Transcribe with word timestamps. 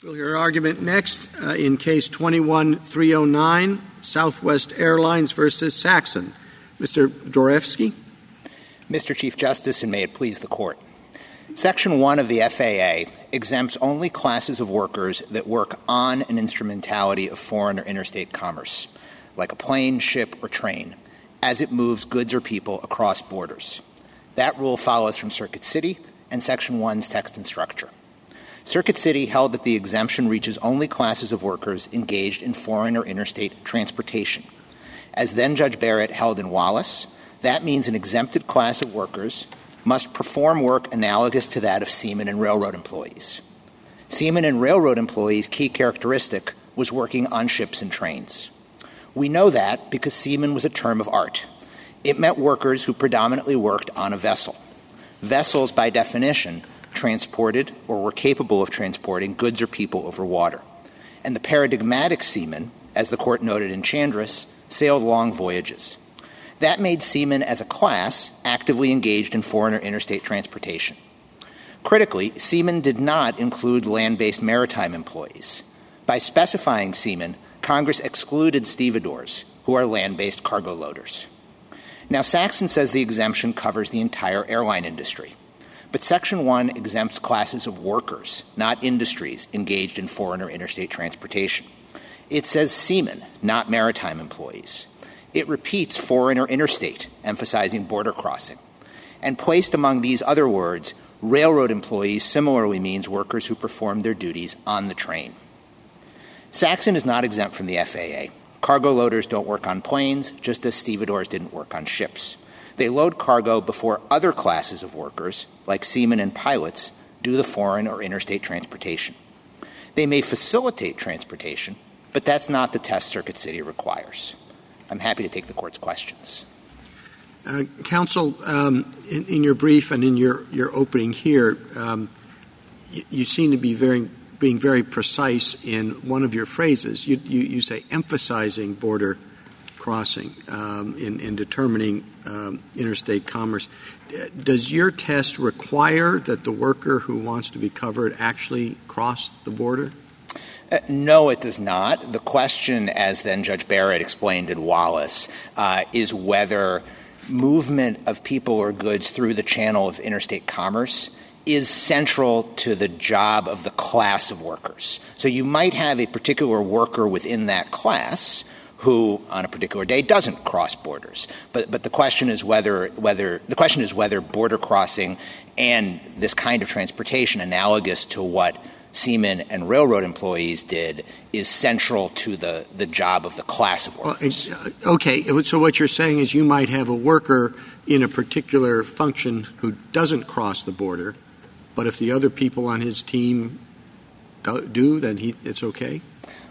We'll 0.00 0.14
hear 0.14 0.36
argument 0.36 0.80
next 0.80 1.28
uh, 1.42 1.54
in 1.54 1.76
case 1.76 2.08
21309, 2.08 3.82
Southwest 4.00 4.72
Airlines 4.76 5.32
versus 5.32 5.74
Saxon. 5.74 6.34
Mr. 6.80 7.08
Dvoretzky. 7.08 7.92
Mr. 8.88 9.16
Chief 9.16 9.36
Justice, 9.36 9.82
and 9.82 9.90
may 9.90 10.04
it 10.04 10.14
please 10.14 10.38
the 10.38 10.46
court. 10.46 10.78
Section 11.56 11.98
1 11.98 12.20
of 12.20 12.28
the 12.28 12.42
FAA 12.42 13.10
exempts 13.32 13.76
only 13.80 14.08
classes 14.08 14.60
of 14.60 14.70
workers 14.70 15.20
that 15.32 15.48
work 15.48 15.80
on 15.88 16.22
an 16.22 16.38
instrumentality 16.38 17.26
of 17.26 17.40
foreign 17.40 17.80
or 17.80 17.82
interstate 17.82 18.32
commerce, 18.32 18.86
like 19.36 19.50
a 19.50 19.56
plane, 19.56 19.98
ship, 19.98 20.36
or 20.40 20.48
train, 20.48 20.94
as 21.42 21.60
it 21.60 21.72
moves 21.72 22.04
goods 22.04 22.32
or 22.32 22.40
people 22.40 22.78
across 22.84 23.20
borders. 23.20 23.82
That 24.36 24.56
rule 24.60 24.76
follows 24.76 25.16
from 25.16 25.32
Circuit 25.32 25.64
City 25.64 25.98
and 26.30 26.40
Section 26.40 26.78
1's 26.78 27.08
text 27.08 27.36
and 27.36 27.44
structure. 27.44 27.88
Circuit 28.68 28.98
City 28.98 29.24
held 29.24 29.52
that 29.52 29.62
the 29.62 29.76
exemption 29.76 30.28
reaches 30.28 30.58
only 30.58 30.88
classes 30.88 31.32
of 31.32 31.42
workers 31.42 31.88
engaged 31.90 32.42
in 32.42 32.52
foreign 32.52 32.98
or 32.98 33.06
interstate 33.06 33.64
transportation. 33.64 34.44
As 35.14 35.32
then 35.32 35.56
Judge 35.56 35.80
Barrett 35.80 36.10
held 36.10 36.38
in 36.38 36.50
Wallace, 36.50 37.06
that 37.40 37.64
means 37.64 37.88
an 37.88 37.94
exempted 37.94 38.46
class 38.46 38.82
of 38.82 38.94
workers 38.94 39.46
must 39.86 40.12
perform 40.12 40.60
work 40.60 40.92
analogous 40.92 41.48
to 41.48 41.60
that 41.60 41.80
of 41.80 41.88
seamen 41.88 42.28
and 42.28 42.42
railroad 42.42 42.74
employees. 42.74 43.40
Seamen 44.10 44.44
and 44.44 44.60
railroad 44.60 44.98
employees' 44.98 45.48
key 45.48 45.70
characteristic 45.70 46.52
was 46.76 46.92
working 46.92 47.26
on 47.28 47.48
ships 47.48 47.80
and 47.80 47.90
trains. 47.90 48.50
We 49.14 49.30
know 49.30 49.48
that 49.48 49.90
because 49.90 50.12
seaman 50.12 50.52
was 50.52 50.66
a 50.66 50.68
term 50.68 51.00
of 51.00 51.08
art. 51.08 51.46
It 52.04 52.18
meant 52.18 52.36
workers 52.36 52.84
who 52.84 52.92
predominantly 52.92 53.56
worked 53.56 53.88
on 53.96 54.12
a 54.12 54.18
vessel. 54.18 54.56
Vessels, 55.22 55.72
by 55.72 55.88
definition, 55.88 56.64
transported 56.92 57.74
or 57.86 58.02
were 58.02 58.12
capable 58.12 58.62
of 58.62 58.70
transporting 58.70 59.34
goods 59.34 59.62
or 59.62 59.66
people 59.66 60.06
over 60.06 60.24
water. 60.24 60.60
And 61.24 61.34
the 61.34 61.40
paradigmatic 61.40 62.22
seamen, 62.22 62.70
as 62.94 63.10
the 63.10 63.16
court 63.16 63.42
noted 63.42 63.70
in 63.70 63.82
Chandris, 63.82 64.46
sailed 64.68 65.02
long 65.02 65.32
voyages. 65.32 65.98
That 66.60 66.80
made 66.80 67.02
seamen 67.02 67.42
as 67.42 67.60
a 67.60 67.64
class 67.64 68.30
actively 68.44 68.90
engaged 68.90 69.34
in 69.34 69.42
foreign 69.42 69.74
or 69.74 69.78
interstate 69.78 70.24
transportation. 70.24 70.96
Critically, 71.84 72.32
seamen 72.36 72.80
did 72.80 72.98
not 72.98 73.38
include 73.38 73.86
land 73.86 74.18
based 74.18 74.42
maritime 74.42 74.94
employees. 74.94 75.62
By 76.06 76.18
specifying 76.18 76.94
seamen, 76.94 77.36
Congress 77.62 78.00
excluded 78.00 78.66
stevedores, 78.66 79.44
who 79.64 79.74
are 79.74 79.86
land 79.86 80.16
based 80.16 80.42
cargo 80.42 80.74
loaders. 80.74 81.28
Now, 82.10 82.22
Saxon 82.22 82.68
says 82.68 82.90
the 82.90 83.02
exemption 83.02 83.52
covers 83.52 83.90
the 83.90 84.00
entire 84.00 84.44
airline 84.46 84.84
industry. 84.84 85.34
But 85.90 86.02
Section 86.02 86.44
1 86.44 86.70
exempts 86.76 87.18
classes 87.18 87.66
of 87.66 87.82
workers, 87.82 88.44
not 88.56 88.82
industries, 88.84 89.48
engaged 89.54 89.98
in 89.98 90.06
foreign 90.06 90.42
or 90.42 90.50
interstate 90.50 90.90
transportation. 90.90 91.66
It 92.28 92.46
says 92.46 92.72
seamen, 92.72 93.24
not 93.40 93.70
maritime 93.70 94.20
employees. 94.20 94.86
It 95.32 95.48
repeats 95.48 95.96
foreign 95.96 96.38
or 96.38 96.46
interstate, 96.46 97.08
emphasizing 97.24 97.84
border 97.84 98.12
crossing. 98.12 98.58
And 99.22 99.38
placed 99.38 99.72
among 99.72 100.02
these 100.02 100.22
other 100.22 100.46
words, 100.46 100.92
railroad 101.22 101.70
employees 101.70 102.22
similarly 102.22 102.78
means 102.78 103.08
workers 103.08 103.46
who 103.46 103.54
perform 103.54 104.02
their 104.02 104.14
duties 104.14 104.56
on 104.66 104.88
the 104.88 104.94
train. 104.94 105.34
Saxon 106.50 106.96
is 106.96 107.06
not 107.06 107.24
exempt 107.24 107.54
from 107.54 107.66
the 107.66 107.78
FAA. 107.78 108.32
Cargo 108.60 108.92
loaders 108.92 109.26
don't 109.26 109.46
work 109.46 109.66
on 109.66 109.80
planes, 109.80 110.32
just 110.40 110.66
as 110.66 110.74
stevedores 110.74 111.28
didn't 111.28 111.52
work 111.52 111.74
on 111.74 111.84
ships. 111.84 112.36
They 112.78 112.88
load 112.88 113.18
cargo 113.18 113.60
before 113.60 114.00
other 114.08 114.32
classes 114.32 114.84
of 114.84 114.94
workers, 114.94 115.46
like 115.66 115.84
seamen 115.84 116.20
and 116.20 116.32
pilots, 116.32 116.92
do 117.22 117.36
the 117.36 117.44
foreign 117.44 117.88
or 117.88 118.00
interstate 118.00 118.42
transportation. 118.42 119.16
They 119.96 120.06
may 120.06 120.20
facilitate 120.20 120.96
transportation, 120.96 121.74
but 122.12 122.24
that's 122.24 122.48
not 122.48 122.72
the 122.72 122.78
test 122.78 123.08
Circuit 123.08 123.36
City 123.36 123.62
requires. 123.62 124.36
I'm 124.90 125.00
happy 125.00 125.24
to 125.24 125.28
take 125.28 125.48
the 125.48 125.52
court's 125.52 125.76
questions. 125.76 126.44
Uh, 127.44 127.64
counsel, 127.82 128.36
um, 128.44 128.92
in, 129.10 129.42
your 129.42 129.54
brief 129.54 129.90
and 129.90 130.04
in 130.04 130.16
your, 130.16 130.44
your 130.52 130.74
opening 130.74 131.12
here, 131.12 131.58
um, 131.76 132.08
you, 133.10 133.24
seem 133.24 133.50
to 133.50 133.56
be 133.56 133.74
very, 133.74 134.08
being 134.38 134.58
very 134.58 134.84
precise 134.84 135.56
in 135.64 135.90
one 136.08 136.22
of 136.22 136.32
your 136.32 136.46
phrases. 136.46 137.08
You 137.08 137.60
say 137.60 137.84
emphasizing 137.90 138.74
border 138.74 139.18
crossing 139.88 140.34
um, 140.48 140.94
in, 140.98 141.18
in, 141.18 141.34
determining 141.34 142.04
um, 142.26 142.62
interstate 142.76 143.26
commerce. 143.26 143.70
Does 144.38 144.70
your 144.70 144.90
test 144.90 145.38
require 145.38 146.18
that 146.18 146.44
the 146.44 146.52
worker 146.52 146.98
who 146.98 147.16
wants 147.16 147.48
to 147.50 147.58
be 147.58 147.70
covered 147.70 148.14
actually 148.18 148.76
cross 148.86 149.30
the 149.44 149.50
border? 149.50 149.90
Uh, 150.70 150.80
no, 150.90 151.30
it 151.30 151.40
does 151.40 151.58
not. 151.58 152.12
The 152.12 152.18
question, 152.18 152.90
as 152.90 153.22
then 153.22 153.44
Judge 153.44 153.66
Barrett 153.66 154.02
explained 154.02 154.50
in 154.50 154.60
Wallace, 154.60 155.26
uh, 155.56 155.84
is 155.94 156.12
whether 156.12 156.82
movement 157.26 158.00
of 158.04 158.22
people 158.22 158.56
or 158.56 158.72
goods 158.72 159.08
through 159.10 159.32
the 159.32 159.42
channel 159.42 159.88
of 159.88 159.98
interstate 160.00 160.46
commerce 160.46 161.08
is 161.46 161.70
central 161.70 162.42
to 162.56 162.74
the 162.74 162.88
job 162.88 163.48
of 163.48 163.64
the 163.64 163.70
class 163.70 164.30
of 164.30 164.42
workers. 164.42 165.00
So 165.16 165.28
you 165.28 165.44
might 165.44 165.72
have 165.72 165.98
a 165.98 166.04
particular 166.04 166.60
worker 166.60 167.08
within 167.08 167.46
that 167.46 167.70
class 167.70 168.44
who 168.78 169.20
on 169.28 169.44
a 169.44 169.48
particular 169.48 169.84
day 169.84 170.02
doesn't 170.02 170.44
cross 170.44 170.74
borders. 170.74 171.26
But, 171.52 171.70
but 171.70 171.82
the 171.82 171.90
question 171.90 172.28
is 172.30 172.44
whether, 172.44 172.88
whether 172.88 173.40
the 173.48 173.56
question 173.56 173.82
is 173.82 173.92
whether 173.92 174.20
border 174.20 174.58
crossing 174.58 175.18
and 175.56 176.00
this 176.16 176.32
kind 176.32 176.62
of 176.62 176.68
transportation 176.68 177.40
analogous 177.40 178.04
to 178.06 178.22
what 178.22 178.56
seamen 178.92 179.42
and 179.42 179.68
railroad 179.68 180.04
employees 180.04 180.62
did 180.62 181.04
is 181.32 181.48
central 181.48 182.10
to 182.10 182.36
the, 182.36 182.66
the 182.76 182.86
job 182.86 183.26
of 183.26 183.36
the 183.36 183.42
class 183.42 183.86
of 183.86 183.96
workers. 183.98 184.48
Well, 184.48 184.94
okay, 184.94 185.22
so 185.42 185.58
what 185.58 185.78
you're 185.78 185.88
saying 185.88 186.20
is 186.20 186.32
you 186.32 186.44
might 186.44 186.68
have 186.68 186.88
a 186.88 186.94
worker 186.94 187.54
in 187.86 188.02
a 188.02 188.08
particular 188.08 188.84
function 188.84 189.44
who 189.58 189.72
doesn't 189.92 190.24
cross 190.24 190.62
the 190.62 190.72
border, 190.72 191.16
but 191.74 191.86
if 191.86 191.98
the 191.98 192.12
other 192.12 192.30
people 192.30 192.66
on 192.66 192.80
his 192.80 193.02
team 193.02 193.58
do, 194.72 195.00
then 195.00 195.16
he, 195.16 195.34
it's 195.44 195.62
okay? 195.62 196.00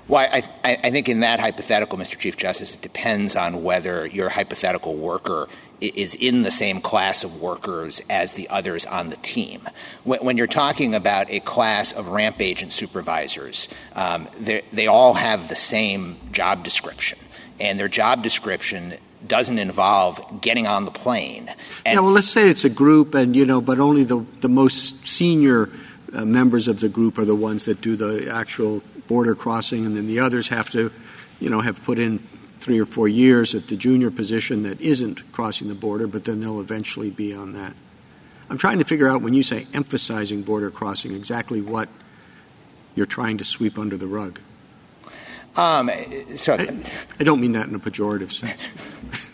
Well, 0.07 0.25
I, 0.63 0.89
think 0.89 1.09
in 1.09 1.19
that 1.19 1.41
hypothetical, 1.41 1.97
Mr. 1.97 2.17
Chief 2.17 2.37
Justice, 2.37 2.73
it 2.73 2.81
depends 2.81 3.35
on 3.35 3.61
whether 3.63 4.05
your 4.07 4.29
hypothetical 4.29 4.95
worker 4.95 5.49
is 5.81 6.15
in 6.15 6.43
the 6.43 6.51
same 6.51 6.79
class 6.79 7.25
of 7.25 7.41
workers 7.41 8.01
as 8.09 8.33
the 8.33 8.49
others 8.49 8.85
on 8.85 9.09
the 9.09 9.17
team. 9.17 9.67
When, 10.05 10.37
you're 10.37 10.47
talking 10.47 10.95
about 10.95 11.29
a 11.29 11.41
class 11.41 11.91
of 11.91 12.07
ramp 12.07 12.37
agent 12.39 12.71
supervisors, 12.71 13.67
um, 13.95 14.29
they 14.39 14.87
all 14.87 15.13
have 15.13 15.49
the 15.49 15.57
same 15.57 16.15
job 16.31 16.63
description, 16.63 17.19
and 17.59 17.77
their 17.77 17.89
job 17.89 18.23
description 18.23 18.95
doesn't 19.27 19.59
involve 19.59 20.41
getting 20.41 20.67
on 20.67 20.85
the 20.85 20.91
plane. 20.91 21.53
Well, 21.85 22.03
let's 22.11 22.29
say 22.29 22.49
it's 22.49 22.63
a 22.63 22.69
group, 22.69 23.13
and 23.13 23.35
you 23.35 23.45
know, 23.45 23.59
but 23.59 23.79
only 23.79 24.03
the 24.03 24.25
the 24.39 24.49
most 24.49 25.05
senior 25.07 25.69
uh, 26.13 26.23
members 26.23 26.67
of 26.67 26.79
the 26.79 26.87
group 26.87 27.17
are 27.17 27.25
the 27.25 27.35
ones 27.35 27.65
that 27.65 27.81
do 27.81 27.95
the 27.95 28.31
actual 28.33 28.81
border 29.07 29.35
crossing, 29.35 29.85
and 29.85 29.95
then 29.95 30.07
the 30.07 30.19
others 30.19 30.49
have 30.49 30.69
to, 30.71 30.91
you 31.39 31.49
know, 31.49 31.61
have 31.61 31.83
put 31.83 31.99
in 31.99 32.19
three 32.59 32.79
or 32.79 32.85
four 32.85 33.07
years 33.07 33.55
at 33.55 33.67
the 33.67 33.75
junior 33.75 34.11
position 34.11 34.63
that 34.63 34.81
isn't 34.81 35.31
crossing 35.31 35.67
the 35.69 35.75
border, 35.75 36.07
but 36.07 36.25
then 36.25 36.39
they'll 36.39 36.59
eventually 36.59 37.09
be 37.09 37.33
on 37.33 37.53
that. 37.53 37.73
I'm 38.49 38.57
trying 38.57 38.79
to 38.79 38.85
figure 38.85 39.07
out 39.07 39.21
when 39.21 39.33
you 39.33 39.43
say 39.43 39.67
emphasizing 39.73 40.43
border 40.43 40.71
crossing, 40.71 41.13
exactly 41.13 41.61
what 41.61 41.89
you're 42.95 43.05
trying 43.05 43.37
to 43.37 43.45
sweep 43.45 43.77
under 43.77 43.97
the 43.97 44.07
rug. 44.07 44.39
Um, 45.55 45.89
so 46.35 46.53
I, 46.53 46.69
I, 47.19 47.23
don't 47.23 47.39
mean 47.39 47.53
that 47.53 47.67
in 47.67 47.73
a 47.73 47.79
pejorative 47.79 48.31
sense. 48.31 48.61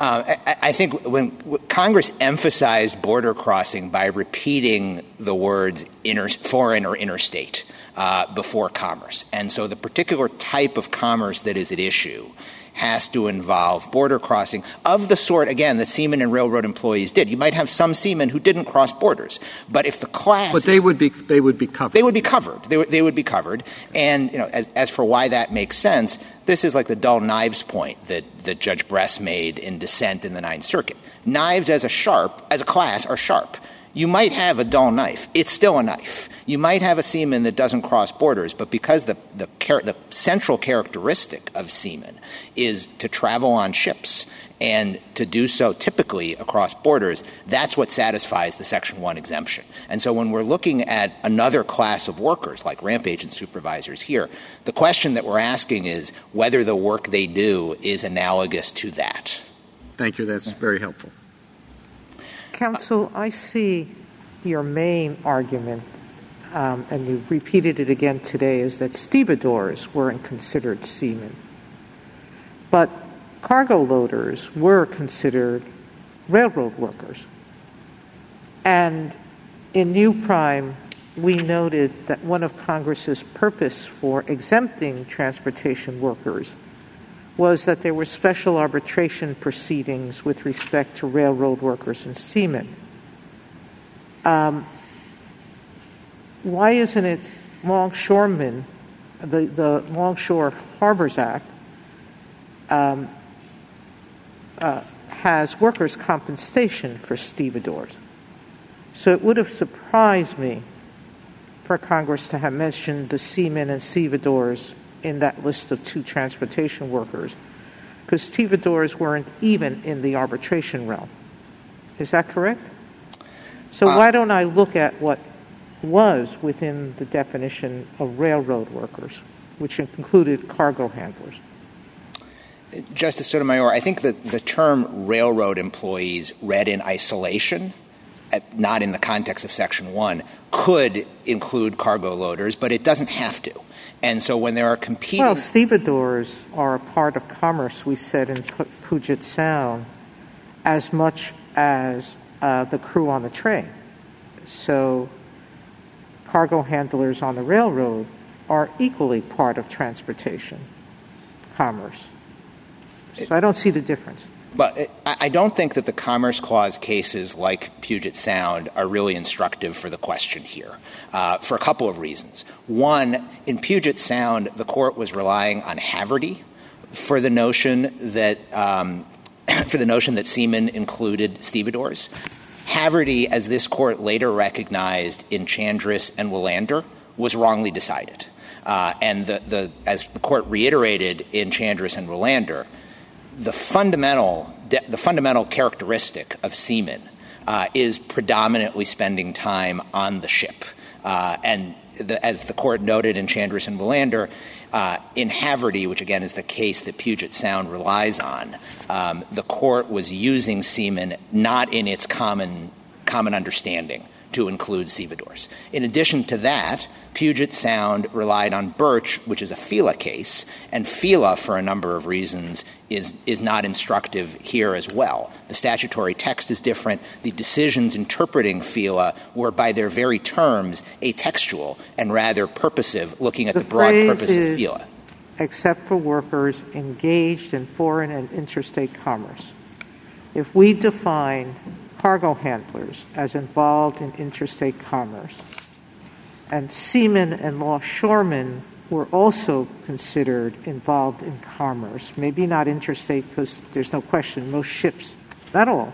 Uh, 0.00 0.36
I, 0.46 0.56
I, 0.62 0.72
think 0.72 1.06
when 1.06 1.30
Congress 1.68 2.12
emphasized 2.20 3.00
border 3.00 3.34
crossing 3.34 3.90
by 3.90 4.06
repeating 4.06 5.04
the 5.18 5.34
words 5.34 5.84
inter, 6.04 6.28
foreign 6.28 6.86
or 6.86 6.96
interstate, 6.96 7.64
uh, 7.96 8.32
before 8.34 8.68
commerce. 8.68 9.24
And 9.32 9.52
so 9.52 9.66
the 9.66 9.76
particular 9.76 10.28
type 10.28 10.76
of 10.76 10.90
commerce 10.90 11.40
that 11.40 11.56
is 11.56 11.72
at 11.72 11.78
issue 11.78 12.30
has 12.74 13.06
to 13.08 13.26
involve 13.26 13.90
border 13.92 14.18
crossing 14.18 14.64
of 14.84 15.08
the 15.08 15.16
sort, 15.16 15.48
again, 15.48 15.76
that 15.76 15.88
seamen 15.88 16.22
and 16.22 16.32
railroad 16.32 16.64
employees 16.64 17.12
did. 17.12 17.28
You 17.28 17.36
might 17.36 17.54
have 17.54 17.68
some 17.68 17.92
seamen 17.92 18.30
who 18.30 18.40
didn't 18.40 18.64
cross 18.64 18.92
borders, 18.92 19.40
but 19.68 19.84
if 19.84 20.00
the 20.00 20.06
class, 20.06 20.52
but 20.52 20.62
they 20.62 20.80
would 20.80 20.96
be 20.96 21.10
they 21.10 21.40
would 21.40 21.58
be 21.58 21.66
covered. 21.66 21.92
They 21.92 22.02
would 22.02 22.14
be 22.14 22.22
covered. 22.22 22.64
They, 22.64 22.82
they 22.84 23.02
would 23.02 23.14
be 23.14 23.22
covered. 23.22 23.62
And 23.94 24.32
you 24.32 24.38
know, 24.38 24.46
as, 24.46 24.70
as 24.74 24.88
for 24.88 25.04
why 25.04 25.28
that 25.28 25.52
makes 25.52 25.76
sense, 25.76 26.18
this 26.46 26.64
is 26.64 26.74
like 26.74 26.88
the 26.88 26.96
dull 26.96 27.20
knives 27.20 27.62
point 27.62 28.04
that 28.08 28.24
that 28.44 28.60
Judge 28.60 28.86
Bress 28.88 29.20
made 29.20 29.58
in 29.58 29.78
dissent 29.78 30.24
in 30.24 30.34
the 30.34 30.40
Ninth 30.40 30.64
Circuit. 30.64 30.96
Knives 31.24 31.70
as 31.70 31.84
a 31.84 31.88
sharp 31.88 32.42
as 32.50 32.60
a 32.60 32.64
class 32.64 33.06
are 33.06 33.16
sharp 33.16 33.56
you 33.94 34.08
might 34.08 34.32
have 34.32 34.58
a 34.58 34.64
dull 34.64 34.90
knife. 34.90 35.28
It's 35.34 35.52
still 35.52 35.78
a 35.78 35.82
knife. 35.82 36.28
You 36.46 36.58
might 36.58 36.82
have 36.82 36.98
a 36.98 37.02
seaman 37.02 37.42
that 37.44 37.56
doesn't 37.56 37.82
cross 37.82 38.10
borders, 38.10 38.54
but 38.54 38.70
because 38.70 39.04
the, 39.04 39.16
the, 39.36 39.48
the 39.84 39.96
central 40.10 40.58
characteristic 40.58 41.50
of 41.54 41.70
seamen 41.70 42.18
is 42.56 42.88
to 42.98 43.08
travel 43.08 43.50
on 43.50 43.72
ships 43.72 44.26
and 44.60 45.00
to 45.16 45.26
do 45.26 45.48
so 45.48 45.72
typically 45.72 46.36
across 46.36 46.72
borders, 46.72 47.22
that's 47.48 47.76
what 47.76 47.90
satisfies 47.90 48.56
the 48.56 48.64
Section 48.64 49.00
1 49.00 49.18
exemption. 49.18 49.64
And 49.88 50.00
so 50.00 50.12
when 50.12 50.30
we're 50.30 50.44
looking 50.44 50.82
at 50.82 51.12
another 51.24 51.64
class 51.64 52.08
of 52.08 52.20
workers, 52.20 52.64
like 52.64 52.82
ramp 52.82 53.06
agent 53.06 53.34
supervisors 53.34 54.00
here, 54.00 54.30
the 54.64 54.72
question 54.72 55.14
that 55.14 55.24
we're 55.24 55.38
asking 55.40 55.86
is 55.86 56.12
whether 56.32 56.64
the 56.64 56.76
work 56.76 57.08
they 57.08 57.26
do 57.26 57.76
is 57.82 58.04
analogous 58.04 58.70
to 58.72 58.92
that. 58.92 59.40
Thank 59.94 60.18
you. 60.18 60.26
That's 60.26 60.50
very 60.52 60.78
helpful. 60.78 61.10
Counsel, 62.52 63.10
I 63.14 63.30
see 63.30 63.88
your 64.44 64.62
main 64.62 65.16
argument, 65.24 65.82
um, 66.52 66.86
and 66.90 67.06
you 67.06 67.22
repeated 67.28 67.80
it 67.80 67.90
again 67.90 68.20
today, 68.20 68.60
is 68.60 68.78
that 68.78 68.94
stevedores 68.94 69.92
weren't 69.94 70.22
considered 70.22 70.84
seamen. 70.84 71.34
But 72.70 72.90
cargo 73.40 73.82
loaders 73.82 74.54
were 74.54 74.86
considered 74.86 75.62
railroad 76.28 76.78
workers. 76.78 77.24
And 78.64 79.12
in 79.74 79.92
New 79.92 80.12
Prime, 80.22 80.76
we 81.16 81.36
noted 81.36 82.06
that 82.06 82.20
one 82.24 82.42
of 82.42 82.56
Congress's 82.56 83.22
purpose 83.22 83.86
for 83.86 84.24
exempting 84.28 85.04
transportation 85.06 86.00
workers 86.00 86.54
was 87.36 87.64
that 87.64 87.82
there 87.82 87.94
were 87.94 88.04
special 88.04 88.56
arbitration 88.56 89.34
proceedings 89.34 90.24
with 90.24 90.44
respect 90.44 90.96
to 90.98 91.06
railroad 91.06 91.62
workers 91.62 92.04
and 92.04 92.16
seamen. 92.16 92.68
Um, 94.24 94.66
why 96.42 96.72
isn't 96.72 97.04
it 97.04 97.20
longshoremen, 97.64 98.64
the, 99.20 99.46
the 99.46 99.80
Longshore 99.90 100.52
Harbors 100.78 101.18
Act, 101.18 101.46
um, 102.70 103.08
uh, 104.58 104.82
has 105.08 105.60
workers' 105.60 105.96
compensation 105.96 106.98
for 106.98 107.16
stevedores. 107.16 107.92
So 108.92 109.12
it 109.12 109.22
would 109.22 109.36
have 109.36 109.52
surprised 109.52 110.38
me 110.38 110.62
for 111.64 111.78
Congress 111.78 112.28
to 112.28 112.38
have 112.38 112.52
mentioned 112.52 113.08
the 113.08 113.18
seamen 113.18 113.70
and 113.70 113.82
stevedores 113.82 114.74
in 115.02 115.20
that 115.20 115.44
list 115.44 115.70
of 115.72 115.84
two 115.84 116.02
transportation 116.02 116.90
workers, 116.90 117.34
because 118.04 118.22
stevedores 118.22 118.98
weren't 118.98 119.26
even 119.40 119.82
in 119.84 120.02
the 120.02 120.16
arbitration 120.16 120.86
realm. 120.86 121.08
Is 121.98 122.10
that 122.12 122.28
correct? 122.28 122.60
So 123.70 123.88
uh, 123.88 123.96
why 123.96 124.10
don't 124.10 124.30
I 124.30 124.44
look 124.44 124.76
at 124.76 125.00
what 125.00 125.18
was 125.82 126.36
within 126.42 126.94
the 126.96 127.04
definition 127.04 127.86
of 127.98 128.18
railroad 128.18 128.70
workers, 128.70 129.18
which 129.58 129.78
included 129.80 130.48
cargo 130.48 130.88
handlers? 130.88 131.34
Justice 132.94 133.26
Sotomayor, 133.26 133.70
I 133.70 133.80
think 133.80 134.00
that 134.02 134.24
the 134.24 134.40
term 134.40 135.06
railroad 135.06 135.58
employees 135.58 136.32
read 136.40 136.68
in 136.68 136.80
isolation, 136.80 137.74
not 138.54 138.82
in 138.82 138.92
the 138.92 138.98
context 138.98 139.44
of 139.44 139.52
Section 139.52 139.92
1, 139.92 140.22
could 140.50 141.06
include 141.26 141.78
cargo 141.78 142.14
loaders, 142.14 142.56
but 142.56 142.72
it 142.72 142.82
doesn't 142.82 143.08
have 143.08 143.40
to. 143.42 143.52
And 144.02 144.22
so 144.22 144.36
when 144.36 144.54
there 144.54 144.68
are 144.68 144.76
competing... 144.76 145.20
Well, 145.20 145.36
stevedores 145.36 146.44
are 146.54 146.74
a 146.74 146.78
part 146.80 147.16
of 147.16 147.28
commerce, 147.28 147.86
we 147.86 147.96
said 147.96 148.30
in 148.30 148.42
Puget 148.88 149.22
Sound, 149.22 149.86
as 150.64 150.92
much 150.92 151.32
as 151.54 152.16
uh, 152.40 152.64
the 152.64 152.78
crew 152.78 153.08
on 153.08 153.22
the 153.22 153.30
train. 153.30 153.68
So 154.46 155.08
cargo 156.26 156.62
handlers 156.62 157.22
on 157.22 157.34
the 157.34 157.42
railroad 157.42 158.06
are 158.48 158.70
equally 158.78 159.20
part 159.20 159.58
of 159.58 159.68
transportation 159.68 160.58
commerce. 161.54 162.08
So 163.14 163.26
I 163.30 163.40
don't 163.40 163.56
see 163.56 163.70
the 163.70 163.80
difference. 163.80 164.26
But 164.54 164.90
I 165.06 165.30
don't 165.30 165.56
think 165.56 165.74
that 165.74 165.86
the 165.86 165.92
Commerce 165.92 166.38
Clause 166.38 166.76
cases 166.76 167.34
like 167.34 167.80
Puget 167.80 168.16
Sound 168.16 168.68
are 168.76 168.86
really 168.86 169.14
instructive 169.14 169.76
for 169.76 169.88
the 169.88 169.96
question 169.96 170.42
here 170.42 170.76
uh, 171.12 171.38
for 171.38 171.54
a 171.54 171.58
couple 171.58 171.88
of 171.88 171.98
reasons. 171.98 172.44
One, 172.66 173.26
in 173.46 173.58
Puget 173.58 173.98
Sound, 173.98 174.50
the 174.56 174.64
court 174.64 174.96
was 174.96 175.14
relying 175.14 175.62
on 175.62 175.78
Haverty 175.78 176.42
for 176.92 177.20
the 177.20 177.30
notion 177.30 177.96
that 178.12 178.38
um, 178.52 179.06
for 179.68 179.78
the 179.78 179.86
notion 179.86 180.16
that 180.16 180.26
seamen 180.26 180.68
included 180.68 181.42
stevedores. 181.42 182.10
Haverty, 182.66 183.26
as 183.26 183.48
this 183.48 183.66
court 183.66 184.00
later 184.00 184.30
recognized 184.30 185.24
in 185.30 185.46
Chandris 185.46 186.10
and 186.16 186.30
Wilander, 186.30 186.84
was 187.16 187.34
wrongly 187.34 187.70
decided. 187.70 188.26
Uh, 188.64 188.94
and 189.00 189.28
as 189.86 190.06
the 190.08 190.20
court 190.20 190.46
reiterated 190.46 191.26
in 191.32 191.50
Chandris 191.50 191.96
and 191.96 192.08
Wilander, 192.08 192.66
the 193.42 193.52
fundamental 193.52 194.52
the 194.88 194.96
fundamental 194.96 195.44
characteristic 195.44 196.36
of 196.42 196.54
seamen 196.54 197.02
uh, 197.46 197.66
is 197.74 197.98
predominantly 197.98 198.86
spending 198.86 199.34
time 199.34 199.82
on 199.92 200.20
the 200.20 200.28
ship. 200.28 200.64
Uh, 201.04 201.36
and 201.44 201.74
the, 201.98 202.24
as 202.24 202.44
the 202.44 202.54
court 202.54 202.80
noted 202.80 203.18
in 203.18 203.26
Chandris 203.26 203.68
and 203.68 203.78
Wilander, 203.78 204.30
uh, 204.72 204.96
in 205.14 205.28
Haverty, 205.28 205.86
which 205.86 206.00
again 206.00 206.22
is 206.22 206.32
the 206.32 206.42
case 206.42 206.82
that 206.82 206.96
Puget 206.96 207.34
Sound 207.34 207.70
relies 207.70 208.18
on, 208.18 208.56
um, 208.88 209.24
the 209.30 209.42
court 209.42 209.90
was 209.90 210.10
using 210.10 210.62
seamen 210.62 211.16
not 211.32 211.70
in 211.72 211.86
its 211.86 212.06
common 212.06 212.70
common 213.04 213.34
understanding 213.34 214.08
to 214.32 214.48
include 214.48 214.90
stevedores. 214.90 215.48
In 215.72 215.84
addition 215.84 216.24
to 216.24 216.36
that, 216.38 216.88
Puget 217.14 217.52
Sound 217.52 218.12
relied 218.14 218.54
on 218.54 218.70
Burtch, 218.70 219.18
which 219.26 219.42
is 219.42 219.50
a 219.50 219.56
FELA 219.56 219.98
case, 219.98 220.44
and 220.70 220.86
FELA, 220.86 221.36
for 221.36 221.56
a 221.56 221.62
number 221.62 221.96
of 221.96 222.06
reasons, 222.06 222.64
is, 222.88 223.12
is 223.26 223.40
not 223.40 223.64
instructive 223.64 224.32
here 224.40 224.74
as 224.74 224.88
well. 224.94 225.32
The 225.48 225.54
statutory 225.54 226.14
text 226.14 226.50
is 226.50 226.60
different. 226.60 227.02
The 227.22 227.32
decisions 227.32 227.94
interpreting 227.94 228.60
FELA 228.60 229.14
were, 229.34 229.50
by 229.50 229.72
their 229.72 229.88
very 229.88 230.18
terms, 230.18 230.82
atextual 231.02 231.76
and 231.98 232.12
rather 232.12 232.46
purposive, 232.46 233.20
looking 233.20 233.48
at 233.48 233.54
the, 233.54 233.60
the 233.60 233.68
broad 233.68 233.92
purpose 233.92 234.30
of 234.30 234.58
FELA. 234.58 234.86
Except 235.38 235.80
for 235.80 235.96
workers 235.96 236.62
engaged 236.74 237.52
in 237.52 237.66
foreign 237.66 238.10
and 238.10 238.30
interstate 238.32 238.94
commerce. 238.94 239.52
If 240.34 240.54
we 240.54 240.72
define 240.72 241.54
cargo 242.02 242.34
handlers 242.34 243.04
as 243.14 243.36
involved 243.36 244.00
in 244.00 244.12
interstate 244.18 244.76
commerce, 244.80 245.40
and 246.50 246.72
seamen 246.72 247.32
and 247.32 247.60
longshoremen 247.60 248.60
were 248.90 249.06
also 249.06 249.68
considered 249.86 250.52
involved 250.66 251.22
in 251.22 251.38
commerce. 251.38 252.12
Maybe 252.16 252.44
not 252.44 252.66
interstate 252.66 253.26
because 253.30 253.60
there's 253.72 253.92
no 253.92 254.02
question 254.02 254.50
most 254.50 254.66
ships, 254.66 255.16
not 255.54 255.68
all, 255.68 255.92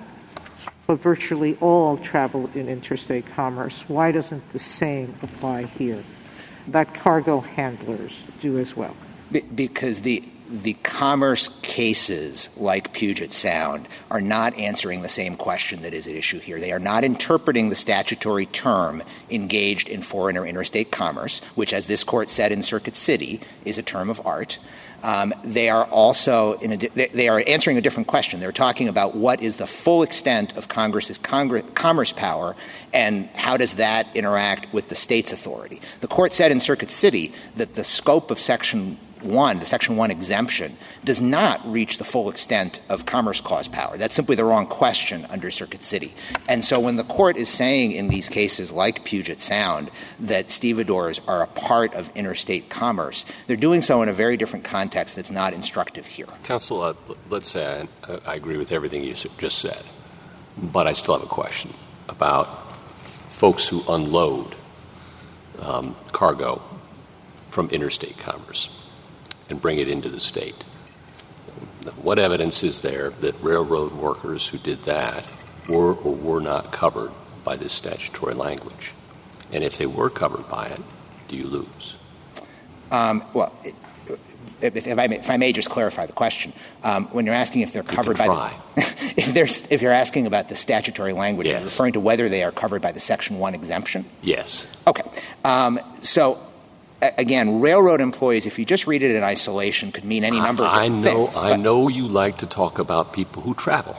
but 0.86 0.98
virtually 0.98 1.58
all 1.60 1.98
travel 1.98 2.50
in 2.54 2.68
interstate 2.68 3.26
commerce. 3.26 3.84
Why 3.86 4.10
doesn't 4.10 4.52
the 4.54 4.58
same 4.58 5.14
apply 5.22 5.64
here? 5.64 6.02
That 6.66 6.94
cargo 6.94 7.40
handlers 7.40 8.18
do 8.40 8.58
as 8.58 8.74
well. 8.74 8.96
Because 9.30 10.00
the 10.00 10.24
the 10.48 10.74
commerce 10.74 11.50
cases 11.62 12.48
like 12.56 12.92
Puget 12.92 13.32
Sound 13.32 13.86
are 14.10 14.20
not 14.20 14.54
answering 14.58 15.02
the 15.02 15.08
same 15.08 15.36
question 15.36 15.82
that 15.82 15.92
is 15.92 16.06
at 16.06 16.14
issue 16.14 16.38
here. 16.38 16.58
They 16.58 16.72
are 16.72 16.78
not 16.78 17.04
interpreting 17.04 17.68
the 17.68 17.76
statutory 17.76 18.46
term 18.46 19.02
engaged 19.30 19.88
in 19.88 20.02
foreign 20.02 20.38
or 20.38 20.46
interstate 20.46 20.90
commerce, 20.90 21.40
which, 21.54 21.72
as 21.72 21.86
this 21.86 22.02
court 22.02 22.30
said 22.30 22.50
in 22.52 22.62
Circuit 22.62 22.96
City, 22.96 23.40
is 23.64 23.78
a 23.78 23.82
term 23.82 24.08
of 24.08 24.24
art. 24.26 24.58
Um, 25.02 25.32
they 25.44 25.68
are 25.68 25.84
also 25.84 26.54
in 26.54 26.72
a 26.72 26.76
they 26.76 27.28
are 27.28 27.42
answering 27.46 27.78
a 27.78 27.80
different 27.80 28.08
question. 28.08 28.40
They're 28.40 28.50
talking 28.50 28.88
about 28.88 29.14
what 29.14 29.40
is 29.40 29.56
the 29.56 29.66
full 29.66 30.02
extent 30.02 30.56
of 30.56 30.66
Congress's 30.66 31.18
Congress, 31.18 31.62
commerce 31.74 32.12
power 32.12 32.56
and 32.92 33.28
how 33.34 33.56
does 33.56 33.74
that 33.74 34.08
interact 34.16 34.72
with 34.72 34.88
the 34.88 34.96
state's 34.96 35.30
authority. 35.30 35.80
The 36.00 36.08
court 36.08 36.32
said 36.32 36.50
in 36.50 36.58
Circuit 36.58 36.90
City 36.90 37.32
that 37.56 37.76
the 37.76 37.84
scope 37.84 38.32
of 38.32 38.40
Section 38.40 38.98
1, 39.22 39.58
the 39.58 39.64
Section 39.64 39.96
1 39.96 40.10
exemption, 40.10 40.76
does 41.04 41.20
not 41.20 41.64
reach 41.70 41.98
the 41.98 42.04
full 42.04 42.30
extent 42.30 42.80
of 42.88 43.06
Commerce 43.06 43.40
Clause 43.40 43.68
power. 43.68 43.96
That's 43.96 44.14
simply 44.14 44.36
the 44.36 44.44
wrong 44.44 44.66
question 44.66 45.26
under 45.30 45.50
Circuit 45.50 45.82
City. 45.82 46.14
And 46.48 46.64
so 46.64 46.80
when 46.80 46.96
the 46.96 47.04
court 47.04 47.36
is 47.36 47.48
saying 47.48 47.92
in 47.92 48.08
these 48.08 48.28
cases 48.28 48.72
like 48.72 49.04
Puget 49.04 49.40
Sound 49.40 49.90
that 50.20 50.50
stevedores 50.50 51.20
are 51.26 51.42
a 51.42 51.46
part 51.46 51.94
of 51.94 52.10
interstate 52.14 52.68
commerce, 52.68 53.24
they're 53.46 53.56
doing 53.56 53.82
so 53.82 54.02
in 54.02 54.08
a 54.08 54.12
very 54.12 54.36
different 54.36 54.64
context 54.64 55.16
that's 55.16 55.30
not 55.30 55.52
instructive 55.52 56.06
here. 56.06 56.26
Counsel, 56.44 56.82
uh, 56.82 56.94
let's 57.30 57.50
say 57.50 57.86
I, 58.04 58.18
I 58.26 58.34
agree 58.34 58.56
with 58.56 58.72
everything 58.72 59.04
you 59.04 59.14
just 59.14 59.58
said, 59.58 59.84
but 60.56 60.86
I 60.86 60.92
still 60.92 61.14
have 61.14 61.22
a 61.22 61.30
question 61.30 61.74
about 62.08 62.72
folks 63.30 63.68
who 63.68 63.82
unload 63.88 64.54
um, 65.60 65.96
cargo 66.12 66.62
from 67.50 67.70
interstate 67.70 68.18
commerce 68.18 68.68
and 69.48 69.60
bring 69.60 69.78
it 69.78 69.88
into 69.88 70.08
the 70.08 70.20
state. 70.20 70.64
What 72.02 72.18
evidence 72.18 72.62
is 72.62 72.82
there 72.82 73.10
that 73.20 73.34
railroad 73.42 73.92
workers 73.92 74.48
who 74.48 74.58
did 74.58 74.84
that 74.84 75.32
were 75.68 75.94
or 75.94 76.14
were 76.14 76.40
not 76.40 76.72
covered 76.72 77.12
by 77.44 77.56
this 77.56 77.72
statutory 77.72 78.34
language? 78.34 78.92
And 79.52 79.64
if 79.64 79.78
they 79.78 79.86
were 79.86 80.10
covered 80.10 80.48
by 80.48 80.66
it, 80.68 80.82
do 81.28 81.36
you 81.36 81.46
lose? 81.46 81.94
Um, 82.90 83.24
well, 83.32 83.52
if, 84.60 84.76
if, 84.76 84.98
I 84.98 85.06
may, 85.06 85.18
if, 85.18 85.30
I 85.30 85.36
may, 85.36 85.52
just 85.52 85.70
clarify 85.70 86.06
the 86.06 86.12
question, 86.12 86.52
um, 86.82 87.06
when 87.06 87.26
you're 87.26 87.34
asking 87.34 87.62
if 87.62 87.72
they're 87.72 87.82
covered 87.82 88.18
by 88.18 88.26
the, 88.76 88.82
if, 89.16 89.70
if, 89.70 89.82
you're 89.82 89.92
asking 89.92 90.26
about 90.26 90.48
the 90.48 90.56
statutory 90.56 91.12
language, 91.12 91.46
yes. 91.46 91.54
you're 91.54 91.64
referring 91.64 91.92
to 91.94 92.00
whether 92.00 92.28
they 92.28 92.42
are 92.42 92.52
covered 92.52 92.82
by 92.82 92.92
the 92.92 93.00
Section 93.00 93.38
One 93.38 93.54
exemption. 93.54 94.04
Yes. 94.22 94.66
Okay. 94.86 95.02
Um, 95.44 95.80
so 96.00 96.42
again, 97.00 97.60
railroad 97.60 98.00
employees, 98.00 98.46
if 98.46 98.58
you 98.58 98.64
just 98.64 98.86
read 98.86 99.02
it 99.02 99.14
in 99.14 99.22
isolation, 99.22 99.92
could 99.92 100.04
mean 100.04 100.24
any 100.24 100.40
number 100.40 100.64
of 100.64 100.72
I 100.72 100.88
know, 100.88 101.26
things. 101.26 101.36
I 101.36 101.56
know 101.56 101.88
you 101.88 102.08
like 102.08 102.38
to 102.38 102.46
talk 102.46 102.78
about 102.78 103.12
people 103.12 103.42
who 103.42 103.54
travel, 103.54 103.96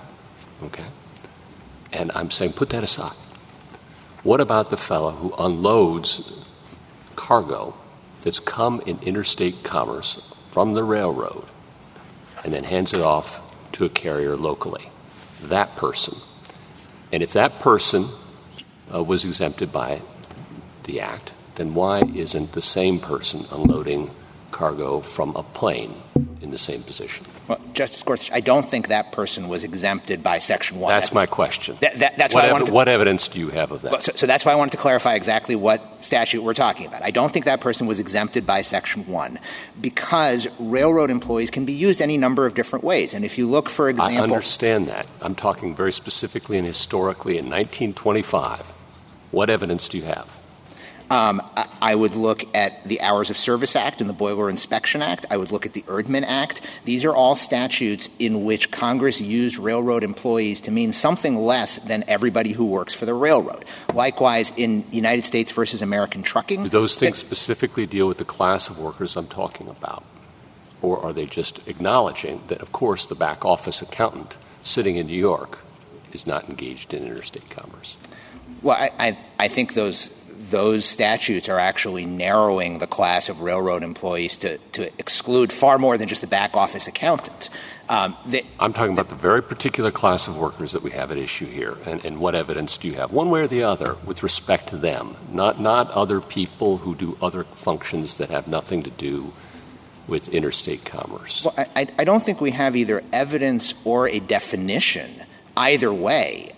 okay? 0.63 0.85
And 1.91 2.11
I'm 2.13 2.31
saying 2.31 2.53
put 2.53 2.69
that 2.69 2.83
aside. 2.83 3.15
What 4.23 4.41
about 4.41 4.69
the 4.69 4.77
fellow 4.77 5.11
who 5.11 5.33
unloads 5.37 6.21
cargo 7.15 7.73
that's 8.21 8.39
come 8.39 8.81
in 8.81 8.99
interstate 8.99 9.63
commerce 9.63 10.21
from 10.49 10.73
the 10.73 10.83
railroad 10.83 11.45
and 12.43 12.53
then 12.53 12.65
hands 12.65 12.91
it 12.91 12.99
off 12.99 13.39
to 13.73 13.85
a 13.85 13.89
carrier 13.89 14.35
locally? 14.35 14.91
That 15.41 15.77
person. 15.77 16.17
And 17.13 17.23
if 17.23 17.31
that 17.31 17.59
person 17.59 18.09
uh, 18.93 19.01
was 19.03 19.23
exempted 19.23 19.71
by 19.71 20.01
the 20.83 20.99
Act, 20.99 21.31
then 21.59 21.73
why 21.73 21.99
isn't 22.15 22.53
the 22.53 22.61
same 22.61 22.99
person 22.99 23.45
unloading 23.51 24.09
cargo 24.51 25.01
from 25.01 25.35
a 25.35 25.43
plane 25.43 25.93
in 26.41 26.51
the 26.51 26.57
same 26.57 26.83
position? 26.83 27.25
Well, 27.49 27.59
Justice 27.73 28.01
Gorsuch, 28.01 28.31
I 28.31 28.39
don't 28.39 28.65
think 28.65 28.87
that 28.87 29.11
person 29.11 29.49
was 29.49 29.65
exempted 29.65 30.23
by 30.23 30.39
Section 30.39 30.79
1. 30.79 30.93
That's 30.93 31.13
my 31.13 31.25
question. 31.25 31.77
That, 31.81 31.99
that, 31.99 32.17
that's 32.17 32.33
what, 32.33 32.49
why 32.49 32.59
ev- 32.59 32.65
to, 32.65 32.71
what 32.71 32.87
evidence 32.87 33.27
do 33.27 33.39
you 33.39 33.49
have 33.49 33.71
of 33.71 33.81
that? 33.81 34.03
So, 34.03 34.13
so, 34.15 34.25
that's 34.25 34.45
why 34.45 34.53
I 34.53 34.55
wanted 34.55 34.71
to 34.71 34.77
clarify 34.77 35.15
exactly 35.15 35.57
what 35.57 35.81
statute 36.03 36.41
we're 36.41 36.53
talking 36.53 36.85
about. 36.85 37.03
I 37.03 37.11
don't 37.11 37.33
think 37.33 37.43
that 37.43 37.59
person 37.59 37.87
was 37.87 37.99
exempted 37.99 38.45
by 38.45 38.61
Section 38.61 39.05
1 39.05 39.37
because 39.81 40.47
railroad 40.59 41.11
employees 41.11 41.51
can 41.51 41.65
be 41.65 41.73
used 41.73 42.01
any 42.01 42.17
number 42.17 42.45
of 42.45 42.53
different 42.53 42.85
ways. 42.85 43.13
And 43.13 43.25
if 43.25 43.37
you 43.37 43.47
look, 43.47 43.69
for 43.69 43.89
example. 43.89 44.17
I 44.17 44.23
understand 44.23 44.87
that. 44.87 45.07
I'm 45.19 45.35
talking 45.35 45.75
very 45.75 45.91
specifically 45.91 46.57
and 46.57 46.65
historically 46.65 47.33
in 47.33 47.45
1925. 47.45 48.71
What 49.31 49.49
evidence 49.49 49.89
do 49.89 49.97
you 49.97 50.05
have? 50.05 50.38
Um, 51.09 51.41
I 51.81 51.95
would 51.95 52.13
look 52.13 52.43
at 52.55 52.83
the 52.87 53.01
Hours 53.01 53.29
of 53.29 53.37
Service 53.37 53.75
Act 53.75 53.99
and 53.99 54.09
the 54.09 54.13
Boiler 54.13 54.49
Inspection 54.49 55.01
Act. 55.01 55.25
I 55.31 55.37
would 55.37 55.51
look 55.51 55.65
at 55.65 55.73
the 55.73 55.81
Erdman 55.83 56.23
Act. 56.23 56.61
These 56.85 57.03
are 57.03 57.15
all 57.15 57.35
statutes 57.35 58.09
in 58.19 58.43
which 58.43 58.69
Congress 58.69 59.19
used 59.19 59.57
railroad 59.57 60.03
employees 60.03 60.61
to 60.61 60.71
mean 60.71 60.93
something 60.93 61.35
less 61.35 61.77
than 61.79 62.03
everybody 62.07 62.51
who 62.51 62.65
works 62.65 62.93
for 62.93 63.05
the 63.05 63.13
railroad. 63.15 63.65
Likewise, 63.93 64.53
in 64.55 64.85
United 64.91 65.25
States 65.25 65.51
versus 65.51 65.81
American 65.81 66.21
Trucking. 66.21 66.63
Do 66.63 66.69
those 66.69 66.95
things 66.95 67.17
specifically 67.17 67.87
deal 67.87 68.07
with 68.07 68.19
the 68.19 68.25
class 68.25 68.69
of 68.69 68.77
workers 68.77 69.15
I'm 69.15 69.27
talking 69.27 69.67
about? 69.67 70.03
Or 70.81 71.03
are 71.03 71.11
they 71.11 71.25
just 71.25 71.59
acknowledging 71.67 72.41
that, 72.47 72.61
of 72.61 72.71
course, 72.71 73.05
the 73.05 73.15
back 73.15 73.43
office 73.43 73.81
accountant 73.81 74.37
sitting 74.61 74.95
in 74.95 75.07
New 75.07 75.19
York 75.19 75.59
is 76.13 76.27
not 76.27 76.49
engaged 76.49 76.93
in 76.93 77.03
interstate 77.03 77.49
commerce? 77.49 77.97
Well, 78.61 78.75
I, 78.77 78.91
I, 78.99 79.17
I 79.39 79.47
think 79.47 79.73
those 79.73 80.09
those 80.49 80.85
statutes 80.85 81.49
are 81.49 81.59
actually 81.59 82.05
narrowing 82.05 82.79
the 82.79 82.87
class 82.87 83.29
of 83.29 83.41
railroad 83.41 83.83
employees 83.83 84.37
to, 84.37 84.57
to 84.73 84.91
exclude 84.99 85.51
far 85.51 85.77
more 85.77 85.97
than 85.97 86.07
just 86.07 86.21
the 86.21 86.27
back 86.27 86.55
office 86.55 86.87
accountant. 86.87 87.49
Um, 87.87 88.15
they, 88.25 88.45
I'm 88.59 88.73
talking 88.73 88.93
about 88.93 89.09
the 89.09 89.15
very 89.15 89.41
particular 89.41 89.91
class 89.91 90.27
of 90.27 90.37
workers 90.37 90.73
that 90.73 90.83
we 90.83 90.91
have 90.91 91.11
at 91.11 91.17
issue 91.17 91.47
here, 91.47 91.77
and, 91.85 92.05
and, 92.05 92.19
what 92.19 92.35
evidence 92.35 92.77
do 92.77 92.87
you 92.87 92.95
have, 92.95 93.11
one 93.11 93.31
way 93.31 93.41
or 93.41 93.47
the 93.47 93.63
other, 93.63 93.95
with 94.05 94.21
respect 94.21 94.69
to 94.69 94.77
them, 94.77 95.15
not 95.31 95.59
not 95.59 95.89
other 95.91 96.21
people 96.21 96.77
who 96.77 96.93
do 96.93 97.17
other 97.21 97.45
functions 97.45 98.17
that 98.17 98.29
have 98.29 98.47
nothing 98.47 98.83
to 98.83 98.91
do 98.91 99.33
with 100.07 100.27
interstate 100.29 100.85
commerce? 100.85 101.45
Well, 101.45 101.55
I, 101.75 101.87
I 101.97 102.03
don't 102.03 102.21
think 102.21 102.41
we 102.41 102.51
have 102.51 102.75
either 102.75 103.03
evidence 103.11 103.73
or 103.85 104.07
a 104.07 104.19
definition 104.19 105.23
either 105.57 105.93
way 105.93 106.53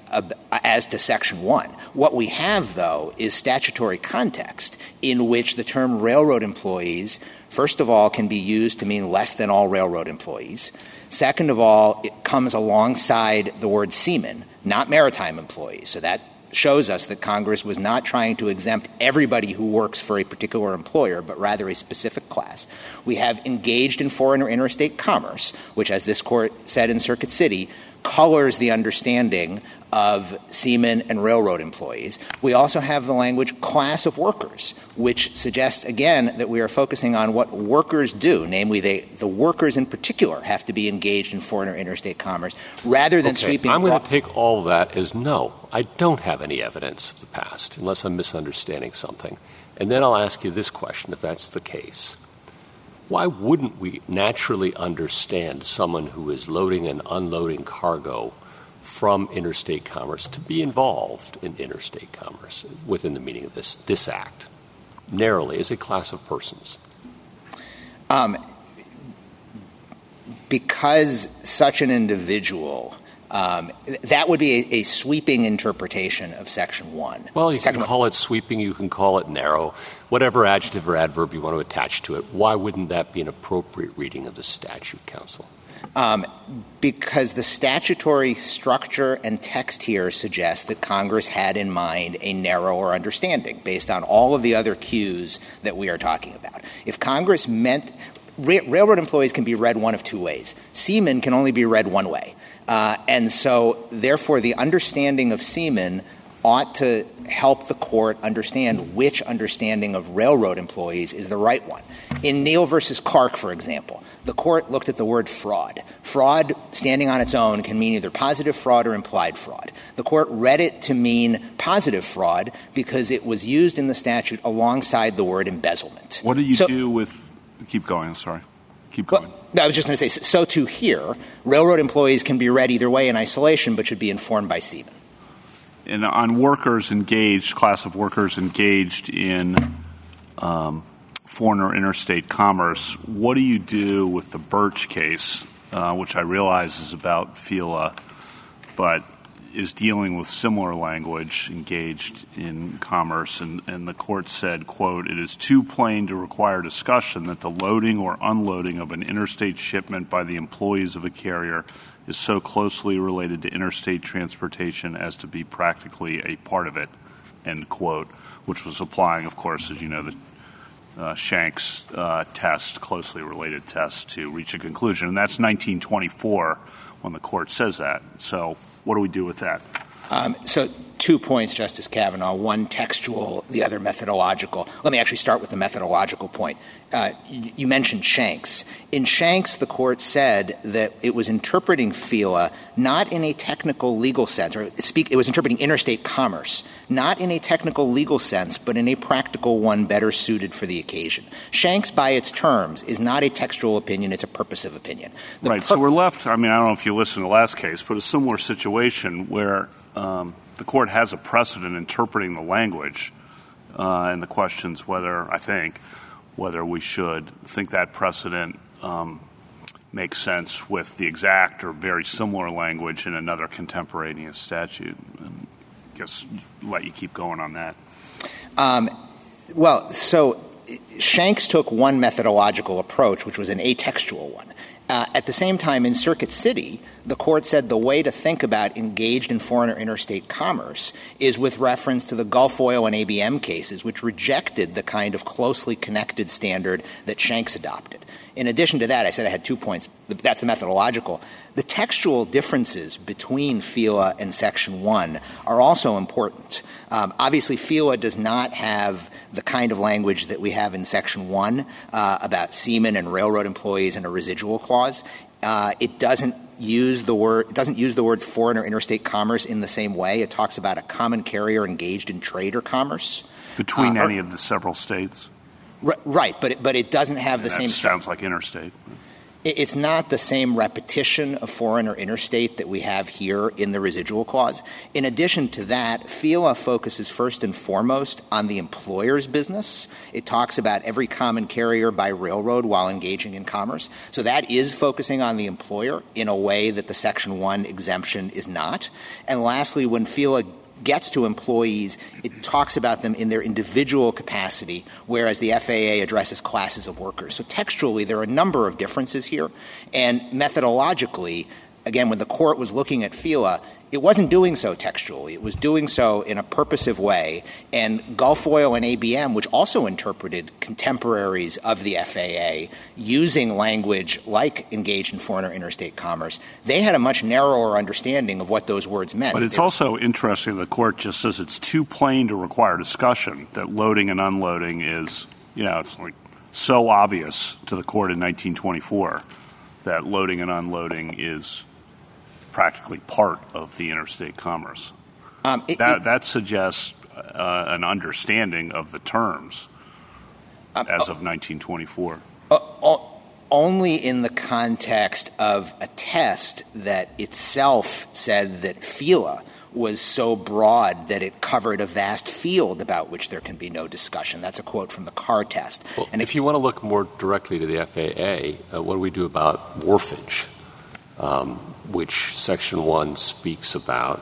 as 0.51 0.85
to 0.87 0.99
Section 0.99 1.41
1. 1.41 1.69
What 1.93 2.13
we 2.13 2.27
have, 2.27 2.75
though, 2.75 3.13
is 3.17 3.33
statutory 3.33 3.97
context 3.97 4.77
in 5.01 5.27
which 5.27 5.55
the 5.55 5.63
term 5.63 5.99
railroad 6.01 6.43
employees, 6.43 7.19
first 7.49 7.79
of 7.79 7.89
all, 7.89 8.09
can 8.09 8.27
be 8.27 8.37
used 8.37 8.79
to 8.79 8.85
mean 8.85 9.11
less 9.11 9.35
than 9.35 9.49
all 9.49 9.67
railroad 9.67 10.07
employees. 10.07 10.71
Second 11.09 11.49
of 11.49 11.59
all, 11.59 12.01
it 12.03 12.23
comes 12.23 12.53
alongside 12.53 13.53
the 13.59 13.67
word 13.67 13.93
seaman, 13.93 14.45
not 14.63 14.89
maritime 14.89 15.39
employees. 15.39 15.89
So 15.89 15.99
that 15.99 16.21
shows 16.53 16.89
us 16.89 17.05
that 17.05 17.21
Congress 17.21 17.63
was 17.63 17.79
not 17.79 18.05
trying 18.05 18.35
to 18.37 18.49
exempt 18.49 18.89
everybody 18.99 19.53
who 19.53 19.65
works 19.65 19.99
for 19.99 20.19
a 20.19 20.23
particular 20.23 20.73
employer, 20.73 21.21
but 21.21 21.39
rather 21.39 21.69
a 21.69 21.75
specific 21.75 22.27
class. 22.29 22.67
We 23.05 23.15
have 23.15 23.39
engaged 23.45 24.01
in 24.01 24.09
foreign 24.09 24.41
or 24.41 24.49
interstate 24.49 24.97
commerce, 24.97 25.53
which, 25.75 25.91
as 25.91 26.05
this 26.05 26.21
court 26.21 26.51
said 26.69 26.89
in 26.89 26.99
Circuit 26.99 27.31
City, 27.31 27.69
colors 28.03 28.57
the 28.57 28.71
understanding 28.71 29.61
of 29.91 30.37
seamen 30.49 31.01
and 31.09 31.23
railroad 31.23 31.61
employees. 31.61 32.19
We 32.41 32.53
also 32.53 32.79
have 32.79 33.05
the 33.05 33.13
language 33.13 33.59
class 33.61 34.05
of 34.05 34.17
workers, 34.17 34.73
which 34.95 35.35
suggests, 35.35 35.83
again, 35.85 36.37
that 36.37 36.49
we 36.49 36.61
are 36.61 36.67
focusing 36.67 37.15
on 37.15 37.33
what 37.33 37.51
workers 37.51 38.13
do, 38.13 38.47
namely 38.47 38.79
they, 38.79 39.01
the 39.19 39.27
workers 39.27 39.77
in 39.77 39.85
particular 39.85 40.41
have 40.41 40.65
to 40.65 40.73
be 40.73 40.87
engaged 40.87 41.33
in 41.33 41.41
foreign 41.41 41.69
or 41.69 41.75
interstate 41.75 42.17
commerce, 42.17 42.55
rather 42.85 43.21
than 43.21 43.35
sweeping... 43.35 43.71
I'm 43.71 43.81
going 43.81 44.01
to 44.01 44.07
take 44.07 44.35
all 44.35 44.63
that 44.63 44.95
as 44.95 45.13
no. 45.13 45.53
I 45.71 45.83
don't 45.83 46.21
have 46.21 46.41
any 46.41 46.61
evidence 46.61 47.11
of 47.11 47.19
the 47.19 47.25
past, 47.27 47.77
unless 47.77 48.05
I'm 48.05 48.15
misunderstanding 48.15 48.93
something. 48.93 49.37
And 49.77 49.89
then 49.89 50.03
I'll 50.03 50.17
ask 50.17 50.43
you 50.43 50.51
this 50.51 50.69
question, 50.69 51.11
if 51.11 51.21
that's 51.21 51.49
the 51.49 51.59
case. 51.59 52.15
Why 53.09 53.25
wouldn't 53.25 53.77
we 53.77 54.01
naturally 54.07 54.73
understand 54.75 55.63
someone 55.63 56.07
who 56.07 56.29
is 56.29 56.47
loading 56.47 56.87
and 56.87 57.01
unloading 57.09 57.63
cargo 57.63 58.33
from 59.01 59.27
interstate 59.33 59.83
commerce 59.83 60.27
to 60.27 60.39
be 60.39 60.61
involved 60.61 61.35
in 61.41 61.55
interstate 61.57 62.11
commerce 62.11 62.67
within 62.85 63.15
the 63.15 63.19
meaning 63.19 63.43
of 63.43 63.55
this, 63.55 63.77
this 63.87 64.07
act, 64.07 64.45
narrowly, 65.11 65.57
as 65.57 65.71
a 65.71 65.75
class 65.75 66.13
of 66.13 66.23
persons? 66.27 66.77
Um, 68.11 68.37
because 70.49 71.27
such 71.41 71.81
an 71.81 71.89
individual 71.89 72.95
um, 73.31 73.71
that 74.03 74.29
would 74.29 74.39
be 74.39 74.59
a, 74.59 74.75
a, 74.75 74.83
sweeping 74.83 75.45
interpretation 75.45 76.33
of 76.33 76.47
Section 76.47 76.93
1. 76.93 77.31
Well, 77.33 77.51
you 77.51 77.59
Section 77.59 77.81
can 77.81 77.87
call 77.87 78.05
it 78.05 78.13
sweeping, 78.13 78.59
you 78.59 78.75
can 78.75 78.87
call 78.87 79.17
it 79.17 79.27
narrow, 79.27 79.73
whatever 80.09 80.45
adjective 80.45 80.87
or 80.87 80.95
adverb 80.95 81.33
you 81.33 81.41
want 81.41 81.55
to 81.55 81.59
attach 81.59 82.03
to 82.03 82.17
it. 82.17 82.25
Why 82.31 82.53
wouldn't 82.53 82.89
that 82.89 83.13
be 83.13 83.21
an 83.21 83.27
appropriate 83.27 83.93
reading 83.97 84.27
of 84.27 84.35
the 84.35 84.43
statute, 84.43 85.03
counsel? 85.07 85.47
Um, 85.95 86.25
because 86.79 87.33
the 87.33 87.43
statutory 87.43 88.35
structure 88.35 89.19
and 89.23 89.41
text 89.41 89.83
here 89.83 90.09
suggests 90.09 90.65
that 90.65 90.81
Congress 90.81 91.27
had 91.27 91.57
in 91.57 91.69
mind 91.69 92.17
a 92.21 92.33
narrower 92.33 92.93
understanding 92.93 93.61
based 93.63 93.91
on 93.91 94.03
all 94.03 94.33
of 94.35 94.41
the 94.41 94.55
other 94.55 94.75
cues 94.75 95.39
that 95.63 95.77
we 95.77 95.89
are 95.89 95.97
talking 95.97 96.35
about. 96.35 96.63
If 96.85 96.99
Congress 96.99 97.47
meant 97.47 97.91
ra- 98.37 98.59
railroad 98.67 98.99
employees 98.99 99.31
can 99.31 99.43
be 99.43 99.55
read 99.55 99.77
one 99.77 99.95
of 99.95 100.03
two 100.03 100.19
ways. 100.19 100.55
Seamen 100.73 101.21
can 101.21 101.33
only 101.33 101.51
be 101.51 101.65
read 101.65 101.87
one 101.87 102.09
way. 102.09 102.35
Uh, 102.67 102.97
and 103.07 103.31
so, 103.31 103.87
therefore, 103.91 104.39
the 104.39 104.55
understanding 104.55 105.31
of 105.31 105.41
seamen 105.41 106.03
ought 106.43 106.75
to 106.75 107.05
help 107.29 107.67
the 107.67 107.73
court 107.75 108.17
understand 108.23 108.95
which 108.95 109.21
understanding 109.21 109.95
of 109.95 110.09
railroad 110.09 110.57
employees 110.57 111.13
is 111.13 111.29
the 111.29 111.37
right 111.37 111.65
one. 111.67 111.83
In 112.23 112.43
Neal 112.43 112.65
versus 112.65 112.99
Clark, 112.99 113.37
for 113.37 113.51
example, 113.51 114.03
the 114.25 114.33
court 114.33 114.71
looked 114.71 114.89
at 114.89 114.97
the 114.97 115.05
word 115.05 115.29
fraud. 115.29 115.81
Fraud, 116.03 116.53
standing 116.71 117.09
on 117.09 117.21
its 117.21 117.33
own, 117.35 117.63
can 117.63 117.77
mean 117.79 117.93
either 117.93 118.09
positive 118.09 118.55
fraud 118.55 118.87
or 118.87 118.93
implied 118.93 119.37
fraud. 119.37 119.71
The 119.95 120.03
court 120.03 120.27
read 120.29 120.61
it 120.61 120.81
to 120.83 120.93
mean 120.93 121.43
positive 121.57 122.05
fraud 122.05 122.51
because 122.73 123.11
it 123.11 123.25
was 123.25 123.45
used 123.45 123.77
in 123.79 123.87
the 123.87 123.95
statute 123.95 124.39
alongside 124.43 125.15
the 125.15 125.23
word 125.23 125.47
embezzlement. 125.47 126.19
What 126.23 126.37
do 126.37 126.43
you 126.43 126.55
So- 126.55 126.67
do 126.67 126.89
with? 126.89 127.27
Keep 127.67 127.85
going. 127.85 128.09
I'm 128.09 128.15
sorry. 128.15 128.41
Keep 128.91 129.07
going. 129.07 129.23
Well, 129.23 129.33
no, 129.53 129.63
I 129.63 129.65
was 129.67 129.75
just 129.75 129.87
going 129.87 129.97
to 129.97 130.09
say, 130.09 130.21
so 130.21 130.43
too 130.45 130.65
here, 130.65 131.15
railroad 131.45 131.79
employees 131.79 132.23
can 132.23 132.37
be 132.37 132.49
read 132.49 132.71
either 132.71 132.89
way 132.89 133.07
in 133.09 133.15
isolation, 133.15 133.75
but 133.75 133.87
should 133.87 133.99
be 133.99 134.09
informed 134.09 134.49
by 134.49 134.59
seamen. 134.59 134.93
And 135.85 136.05
on 136.05 136.39
workers 136.39 136.91
engaged, 136.91 137.55
class 137.55 137.85
of 137.85 137.95
workers 137.95 138.37
engaged 138.37 139.09
in 139.09 139.55
um, 140.37 140.83
foreign 141.25 141.61
or 141.61 141.75
interstate 141.75 142.29
commerce, 142.29 142.95
what 143.07 143.35
do 143.35 143.41
you 143.41 143.59
do 143.59 144.07
with 144.07 144.31
the 144.31 144.37
Burtch 144.37 144.89
case, 144.89 145.45
uh, 145.73 145.95
which 145.95 146.15
I 146.15 146.21
realize 146.21 146.79
is 146.79 146.93
about 146.93 147.35
FELA, 147.35 147.95
but 148.75 149.03
is 149.53 149.73
dealing 149.73 150.17
with 150.17 150.27
similar 150.27 150.73
language 150.73 151.49
engaged 151.51 152.25
in 152.35 152.77
commerce, 152.79 153.41
and, 153.41 153.61
and 153.67 153.87
the 153.87 153.93
court 153.93 154.29
said, 154.29 154.67
quote, 154.67 155.07
it 155.07 155.19
is 155.19 155.35
too 155.35 155.63
plain 155.63 156.07
to 156.07 156.15
require 156.15 156.61
discussion 156.61 157.25
that 157.25 157.39
the 157.41 157.49
loading 157.49 157.97
or 157.97 158.17
unloading 158.21 158.79
of 158.79 158.91
an 158.91 159.03
interstate 159.03 159.57
shipment 159.57 160.09
by 160.09 160.23
the 160.23 160.35
employees 160.35 160.95
of 160.95 161.05
a 161.05 161.09
carrier 161.09 161.65
is 162.07 162.17
so 162.17 162.39
closely 162.39 162.97
related 162.97 163.41
to 163.41 163.49
interstate 163.49 164.01
transportation 164.01 164.95
as 164.95 165.15
to 165.17 165.27
be 165.27 165.43
practically 165.43 166.19
a 166.21 166.35
part 166.37 166.67
of 166.67 166.77
it, 166.77 166.89
end 167.45 167.69
quote, 167.69 168.07
which 168.45 168.65
was 168.65 168.81
applying, 168.81 169.25
of 169.25 169.35
course, 169.35 169.69
as 169.71 169.81
you 169.81 169.89
know, 169.89 170.01
the 170.01 170.15
uh, 170.97 171.15
Shanks 171.15 171.89
uh, 171.93 172.25
test, 172.33 172.81
closely 172.81 173.21
related 173.21 173.65
test, 173.65 174.09
to 174.09 174.29
reach 174.31 174.53
a 174.53 174.59
conclusion. 174.59 175.07
And 175.07 175.17
that's 175.17 175.39
1924 175.39 176.55
when 177.01 177.13
the 177.13 177.19
court 177.19 177.49
says 177.49 177.77
that. 177.77 178.01
So 178.17 178.57
what 178.83 178.95
do 178.95 179.01
we 179.01 179.07
do 179.07 179.25
with 179.25 179.37
that? 179.39 179.61
Um, 180.11 180.35
so 180.45 180.69
two 181.01 181.17
points, 181.17 181.55
Justice 181.55 181.87
Kavanaugh, 181.87 182.35
one 182.35 182.67
textual, 182.67 183.43
the 183.49 183.63
other 183.63 183.79
methodological. 183.79 184.69
Let 184.83 184.91
me 184.91 184.99
actually 184.99 185.17
start 185.17 185.41
with 185.41 185.49
the 185.49 185.55
methodological 185.55 186.27
point. 186.27 186.59
Uh, 186.93 187.13
you, 187.27 187.67
mentioned 187.67 188.03
Shanks. 188.03 188.65
In 188.91 189.05
Shanks, 189.05 189.57
the 189.57 189.65
court 189.65 190.01
said 190.01 190.59
that 190.65 190.93
it 191.01 191.15
was 191.15 191.29
interpreting 191.29 191.91
FELA 191.91 192.51
not 192.75 193.11
in 193.13 193.23
a 193.23 193.31
technical 193.33 193.97
legal 193.97 194.27
sense, 194.27 194.57
or 194.57 194.69
speak, 194.79 195.09
it 195.09 195.15
was 195.15 195.27
interpreting 195.27 195.57
interstate 195.57 196.03
commerce, 196.03 196.63
not 196.89 197.19
in 197.19 197.31
a 197.31 197.39
technical 197.39 197.89
legal 197.89 198.19
sense, 198.19 198.57
but 198.57 198.75
in 198.75 198.89
a 198.89 198.95
practical 198.95 199.59
one 199.59 199.85
better 199.85 200.11
suited 200.11 200.53
for 200.53 200.65
the 200.65 200.79
occasion. 200.79 201.25
Shanks, 201.49 201.89
by 201.89 202.09
its 202.11 202.29
terms, 202.29 202.83
is 202.83 202.99
not 202.99 203.23
a 203.23 203.29
textual 203.29 203.77
opinion, 203.77 204.11
it's 204.11 204.23
a 204.23 204.27
purposive 204.27 204.75
opinion. 204.75 205.13
Right, 205.41 205.63
so 205.65 205.79
we're 205.79 205.89
left, 205.89 206.27
I 206.27 206.35
mean, 206.35 206.51
I 206.51 206.57
don't 206.57 206.67
know 206.67 206.73
if 206.73 206.85
you 206.85 206.93
listened 206.93 207.23
to 207.23 207.27
the 207.27 207.33
last 207.33 207.55
case, 207.55 207.81
but 207.81 207.95
a 207.95 208.01
similar 208.01 208.37
situation 208.37 209.29
where 209.29 209.69
the 209.95 210.63
court 210.65 210.89
has 210.89 211.13
a 211.13 211.17
precedent 211.17 211.75
interpreting 211.75 212.33
the 212.33 212.41
language, 212.41 213.13
uh, 213.77 214.09
and 214.11 214.21
the 214.21 214.27
questions 214.27 214.87
whether, 214.87 215.31
I 215.31 215.37
think, 215.37 215.79
whether 216.35 216.63
we 216.63 216.79
should 216.79 217.29
think 217.43 217.71
that 217.71 217.93
precedent 217.93 218.59
um, 218.81 219.19
makes 219.93 220.19
sense 220.19 220.69
with 220.69 220.97
the 220.97 221.05
exact 221.05 221.63
or 221.63 221.71
very 221.71 222.03
similar 222.03 222.49
language 222.49 223.05
in 223.05 223.13
another 223.13 223.47
contemporaneous 223.47 224.37
statute. 224.37 224.95
I 225.19 225.27
guess 225.97 226.25
let 226.63 226.83
you 226.83 226.91
keep 226.91 227.13
going 227.13 227.39
on 227.39 227.53
that. 227.53 227.75
Um, 228.57 228.89
well, 229.53 229.91
so 229.91 230.43
Shanks 230.99 231.47
took 231.47 231.71
one 231.71 231.99
methodological 231.99 232.79
approach, 232.79 233.25
which 233.25 233.37
was 233.37 233.49
an 233.49 233.59
atextual 233.59 234.33
one. 234.33 234.50
Uh, 234.91 235.05
at 235.13 235.25
the 235.25 235.31
same 235.31 235.57
time, 235.57 235.85
in 235.85 235.95
Circuit 235.95 236.33
City, 236.33 236.81
the 237.05 237.15
court 237.15 237.45
said 237.45 237.69
the 237.69 237.77
way 237.77 238.03
to 238.03 238.11
think 238.11 238.43
about 238.43 238.75
engaged 238.75 239.31
in 239.31 239.39
foreign 239.39 239.69
or 239.69 239.77
interstate 239.77 240.27
commerce 240.27 240.91
is 241.17 241.39
with 241.39 241.57
reference 241.59 242.03
to 242.03 242.15
the 242.15 242.25
Gulf 242.25 242.59
oil 242.59 242.85
and 242.85 242.93
ABM 242.93 243.41
cases, 243.41 243.85
which 243.85 244.03
rejected 244.03 244.75
the 244.75 244.83
kind 244.83 245.15
of 245.15 245.23
closely 245.23 245.77
connected 245.77 246.29
standard 246.29 246.83
that 247.05 247.21
Shanks 247.21 247.55
adopted. 247.55 248.05
In 248.35 248.47
addition 248.47 248.79
to 248.79 248.87
that, 248.87 249.05
I 249.05 249.11
said 249.11 249.25
I 249.25 249.29
had 249.29 249.45
two 249.45 249.55
points. 249.55 249.87
That's 250.09 250.41
the 250.41 250.47
methodological. 250.47 251.21
The 251.55 251.63
textual 251.63 252.25
differences 252.25 252.97
between 252.97 253.61
FELA 253.61 254.15
and 254.19 254.33
Section 254.33 254.81
1 254.81 255.21
are 255.47 255.61
also 255.61 255.97
important. 255.97 256.63
Um, 256.89 257.13
obviously, 257.17 257.55
FELA 257.55 257.97
does 257.97 258.17
not 258.17 258.51
have 258.53 259.09
the 259.33 259.41
kind 259.41 259.71
of 259.71 259.79
language 259.79 260.27
that 260.27 260.41
we 260.41 260.51
have 260.51 260.73
in 260.73 260.85
Section 260.85 261.29
1 261.29 261.65
uh, 261.93 262.17
about 262.21 262.53
seamen 262.53 262.95
and 262.95 263.11
railroad 263.11 263.45
employees 263.45 263.95
and 263.95 264.05
a 264.05 264.09
residual 264.09 264.59
clause. 264.59 265.03
Uh, 265.41 265.73
it 265.79 265.99
doesn't 265.99 266.35
use 266.59 267.05
the 267.05 267.15
word 267.15 267.49
it 267.49 267.55
doesn't 267.55 267.79
use 267.79 267.95
the 267.95 268.03
word 268.03 268.21
foreign 268.21 268.55
or 268.55 268.63
interstate 268.63 269.03
commerce 269.03 269.45
in 269.45 269.61
the 269.61 269.67
same 269.67 269.95
way. 269.95 270.21
It 270.21 270.29
talks 270.29 270.57
about 270.57 270.77
a 270.77 270.83
common 270.83 271.23
carrier 271.23 271.65
engaged 271.65 272.09
in 272.09 272.19
trade 272.19 272.55
or 272.55 272.61
commerce 272.61 273.23
between 273.57 273.97
uh, 273.97 274.03
any 274.03 274.19
of 274.19 274.31
the 274.31 274.37
several 274.37 274.73
states. 274.73 275.29
Right, 275.81 276.39
but 276.39 276.51
it, 276.51 276.63
but 276.63 276.75
it 276.75 276.91
doesn't 276.91 277.17
have 277.17 277.41
the 277.41 277.49
that 277.49 277.57
same. 277.57 277.67
Sounds 277.67 278.05
like 278.07 278.21
interstate. 278.21 278.71
It's 279.43 279.75
not 279.75 280.11
the 280.11 280.19
same 280.19 280.55
repetition 280.55 281.35
of 281.35 281.49
foreign 281.49 281.87
or 281.87 281.95
interstate 281.95 282.57
that 282.57 282.69
we 282.69 282.81
have 282.81 283.09
here 283.09 283.49
in 283.49 283.71
the 283.71 283.79
residual 283.79 284.23
clause. 284.23 284.61
In 284.93 285.03
addition 285.03 285.49
to 285.49 285.65
that, 285.65 286.05
FELA 286.05 286.55
focuses 286.55 287.09
first 287.09 287.43
and 287.43 287.55
foremost 287.55 288.21
on 288.31 288.45
the 288.45 288.59
employer's 288.59 289.25
business. 289.25 289.87
It 290.13 290.27
talks 290.27 290.59
about 290.59 290.83
every 290.83 291.07
common 291.07 291.47
carrier 291.47 291.89
by 291.89 292.09
railroad 292.09 292.65
while 292.65 292.87
engaging 292.87 293.33
in 293.33 293.43
commerce. 293.43 293.89
So 294.11 294.21
that 294.21 294.51
is 294.51 294.71
focusing 294.71 295.23
on 295.23 295.37
the 295.37 295.47
employer 295.47 296.03
in 296.13 296.27
a 296.27 296.35
way 296.35 296.69
that 296.69 296.85
the 296.87 296.93
Section 296.93 297.39
1 297.39 297.65
exemption 297.65 298.29
is 298.29 298.47
not. 298.47 298.91
And 299.27 299.41
lastly, 299.41 299.87
when 299.87 300.05
FELA 300.05 300.45
gets 300.83 301.09
to 301.11 301.25
employees, 301.25 301.97
it 302.23 302.43
talks 302.43 302.77
about 302.77 303.01
them 303.01 303.15
in 303.15 303.29
their 303.29 303.41
individual 303.41 304.11
capacity, 304.11 304.85
whereas 305.07 305.39
the 305.39 305.51
FAA 305.51 306.03
addresses 306.03 306.41
classes 306.41 306.87
of 306.87 306.99
workers. 306.99 307.35
So 307.35 307.43
textually, 307.47 308.03
there 308.03 308.17
are 308.19 308.23
a 308.23 308.27
number 308.27 308.67
of 308.67 308.77
differences 308.77 309.25
here. 309.25 309.49
And 309.93 310.21
methodologically, 310.31 311.47
again, 311.85 312.09
when 312.09 312.19
the 312.19 312.25
court 312.25 312.57
was 312.57 312.71
looking 312.71 313.03
at 313.03 313.11
FELA, 313.11 313.61
it 313.91 314.01
wasn't 314.01 314.29
doing 314.29 314.55
so 314.55 314.73
textually. 314.73 315.33
It 315.33 315.41
was 315.41 315.53
doing 315.53 315.87
so 315.89 316.21
in 316.21 316.37
a 316.37 316.43
purposive 316.43 316.97
way. 316.97 317.43
And 317.73 318.15
Gulf 318.15 318.47
Oil 318.47 318.73
and 318.73 318.85
ABM, 318.85 319.33
which 319.33 319.47
also 319.47 319.85
interpreted 319.85 320.51
contemporaries 320.61 321.57
of 321.57 321.83
the 321.83 321.95
FAA 321.95 322.73
using 322.95 323.57
language 323.57 324.21
like 324.25 324.71
engaged 324.71 325.13
in 325.13 325.19
foreign 325.19 325.43
or 325.43 325.51
interstate 325.51 325.97
commerce, 325.97 326.39
they 326.65 326.81
had 326.81 326.95
a 326.95 326.99
much 326.99 327.21
narrower 327.21 327.77
understanding 327.77 328.39
of 328.39 328.49
what 328.49 328.65
those 328.67 328.87
words 328.87 329.13
meant. 329.13 329.33
But 329.33 329.43
it's 329.43 329.59
also 329.59 329.97
interesting 329.97 330.57
the 330.57 330.65
court 330.65 330.97
just 330.97 331.19
says 331.19 331.41
it's 331.41 331.59
too 331.59 331.83
plain 331.83 332.29
to 332.29 332.35
require 332.35 332.77
discussion, 332.77 333.47
that 333.53 333.69
loading 333.69 334.09
and 334.09 334.21
unloading 334.21 334.81
is, 334.81 335.27
you 335.53 335.63
know, 335.63 335.79
it's 335.79 335.99
like 335.99 336.13
so 336.51 336.87
obvious 336.87 337.55
to 337.65 337.75
the 337.75 337.83
court 337.83 338.11
in 338.11 338.19
1924 338.19 339.21
that 339.83 340.05
loading 340.05 340.39
and 340.41 340.51
unloading 340.51 341.15
is 341.17 341.63
practically 342.51 342.99
part 342.99 343.39
of 343.53 343.77
the 343.77 343.91
interstate 343.91 344.37
commerce. 344.37 344.93
Um, 345.43 345.63
it, 345.67 345.77
that, 345.79 345.97
it, 345.97 346.03
that, 346.03 346.25
suggests 346.25 346.93
uh, 347.15 347.65
an 347.67 347.83
understanding 347.83 348.71
of 348.71 348.91
the 348.91 348.99
terms 348.99 349.67
um, 350.75 350.87
as 350.87 351.09
of 351.09 351.23
1924. 351.23 352.21
Uh, 352.49 352.55
uh, 352.55 352.97
only 353.49 353.95
in 353.95 354.21
the 354.21 354.29
context 354.29 355.29
of 355.37 355.73
a 355.81 355.87
test 355.87 356.63
that 356.73 357.09
itself 357.17 358.07
said 358.13 358.61
that 358.61 358.81
FELA 358.81 359.41
was 359.73 360.01
so 360.01 360.35
broad 360.35 361.07
that 361.07 361.21
it 361.23 361.39
covered 361.41 361.79
a 361.79 361.85
vast 361.85 362.27
field 362.27 362.81
about 362.81 363.09
which 363.09 363.29
there 363.29 363.39
can 363.39 363.55
be 363.55 363.69
no 363.69 363.87
discussion. 363.87 364.41
That's 364.41 364.59
a 364.59 364.63
quote 364.63 364.91
from 364.91 365.05
the 365.05 365.11
Carr 365.11 365.45
test. 365.45 365.83
Well, 365.97 366.09
and 366.11 366.21
if, 366.21 366.29
if, 366.29 366.35
you 366.35 366.43
want 366.43 366.55
to 366.55 366.59
look 366.59 366.83
more 366.83 367.07
directly 367.19 367.59
to 367.59 367.65
the 367.65 367.85
FAA, 367.85 368.75
uh, 368.75 368.83
what 368.83 368.95
do 368.95 368.99
we 368.99 369.09
do 369.09 369.25
about 369.25 369.79
wharfage? 369.79 370.45
Um, 371.19 371.70
which 371.89 372.37
Section 372.37 372.83
1 372.83 373.15
speaks 373.15 373.75
about 373.75 374.21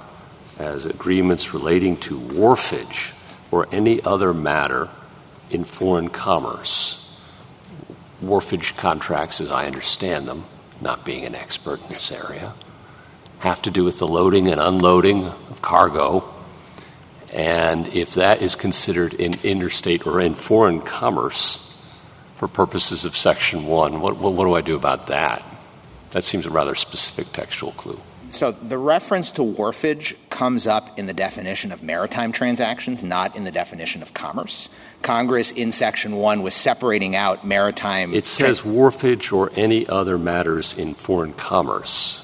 as 0.60 0.86
agreements 0.86 1.54
relating 1.54 1.98
to 1.98 2.19
wharfage 2.19 3.12
or 3.52 3.67
any 3.72 4.02
other 4.04 4.34
matter 4.34 4.89
in 5.50 5.63
foreign 5.63 6.10
commerce. 6.10 7.06
Wharfage 8.24 8.76
contracts, 8.78 9.39
as 9.41 9.50
I 9.50 9.65
understand 9.65 10.28
them, 10.28 10.45
not 10.82 11.06
being 11.06 11.26
an 11.26 11.36
expert 11.36 11.82
in 11.84 11.89
this 11.89 12.12
area, 12.12 12.54
have 13.39 13.62
to 13.62 13.72
do 13.72 13.84
with 13.84 14.00
the 14.00 14.08
loading 14.08 14.50
and 14.50 14.60
unloading 14.60 15.26
of 15.26 15.62
cargo. 15.62 16.30
And 17.32 17.93
if 17.95 18.15
that 18.15 18.41
is 18.41 18.56
considered 18.56 19.13
in 19.13 19.34
interstate 19.43 20.06
or 20.06 20.19
in 20.19 20.36
foreign 20.36 20.82
commerce 20.82 21.65
for 22.36 22.48
purposes 22.48 23.06
of 23.06 23.15
Section 23.15 23.65
1, 23.65 24.02
what, 24.02 24.17
what, 24.17 24.34
what 24.34 24.45
do 24.45 24.54
I 24.54 24.62
do 24.62 24.76
about 24.76 25.08
that? 25.08 25.43
That 26.12 26.24
seems 26.24 26.45
a 26.45 26.50
rather 26.50 26.76
specific 26.76 27.32
textual 27.34 27.72
clue. 27.74 28.00
So 28.30 28.52
the 28.52 28.78
reference 28.78 29.32
to 29.32 29.41
wharfage 29.41 30.15
comes 30.30 30.67
up 30.67 31.00
in 31.00 31.08
the 31.08 31.13
definition 31.13 31.72
of 31.72 31.82
maritime 31.82 32.32
transactions, 32.32 33.04
not 33.04 33.36
in 33.36 33.43
the 33.43 33.52
definition 33.52 34.02
of 34.04 34.13
commerce. 34.13 34.69
Congress 35.02 35.52
in 35.52 35.72
Section 35.72 36.17
1 36.17 36.43
was 36.43 36.54
separating 36.54 37.15
out 37.15 37.45
maritime. 37.45 38.13
It 38.13 38.26
says 38.26 38.62
wharfage 38.62 39.34
or 39.34 39.52
any 39.56 39.88
other 39.88 40.17
matters 40.17 40.74
in 40.78 40.93
foreign 40.93 41.34
commerce. 41.34 42.22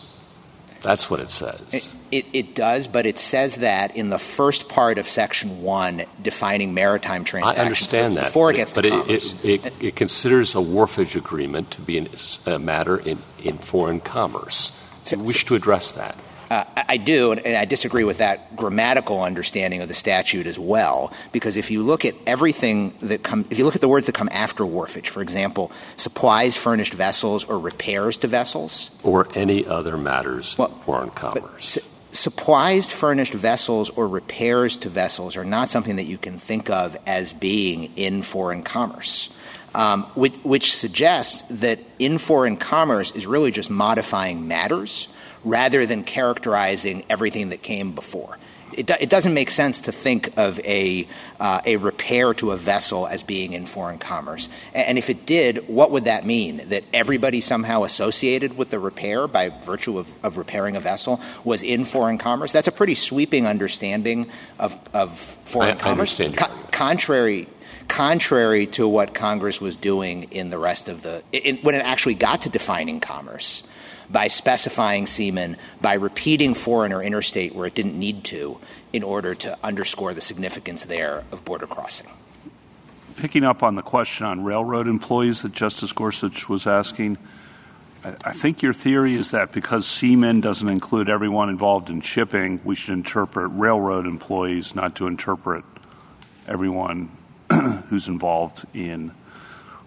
That's 0.85 1.09
what 1.09 1.19
it 1.19 1.31
says. 1.31 1.59
It, 1.71 1.93
it, 2.11 2.25
it, 2.31 2.55
does, 2.55 2.87
but 2.87 3.07
it 3.07 3.17
says 3.17 3.55
that 3.55 3.95
in 3.95 4.11
the 4.11 4.19
first 4.19 4.69
part 4.69 4.99
of 4.99 5.09
Section 5.09 5.63
1 5.63 6.05
defining 6.21 6.75
maritime 6.75 7.23
transactions. 7.23 7.59
I 7.59 7.63
understand 7.63 8.17
that. 8.17 8.25
Before 8.25 8.51
it 8.51 8.57
gets 8.57 8.73
but 8.73 8.83
to 8.83 8.89
commerce. 8.91 9.33
It, 9.43 9.73
it, 9.79 9.95
considers 9.95 10.53
a 10.53 10.59
wharfage 10.59 11.15
agreement 11.15 11.71
to 11.71 11.81
be 11.81 12.07
a 12.45 12.59
matter 12.59 12.97
in, 12.97 13.17
in 13.43 13.57
foreign 13.57 13.99
commerce. 13.99 14.71
Do 15.05 15.17
you 15.17 15.23
wish 15.23 15.43
to 15.45 15.55
address 15.55 15.91
that? 15.93 16.15
Uh, 16.49 16.63
I 16.75 16.97
do, 16.97 17.31
and 17.31 17.57
I 17.57 17.65
disagree 17.65 18.03
with 18.03 18.19
that 18.19 18.55
grammatical 18.55 19.21
understanding 19.21 19.81
of 19.81 19.87
the 19.87 19.93
statute 19.93 20.45
as 20.45 20.59
well, 20.59 21.11
because 21.31 21.55
if 21.55 21.71
you 21.71 21.81
look 21.81 22.05
at 22.05 22.13
everything 22.27 22.93
that 23.01 23.23
come, 23.23 23.45
if 23.49 23.57
you 23.57 23.65
look 23.65 23.75
at 23.75 23.81
the 23.81 23.87
words 23.87 24.05
that 24.05 24.13
come 24.13 24.29
after 24.31 24.63
wharfage, 24.63 25.07
for 25.07 25.21
example, 25.21 25.71
supplies, 25.95 26.55
furnished 26.55 26.93
vessels, 26.93 27.43
or 27.45 27.57
repairs 27.57 28.17
to 28.17 28.27
vessels, 28.27 28.91
or 29.03 29.27
any 29.33 29.65
other 29.65 29.97
matters 29.97 30.55
well, 30.57 30.69
foreign 30.85 31.09
commerce. 31.09 31.79
supplies 32.11 32.87
furnished 32.87 33.33
vessels 33.33 33.89
or 33.89 34.07
repairs 34.07 34.77
to 34.77 34.89
vessels 34.89 35.35
are 35.37 35.45
not 35.45 35.69
something 35.69 35.95
that 35.95 36.05
you 36.05 36.17
can 36.17 36.37
think 36.37 36.69
of 36.69 36.95
as 37.07 37.33
being 37.33 37.91
in 37.95 38.21
foreign 38.21 38.61
commerce, 38.61 39.29
um, 39.73 40.03
which, 40.13 40.33
which 40.43 40.75
suggests 40.75 41.43
that 41.49 41.79
in 41.97 42.17
foreign 42.17 42.55
commerce 42.55 43.11
is 43.11 43.25
really 43.25 43.51
just 43.51 43.69
modifying 43.69 44.47
matters 44.47 45.07
rather 45.45 45.85
than 45.85 46.03
characterizing 46.03 47.05
everything 47.09 47.49
that 47.49 47.61
came 47.61 47.93
before 47.93 48.37
it, 48.77 48.87
do, 48.87 48.93
it 48.99 49.09
doesn't 49.09 49.33
make 49.33 49.51
sense 49.51 49.81
to 49.81 49.91
think 49.91 50.37
of 50.37 50.59
a, 50.59 51.07
uh, 51.39 51.61
a 51.65 51.77
repair 51.77 52.33
to 52.35 52.51
a 52.51 52.57
vessel 52.57 53.07
as 53.07 53.23
being 53.23 53.53
in 53.53 53.65
foreign 53.65 53.97
commerce. 53.97 54.49
And, 54.73 54.97
if 54.97 55.09
it 55.09 55.25
did, 55.25 55.67
what 55.67 55.91
would 55.91 56.05
that 56.05 56.25
mean? 56.25 56.63
That 56.69 56.83
everybody 56.93 57.41
somehow 57.41 57.83
associated 57.83 58.57
with 58.57 58.69
the 58.69 58.79
repair 58.79 59.27
by 59.27 59.49
virtue 59.49 59.97
of, 59.97 60.07
of 60.23 60.37
repairing 60.37 60.75
a 60.75 60.79
vessel 60.79 61.21
was 61.43 61.63
in 61.63 61.85
foreign 61.85 62.17
commerce? 62.17 62.51
That's 62.51 62.67
a 62.67 62.71
pretty 62.71 62.95
sweeping 62.95 63.45
understanding 63.45 64.29
of, 64.59 64.79
of 64.93 65.17
foreign 65.45 65.77
I, 65.77 65.81
commerce. 65.81 66.19
I 66.19 66.31
Co- 66.31 66.51
contrary 66.71 67.47
contrary 67.87 68.65
to 68.65 68.87
what 68.87 69.13
Congress 69.13 69.61
was 69.61 69.75
doing 69.75 70.23
in 70.31 70.49
the 70.49 70.57
rest 70.57 70.89
of 70.89 71.03
the 71.03 71.21
in, 71.31 71.57
when 71.57 71.75
it 71.75 71.85
actually 71.85 72.15
got 72.15 72.41
to 72.41 72.49
defining 72.49 72.99
commerce 72.99 73.61
by 74.09 74.27
specifying 74.27 75.07
seamen, 75.07 75.57
by 75.81 75.95
repeating 75.95 76.53
foreign 76.53 76.93
or 76.93 77.01
interstate 77.01 77.55
where 77.55 77.65
it 77.65 77.75
didn't 77.75 77.97
need 77.97 78.23
to, 78.25 78.59
in 78.93 79.03
order 79.03 79.35
to 79.35 79.57
underscore 79.63 80.13
the 80.13 80.21
significance 80.21 80.85
there 80.85 81.23
of 81.31 81.43
border 81.45 81.67
crossing. 81.67 82.07
Picking 83.17 83.43
up 83.43 83.63
on 83.63 83.75
the 83.75 83.81
question 83.81 84.25
on 84.25 84.43
railroad 84.43 84.87
employees 84.87 85.41
that 85.41 85.53
Justice 85.53 85.93
Gorsuch 85.93 86.49
was 86.49 86.67
asking, 86.67 87.17
I 88.03 88.33
think 88.33 88.61
your 88.61 88.73
theory 88.73 89.15
is 89.15 89.31
that 89.31 89.51
because 89.51 89.87
seamen 89.87 90.39
doesn't 90.39 90.69
include 90.69 91.09
everyone 91.09 91.49
involved 91.49 91.89
in 91.89 92.01
shipping, 92.01 92.59
we 92.63 92.75
should 92.75 92.93
interpret 92.93 93.49
railroad 93.51 94.05
employees 94.05 94.75
not 94.75 94.95
to 94.97 95.07
interpret 95.07 95.63
everyone 96.47 97.09
who's 97.89 98.07
involved 98.07 98.65
in 98.75 99.11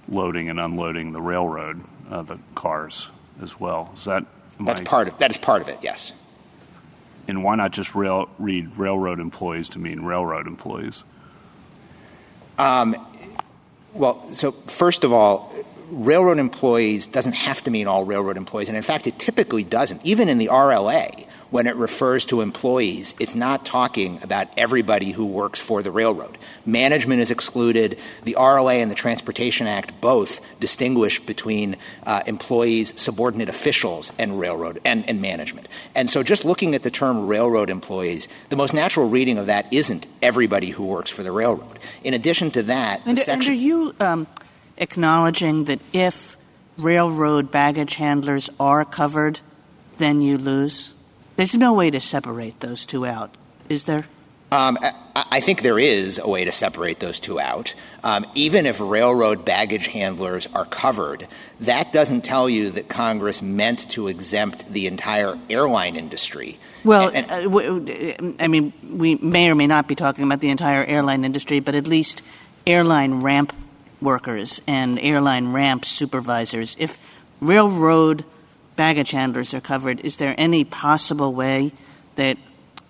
loading 0.08 0.48
and 0.48 0.58
unloading 0.58 1.12
the 1.12 1.20
railroad, 1.20 1.84
uh, 2.10 2.22
the 2.22 2.38
cars 2.54 3.08
as 3.42 3.58
well. 3.58 3.90
Is 3.94 4.04
that 4.04 4.24
that's 4.60 4.80
part 4.82 5.08
of 5.08 5.18
that 5.18 5.30
is 5.30 5.36
part 5.36 5.62
of 5.62 5.68
it? 5.68 5.78
Yes. 5.82 6.12
And 7.26 7.44
why 7.44 7.56
not 7.56 7.72
just 7.72 7.94
rail, 7.94 8.28
read 8.38 8.76
railroad 8.78 9.20
employees 9.20 9.68
to 9.70 9.78
mean 9.78 10.00
railroad 10.00 10.46
employees? 10.46 11.04
Um, 12.58 12.96
well, 13.92 14.26
so 14.32 14.52
first 14.66 15.04
of 15.04 15.12
all, 15.12 15.54
railroad 15.90 16.38
employees 16.38 17.06
doesn't 17.06 17.34
have 17.34 17.62
to 17.64 17.70
mean 17.70 17.86
all 17.86 18.04
railroad 18.04 18.38
employees, 18.38 18.68
and 18.68 18.76
in 18.76 18.82
fact, 18.82 19.06
it 19.06 19.18
typically 19.18 19.62
doesn't. 19.62 20.04
Even 20.04 20.30
in 20.30 20.38
the 20.38 20.46
RLA, 20.46 21.26
when 21.50 21.66
it 21.66 21.76
refers 21.76 22.26
to 22.26 22.40
employees, 22.40 23.14
it's 23.18 23.34
not 23.34 23.64
talking 23.64 24.22
about 24.22 24.48
everybody 24.56 25.12
who 25.12 25.24
works 25.24 25.58
for 25.58 25.82
the 25.82 25.90
railroad. 25.90 26.36
Management 26.66 27.20
is 27.20 27.30
excluded. 27.30 27.98
The 28.24 28.36
RLA 28.38 28.82
and 28.82 28.90
the 28.90 28.94
Transportation 28.94 29.66
Act 29.66 29.98
both 30.00 30.40
distinguish 30.60 31.20
between 31.20 31.76
uh, 32.04 32.22
employees, 32.26 32.92
subordinate 33.00 33.48
officials, 33.48 34.12
and 34.18 34.38
railroad 34.38 34.80
and, 34.84 35.08
and 35.08 35.22
management. 35.22 35.68
And 35.94 36.10
so 36.10 36.22
just 36.22 36.44
looking 36.44 36.74
at 36.74 36.82
the 36.82 36.90
term 36.90 37.26
railroad 37.26 37.70
employees, 37.70 38.28
the 38.50 38.56
most 38.56 38.74
natural 38.74 39.08
reading 39.08 39.38
of 39.38 39.46
that 39.46 39.72
isn't 39.72 40.06
everybody 40.20 40.70
who 40.70 40.84
works 40.84 41.10
for 41.10 41.22
the 41.22 41.32
railroad. 41.32 41.78
In 42.04 42.12
addition 42.12 42.50
to 42.52 42.62
that, 42.64 43.00
and, 43.06 43.18
section- 43.18 43.32
and 43.32 43.48
are 43.48 43.52
you 43.52 43.94
um, 44.00 44.26
acknowledging 44.76 45.64
that 45.64 45.80
if 45.94 46.36
railroad 46.76 47.50
baggage 47.50 47.94
handlers 47.94 48.50
are 48.60 48.84
covered, 48.84 49.40
then 49.96 50.20
you 50.20 50.36
lose? 50.36 50.94
There's 51.38 51.54
no 51.54 51.72
way 51.72 51.88
to 51.92 52.00
separate 52.00 52.58
those 52.58 52.84
two 52.84 53.06
out, 53.06 53.32
is 53.68 53.84
there? 53.84 54.06
Um, 54.50 54.76
I 55.14 55.40
think 55.40 55.62
there 55.62 55.78
is 55.78 56.18
a 56.18 56.28
way 56.28 56.44
to 56.44 56.50
separate 56.50 56.98
those 56.98 57.20
two 57.20 57.38
out. 57.38 57.74
Um, 58.02 58.26
even 58.34 58.66
if 58.66 58.80
railroad 58.80 59.44
baggage 59.44 59.86
handlers 59.86 60.48
are 60.52 60.64
covered, 60.64 61.28
that 61.60 61.92
doesn't 61.92 62.22
tell 62.22 62.50
you 62.50 62.70
that 62.70 62.88
Congress 62.88 63.40
meant 63.40 63.88
to 63.90 64.08
exempt 64.08 64.72
the 64.72 64.88
entire 64.88 65.38
airline 65.48 65.94
industry. 65.94 66.58
Well, 66.82 67.12
and, 67.14 67.30
uh, 67.30 67.42
w- 67.42 68.34
I 68.40 68.48
mean, 68.48 68.72
we 68.90 69.14
may 69.14 69.48
or 69.48 69.54
may 69.54 69.68
not 69.68 69.86
be 69.86 69.94
talking 69.94 70.24
about 70.24 70.40
the 70.40 70.50
entire 70.50 70.84
airline 70.84 71.24
industry, 71.24 71.60
but 71.60 71.76
at 71.76 71.86
least 71.86 72.22
airline 72.66 73.20
ramp 73.20 73.52
workers 74.00 74.60
and 74.66 74.98
airline 74.98 75.52
ramp 75.52 75.84
supervisors. 75.84 76.76
If 76.80 76.98
railroad 77.40 78.24
baggage 78.78 79.10
handlers 79.10 79.52
are 79.52 79.60
covered, 79.60 80.00
is 80.00 80.16
there 80.16 80.34
any 80.38 80.64
possible 80.64 81.34
way 81.34 81.72
that 82.14 82.38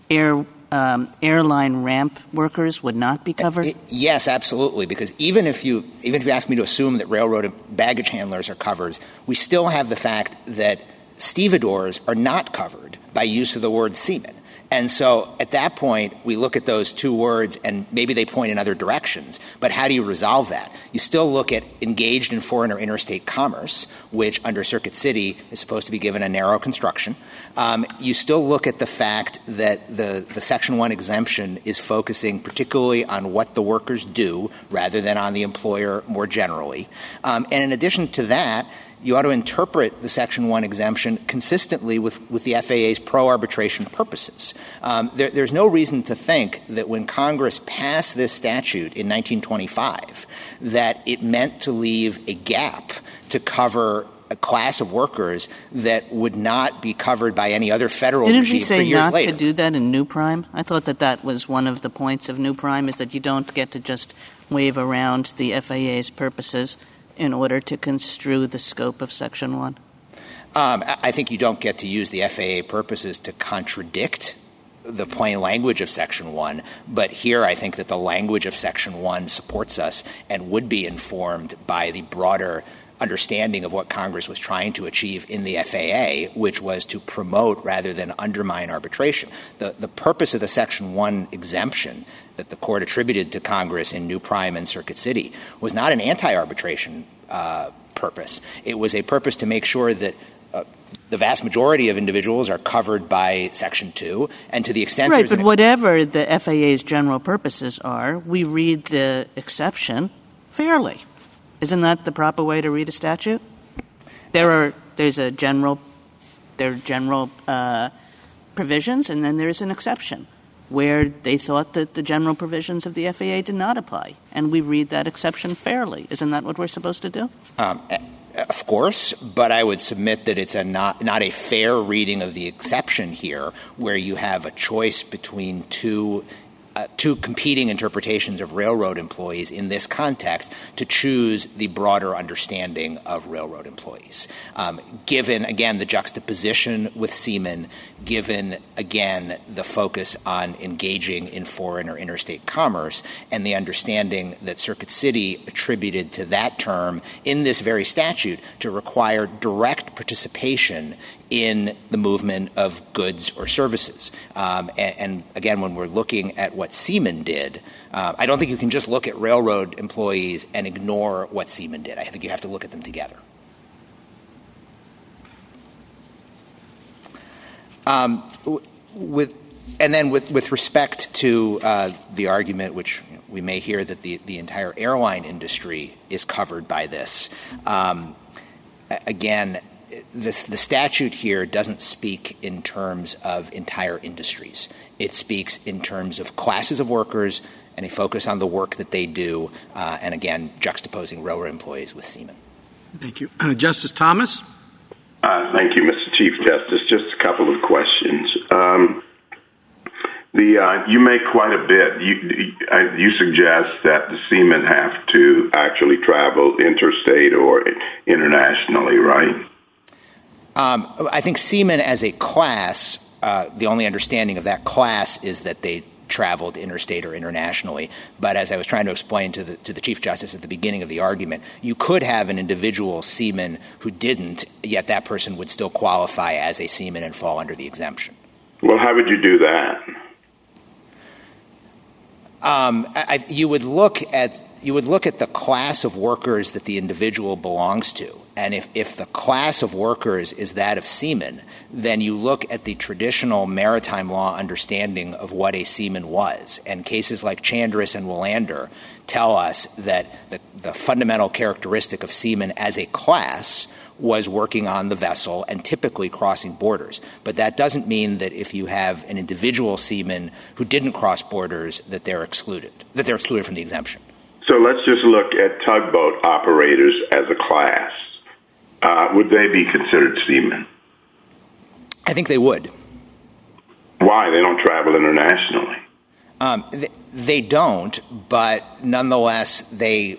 air 0.08 0.46
um, 0.70 1.08
airline 1.22 1.82
ramp 1.82 2.20
workers 2.32 2.82
would 2.82 2.94
not 2.94 3.24
be 3.24 3.32
covered? 3.32 3.74
Yes, 3.88 4.28
absolutely. 4.28 4.84
Because 4.84 5.12
even 5.16 5.46
if 5.46 5.64
you 5.64 5.84
even 6.02 6.20
if 6.20 6.26
you 6.26 6.32
ask 6.32 6.48
me 6.48 6.56
to 6.56 6.62
assume 6.62 6.98
that 6.98 7.08
railroad 7.08 7.50
baggage 7.74 8.10
handlers 8.10 8.50
are 8.50 8.54
covered, 8.54 8.98
we 9.26 9.34
still 9.34 9.68
have 9.68 9.88
the 9.88 9.96
fact 9.96 10.36
that 10.46 10.82
stevedores 11.16 12.00
are 12.06 12.14
not 12.14 12.52
covered 12.52 12.98
by 13.14 13.22
use 13.22 13.56
of 13.56 13.62
the 13.62 13.70
word 13.70 13.96
seaman. 13.96 14.34
And 14.70 14.90
so 14.90 15.34
at 15.40 15.52
that 15.52 15.76
point, 15.76 16.14
we 16.24 16.36
look 16.36 16.54
at 16.54 16.66
those 16.66 16.92
two 16.92 17.14
words 17.14 17.58
and 17.64 17.86
maybe 17.90 18.12
they 18.12 18.26
point 18.26 18.52
in 18.52 18.58
other 18.58 18.74
directions. 18.74 19.40
But 19.60 19.70
how 19.70 19.88
do 19.88 19.94
you 19.94 20.04
resolve 20.04 20.50
that? 20.50 20.70
You 20.92 21.00
still 21.00 21.32
look 21.32 21.52
at 21.52 21.64
engaged 21.80 22.34
in 22.34 22.40
foreign 22.40 22.70
or 22.70 22.78
interstate 22.78 23.24
commerce, 23.24 23.86
which 24.10 24.40
under 24.44 24.62
Circuit 24.62 24.94
City 24.94 25.38
is 25.50 25.58
supposed 25.58 25.86
to 25.86 25.92
be 25.92 25.98
given 25.98 26.22
a 26.22 26.28
narrow 26.28 26.58
construction. 26.58 27.16
Um, 27.56 27.86
you 27.98 28.12
still 28.12 28.46
look 28.46 28.66
at 28.66 28.78
the 28.78 28.86
fact 28.86 29.40
that 29.46 29.96
the, 29.96 30.26
the 30.34 30.40
Section 30.40 30.76
1 30.76 30.92
exemption 30.92 31.60
is 31.64 31.78
focusing 31.78 32.40
particularly 32.40 33.06
on 33.06 33.32
what 33.32 33.54
the 33.54 33.62
workers 33.62 34.04
do 34.04 34.50
rather 34.70 35.00
than 35.00 35.16
on 35.16 35.32
the 35.32 35.42
employer 35.42 36.04
more 36.06 36.26
generally. 36.26 36.88
Um, 37.24 37.46
and 37.50 37.64
in 37.64 37.72
addition 37.72 38.08
to 38.08 38.24
that, 38.24 38.66
you 39.02 39.16
ought 39.16 39.22
to 39.22 39.30
interpret 39.30 40.02
the 40.02 40.08
Section 40.08 40.48
1 40.48 40.64
exemption 40.64 41.18
consistently 41.26 41.98
with, 41.98 42.18
with 42.30 42.44
the 42.44 42.54
FAA's 42.54 42.98
pro 42.98 43.28
arbitration 43.28 43.86
purposes. 43.86 44.54
Um, 44.82 45.10
there, 45.14 45.30
there's 45.30 45.52
no 45.52 45.66
reason 45.66 46.02
to 46.04 46.14
think 46.14 46.62
that 46.68 46.88
when 46.88 47.06
Congress 47.06 47.60
passed 47.66 48.14
this 48.14 48.32
statute 48.32 48.94
in 48.94 49.08
1925, 49.08 50.26
that 50.62 51.02
it 51.06 51.22
meant 51.22 51.62
to 51.62 51.72
leave 51.72 52.18
a 52.28 52.34
gap 52.34 52.92
to 53.30 53.40
cover 53.40 54.06
a 54.30 54.36
class 54.36 54.80
of 54.80 54.92
workers 54.92 55.48
that 55.72 56.12
would 56.12 56.36
not 56.36 56.82
be 56.82 56.92
covered 56.92 57.34
by 57.34 57.52
any 57.52 57.70
other 57.70 57.88
federal 57.88 58.26
Didn't 58.26 58.42
regime 58.42 58.56
we 58.56 58.60
say 58.60 58.78
for 58.78 58.82
years 58.82 59.00
not 59.00 59.12
later. 59.14 59.30
to 59.30 59.36
do 59.36 59.52
that 59.54 59.74
in 59.74 59.90
New 59.90 60.04
Prime? 60.04 60.46
I 60.52 60.62
thought 60.62 60.84
that 60.84 60.98
that 60.98 61.24
was 61.24 61.48
one 61.48 61.66
of 61.66 61.80
the 61.80 61.90
points 61.90 62.28
of 62.28 62.38
New 62.38 62.54
Prime 62.54 62.88
is 62.88 62.96
that 62.96 63.14
you 63.14 63.20
don't 63.20 63.52
get 63.54 63.70
to 63.70 63.80
just 63.80 64.14
wave 64.50 64.76
around 64.76 65.32
the 65.36 65.58
FAA's 65.60 66.10
purposes 66.10 66.76
in 67.18 67.34
order 67.34 67.60
to 67.60 67.76
construe 67.76 68.46
the 68.46 68.58
scope 68.58 69.02
of 69.02 69.12
Section 69.12 69.58
1? 69.58 69.78
Um, 70.54 70.82
I 70.86 71.12
think 71.12 71.30
you 71.30 71.38
don't 71.38 71.60
get 71.60 71.78
to 71.78 71.86
use 71.86 72.10
the 72.10 72.22
FAA 72.22 72.68
purposes 72.68 73.18
to 73.20 73.32
contradict 73.32 74.34
the 74.84 75.06
plain 75.06 75.40
language 75.40 75.80
of 75.82 75.90
Section 75.90 76.32
1, 76.32 76.62
but 76.88 77.10
here 77.10 77.44
I 77.44 77.54
think 77.54 77.76
that 77.76 77.88
the 77.88 77.98
language 77.98 78.46
of 78.46 78.56
Section 78.56 79.00
1 79.02 79.28
supports 79.28 79.78
us 79.78 80.02
and 80.30 80.50
would 80.50 80.68
be 80.68 80.86
informed 80.86 81.54
by 81.66 81.90
the 81.90 82.02
broader 82.02 82.64
understanding 83.00 83.64
of 83.64 83.72
what 83.72 83.88
Congress 83.88 84.28
was 84.28 84.38
trying 84.38 84.72
to 84.72 84.86
achieve 84.86 85.28
in 85.28 85.44
the 85.44 85.56
FAA, 85.56 86.32
which 86.38 86.60
was 86.60 86.84
to 86.86 87.00
promote 87.00 87.62
rather 87.64 87.92
than 87.92 88.14
undermine 88.18 88.70
arbitration. 88.70 89.30
The, 89.58 89.74
the 89.78 89.88
purpose 89.88 90.34
of 90.34 90.40
the 90.40 90.48
Section 90.48 90.94
1 90.94 91.28
exemption 91.32 92.04
that 92.38 92.50
the 92.50 92.56
court 92.56 92.84
attributed 92.84 93.32
to 93.32 93.40
Congress 93.40 93.92
in 93.92 94.06
New 94.06 94.20
Prime 94.20 94.56
and 94.56 94.66
Circuit 94.66 94.96
City 94.96 95.32
was 95.60 95.74
not 95.74 95.92
an 95.92 96.00
anti 96.00 96.34
arbitration 96.34 97.04
uh, 97.28 97.72
purpose. 97.96 98.40
It 98.64 98.78
was 98.78 98.94
a 98.94 99.02
purpose 99.02 99.36
to 99.36 99.46
make 99.46 99.64
sure 99.64 99.92
that 99.92 100.14
uh, 100.54 100.62
the 101.10 101.16
vast 101.16 101.42
majority 101.42 101.88
of 101.88 101.98
individuals 101.98 102.48
are 102.48 102.58
covered 102.58 103.08
by 103.08 103.50
Section 103.54 103.90
2, 103.90 104.30
and 104.50 104.64
to 104.64 104.72
the 104.72 104.82
extent 104.82 105.10
that 105.10 105.16
right, 105.16 105.28
but 105.28 105.40
whatever 105.40 106.04
the 106.04 106.24
FAA's 106.40 106.84
general 106.84 107.18
purposes 107.18 107.80
are, 107.80 108.18
we 108.18 108.44
read 108.44 108.84
the 108.84 109.26
exception 109.34 110.08
fairly. 110.52 110.98
Isn't 111.60 111.80
that 111.80 112.04
the 112.04 112.12
proper 112.12 112.44
way 112.44 112.60
to 112.60 112.70
read 112.70 112.88
a 112.88 112.92
statute? 112.92 113.42
There 114.30 114.50
are 114.52 114.74
there's 114.94 115.18
a 115.18 115.32
general 115.32 115.80
there 116.56 116.72
are 116.72 116.76
general 116.76 117.30
uh, 117.48 117.90
provisions, 118.54 119.10
and 119.10 119.24
then 119.24 119.38
there's 119.38 119.60
an 119.60 119.72
exception 119.72 120.28
where 120.68 121.08
they 121.08 121.38
thought 121.38 121.72
that 121.74 121.94
the 121.94 122.02
general 122.02 122.34
provisions 122.34 122.86
of 122.86 122.94
the 122.94 123.10
FAA 123.12 123.40
did 123.42 123.54
not 123.54 123.78
apply, 123.78 124.14
and 124.32 124.50
we 124.50 124.60
read 124.60 124.90
that 124.90 125.06
exception 125.06 125.54
fairly. 125.54 126.06
Isn't 126.10 126.30
that 126.30 126.44
what 126.44 126.58
we're 126.58 126.68
supposed 126.68 127.02
to 127.02 127.10
do? 127.10 127.30
Um, 127.56 127.82
of 128.34 128.66
course, 128.66 129.14
but 129.14 129.50
I 129.50 129.64
would 129.64 129.80
submit 129.80 130.26
that 130.26 130.38
it's 130.38 130.54
a 130.54 130.62
not 130.62 131.02
not 131.02 131.22
a 131.22 131.30
fair 131.30 131.76
reading 131.76 132.22
of 132.22 132.34
the 132.34 132.46
exception 132.46 133.12
here, 133.12 133.52
where 133.76 133.96
you 133.96 134.16
have 134.16 134.46
a 134.46 134.50
choice 134.50 135.02
between 135.02 135.64
two 135.64 136.24
two 136.96 137.16
competing 137.16 137.68
interpretations 137.68 138.40
of 138.40 138.52
railroad 138.52 138.98
employees 138.98 139.50
in 139.50 139.68
this 139.68 139.86
context 139.86 140.52
to 140.76 140.84
choose 140.84 141.46
the 141.56 141.66
broader 141.66 142.14
understanding 142.14 142.98
of 142.98 143.26
railroad 143.26 143.66
employees. 143.66 144.28
Um, 144.56 144.80
given, 145.06 145.44
again, 145.44 145.78
the 145.78 145.86
juxtaposition 145.86 146.90
with 146.94 147.12
seamen, 147.12 147.68
given, 148.04 148.58
again, 148.76 149.38
the 149.52 149.64
focus 149.64 150.16
on 150.24 150.54
engaging 150.56 151.28
in 151.28 151.44
foreign 151.44 151.88
or 151.88 151.96
interstate 151.96 152.46
commerce, 152.46 153.02
and 153.30 153.44
the 153.44 153.54
understanding 153.54 154.36
that 154.42 154.58
Circuit 154.58 154.90
City 154.90 155.42
attributed 155.46 156.12
to 156.12 156.24
that 156.26 156.58
term 156.58 157.02
in 157.24 157.44
this 157.44 157.60
very 157.60 157.84
statute 157.84 158.40
to 158.60 158.70
require 158.70 159.26
direct 159.26 159.94
participation 159.94 160.96
in 161.30 161.76
the 161.90 161.98
movement 161.98 162.50
of 162.56 162.80
goods 162.92 163.32
or 163.36 163.46
services. 163.46 164.12
Um, 164.34 164.70
and, 164.78 164.98
and, 164.98 165.22
again, 165.34 165.60
when 165.60 165.74
we're 165.74 165.86
looking 165.86 166.38
at 166.38 166.54
what 166.54 166.72
seamen 166.72 167.22
did, 167.22 167.60
uh, 167.92 168.14
I 168.16 168.26
don't 168.26 168.38
think 168.38 168.50
you 168.50 168.56
can 168.56 168.70
just 168.70 168.88
look 168.88 169.06
at 169.06 169.18
railroad 169.18 169.78
employees 169.78 170.46
and 170.54 170.66
ignore 170.66 171.26
what 171.30 171.50
seamen 171.50 171.82
did. 171.82 171.98
I 171.98 172.04
think 172.04 172.24
you 172.24 172.30
have 172.30 172.40
to 172.42 172.48
look 172.48 172.64
at 172.64 172.70
them 172.70 172.82
together. 172.82 173.16
Um, 177.86 178.30
with, 178.94 179.32
and 179.80 179.94
then 179.94 180.10
with, 180.10 180.30
with 180.30 180.52
respect 180.52 181.14
to 181.14 181.60
uh, 181.62 181.92
the 182.14 182.28
argument, 182.28 182.74
which 182.74 183.02
we 183.28 183.40
may 183.40 183.60
hear 183.60 183.84
that 183.84 184.02
the, 184.02 184.20
the 184.26 184.38
entire 184.38 184.74
airline 184.76 185.24
industry 185.24 185.96
is 186.10 186.24
covered 186.24 186.66
by 186.66 186.86
this. 186.86 187.28
Um, 187.66 188.16
again, 189.06 189.60
the, 190.14 190.46
the 190.48 190.56
statute 190.56 191.14
here 191.14 191.46
doesn't 191.46 191.80
speak 191.80 192.36
in 192.42 192.62
terms 192.62 193.16
of 193.22 193.52
entire 193.52 193.98
industries. 193.98 194.68
It 194.98 195.14
speaks 195.14 195.60
in 195.64 195.80
terms 195.80 196.20
of 196.20 196.36
classes 196.36 196.80
of 196.80 196.88
workers 196.88 197.40
and 197.76 197.86
a 197.86 197.88
focus 197.88 198.26
on 198.26 198.38
the 198.38 198.46
work 198.46 198.76
that 198.76 198.90
they 198.90 199.06
do, 199.06 199.50
uh, 199.74 199.98
and 200.00 200.12
again, 200.12 200.52
juxtaposing 200.60 201.22
railroad 201.22 201.50
employees 201.50 201.94
with 201.94 202.04
seamen. 202.04 202.34
Thank 202.98 203.20
you. 203.20 203.30
Uh, 203.38 203.54
Justice 203.54 203.92
Thomas? 203.92 204.42
Uh, 205.22 205.52
thank 205.52 205.76
you, 205.76 205.82
Mr. 205.82 206.12
Chief 206.14 206.32
Justice. 206.46 206.80
Just 206.88 207.04
a 207.18 207.22
couple 207.22 207.54
of 207.54 207.62
questions. 207.62 208.36
Um, 208.50 209.02
the 210.34 210.58
uh, 210.58 210.86
you 210.88 211.00
make 211.00 211.22
quite 211.32 211.52
a 211.52 211.66
bit. 211.66 212.02
You 212.02 212.54
you 212.98 213.10
suggest 213.16 213.82
that 213.84 214.10
the 214.10 214.18
seamen 214.28 214.64
have 214.64 215.06
to 215.12 215.50
actually 215.54 215.98
travel 215.98 216.58
interstate 216.58 217.32
or 217.32 217.64
internationally, 218.06 218.98
right? 218.98 219.46
Um, 220.56 221.08
I 221.12 221.20
think 221.20 221.38
seamen 221.38 221.80
as 221.80 222.02
a 222.02 222.12
class, 222.12 222.98
uh, 223.22 223.46
the 223.56 223.66
only 223.66 223.86
understanding 223.86 224.38
of 224.38 224.44
that 224.44 224.64
class 224.64 225.22
is 225.22 225.40
that 225.40 225.62
they 225.62 225.84
traveled 226.08 226.56
interstate 226.56 227.04
or 227.04 227.14
internationally. 227.14 227.90
But 228.18 228.36
as 228.36 228.50
I 228.50 228.56
was 228.56 228.66
trying 228.66 228.86
to 228.86 228.90
explain 228.90 229.32
to 229.32 229.44
the, 229.44 229.56
to 229.58 229.72
the 229.72 229.80
Chief 229.80 230.00
Justice 230.00 230.34
at 230.34 230.40
the 230.40 230.48
beginning 230.48 230.82
of 230.82 230.88
the 230.88 231.00
argument, 231.00 231.42
you 231.62 231.74
could 231.74 232.02
have 232.02 232.28
an 232.28 232.38
individual 232.38 233.02
seaman 233.02 233.58
who 233.80 233.90
didn't, 233.90 234.44
yet 234.62 234.88
that 234.88 235.04
person 235.04 235.36
would 235.36 235.50
still 235.50 235.70
qualify 235.70 236.34
as 236.34 236.60
a 236.60 236.66
seaman 236.66 237.02
and 237.02 237.14
fall 237.14 237.38
under 237.38 237.54
the 237.54 237.66
exemption. 237.66 238.14
Well, 238.62 238.78
how 238.78 238.94
would 238.94 239.08
you 239.08 239.20
do 239.20 239.38
that? 239.38 239.82
Um, 242.40 242.86
I, 242.94 243.24
you 243.28 243.48
would 243.48 243.64
look 243.64 244.02
at 244.12 244.32
you 244.62 244.74
would 244.74 244.86
look 244.86 245.06
at 245.06 245.18
the 245.18 245.26
class 245.26 245.84
of 245.84 245.96
workers 245.96 246.52
that 246.52 246.64
the 246.64 246.78
individual 246.78 247.36
belongs 247.36 247.92
to. 247.94 248.14
And 248.36 248.54
if, 248.54 248.68
if 248.74 248.96
the 248.96 249.06
class 249.06 249.62
of 249.62 249.74
workers 249.74 250.32
is 250.32 250.52
that 250.52 250.78
of 250.78 250.86
seamen, 250.86 251.42
then 251.72 252.00
you 252.00 252.16
look 252.16 252.50
at 252.52 252.64
the 252.64 252.76
traditional 252.76 253.46
maritime 253.46 254.08
law 254.08 254.36
understanding 254.36 255.14
of 255.14 255.32
what 255.32 255.56
a 255.56 255.64
seaman 255.64 256.08
was. 256.08 256.60
And 256.64 256.84
cases 256.84 257.24
like 257.24 257.42
Chandris 257.42 257.94
and 257.94 258.06
Wilander 258.06 258.68
tell 259.06 259.36
us 259.36 259.66
that 259.78 260.06
the, 260.30 260.40
the 260.56 260.72
fundamental 260.72 261.28
characteristic 261.28 262.02
of 262.02 262.12
seamen 262.12 262.52
as 262.56 262.78
a 262.78 262.86
class 262.86 263.66
was 263.98 264.28
working 264.28 264.68
on 264.68 264.88
the 264.88 264.94
vessel 264.94 265.44
and 265.48 265.64
typically 265.64 266.08
crossing 266.08 266.52
borders. 266.52 267.00
But 267.24 267.36
that 267.36 267.56
doesn't 267.56 267.88
mean 267.88 268.18
that 268.18 268.32
if 268.32 268.54
you 268.54 268.66
have 268.66 269.04
an 269.10 269.18
individual 269.18 269.76
seaman 269.76 270.30
who 270.54 270.64
didn't 270.64 270.92
cross 270.92 271.22
borders 271.22 271.82
that 271.88 272.04
they're 272.04 272.22
excluded, 272.22 272.72
that 272.94 273.06
they're 273.06 273.16
excluded 273.16 273.46
from 273.46 273.54
the 273.54 273.62
exemption. 273.62 274.00
So 274.48 274.54
let's 274.54 274.82
just 274.86 275.04
look 275.04 275.34
at 275.34 275.62
tugboat 275.62 276.24
operators 276.24 276.94
as 277.12 277.24
a 277.30 277.34
class. 277.34 277.92
Uh, 278.80 279.08
would 279.12 279.28
they 279.28 279.48
be 279.48 279.64
considered 279.70 280.18
seamen? 280.26 280.66
I 282.06 282.14
think 282.14 282.28
they 282.28 282.38
would. 282.38 282.70
Why? 283.98 284.30
They 284.30 284.40
don't 284.40 284.58
travel 284.58 284.96
internationally. 284.96 285.76
Um, 286.40 286.64
they, 286.72 286.88
they 287.12 287.40
don't, 287.42 288.00
but 288.30 288.82
nonetheless, 288.82 289.64
they 289.70 290.18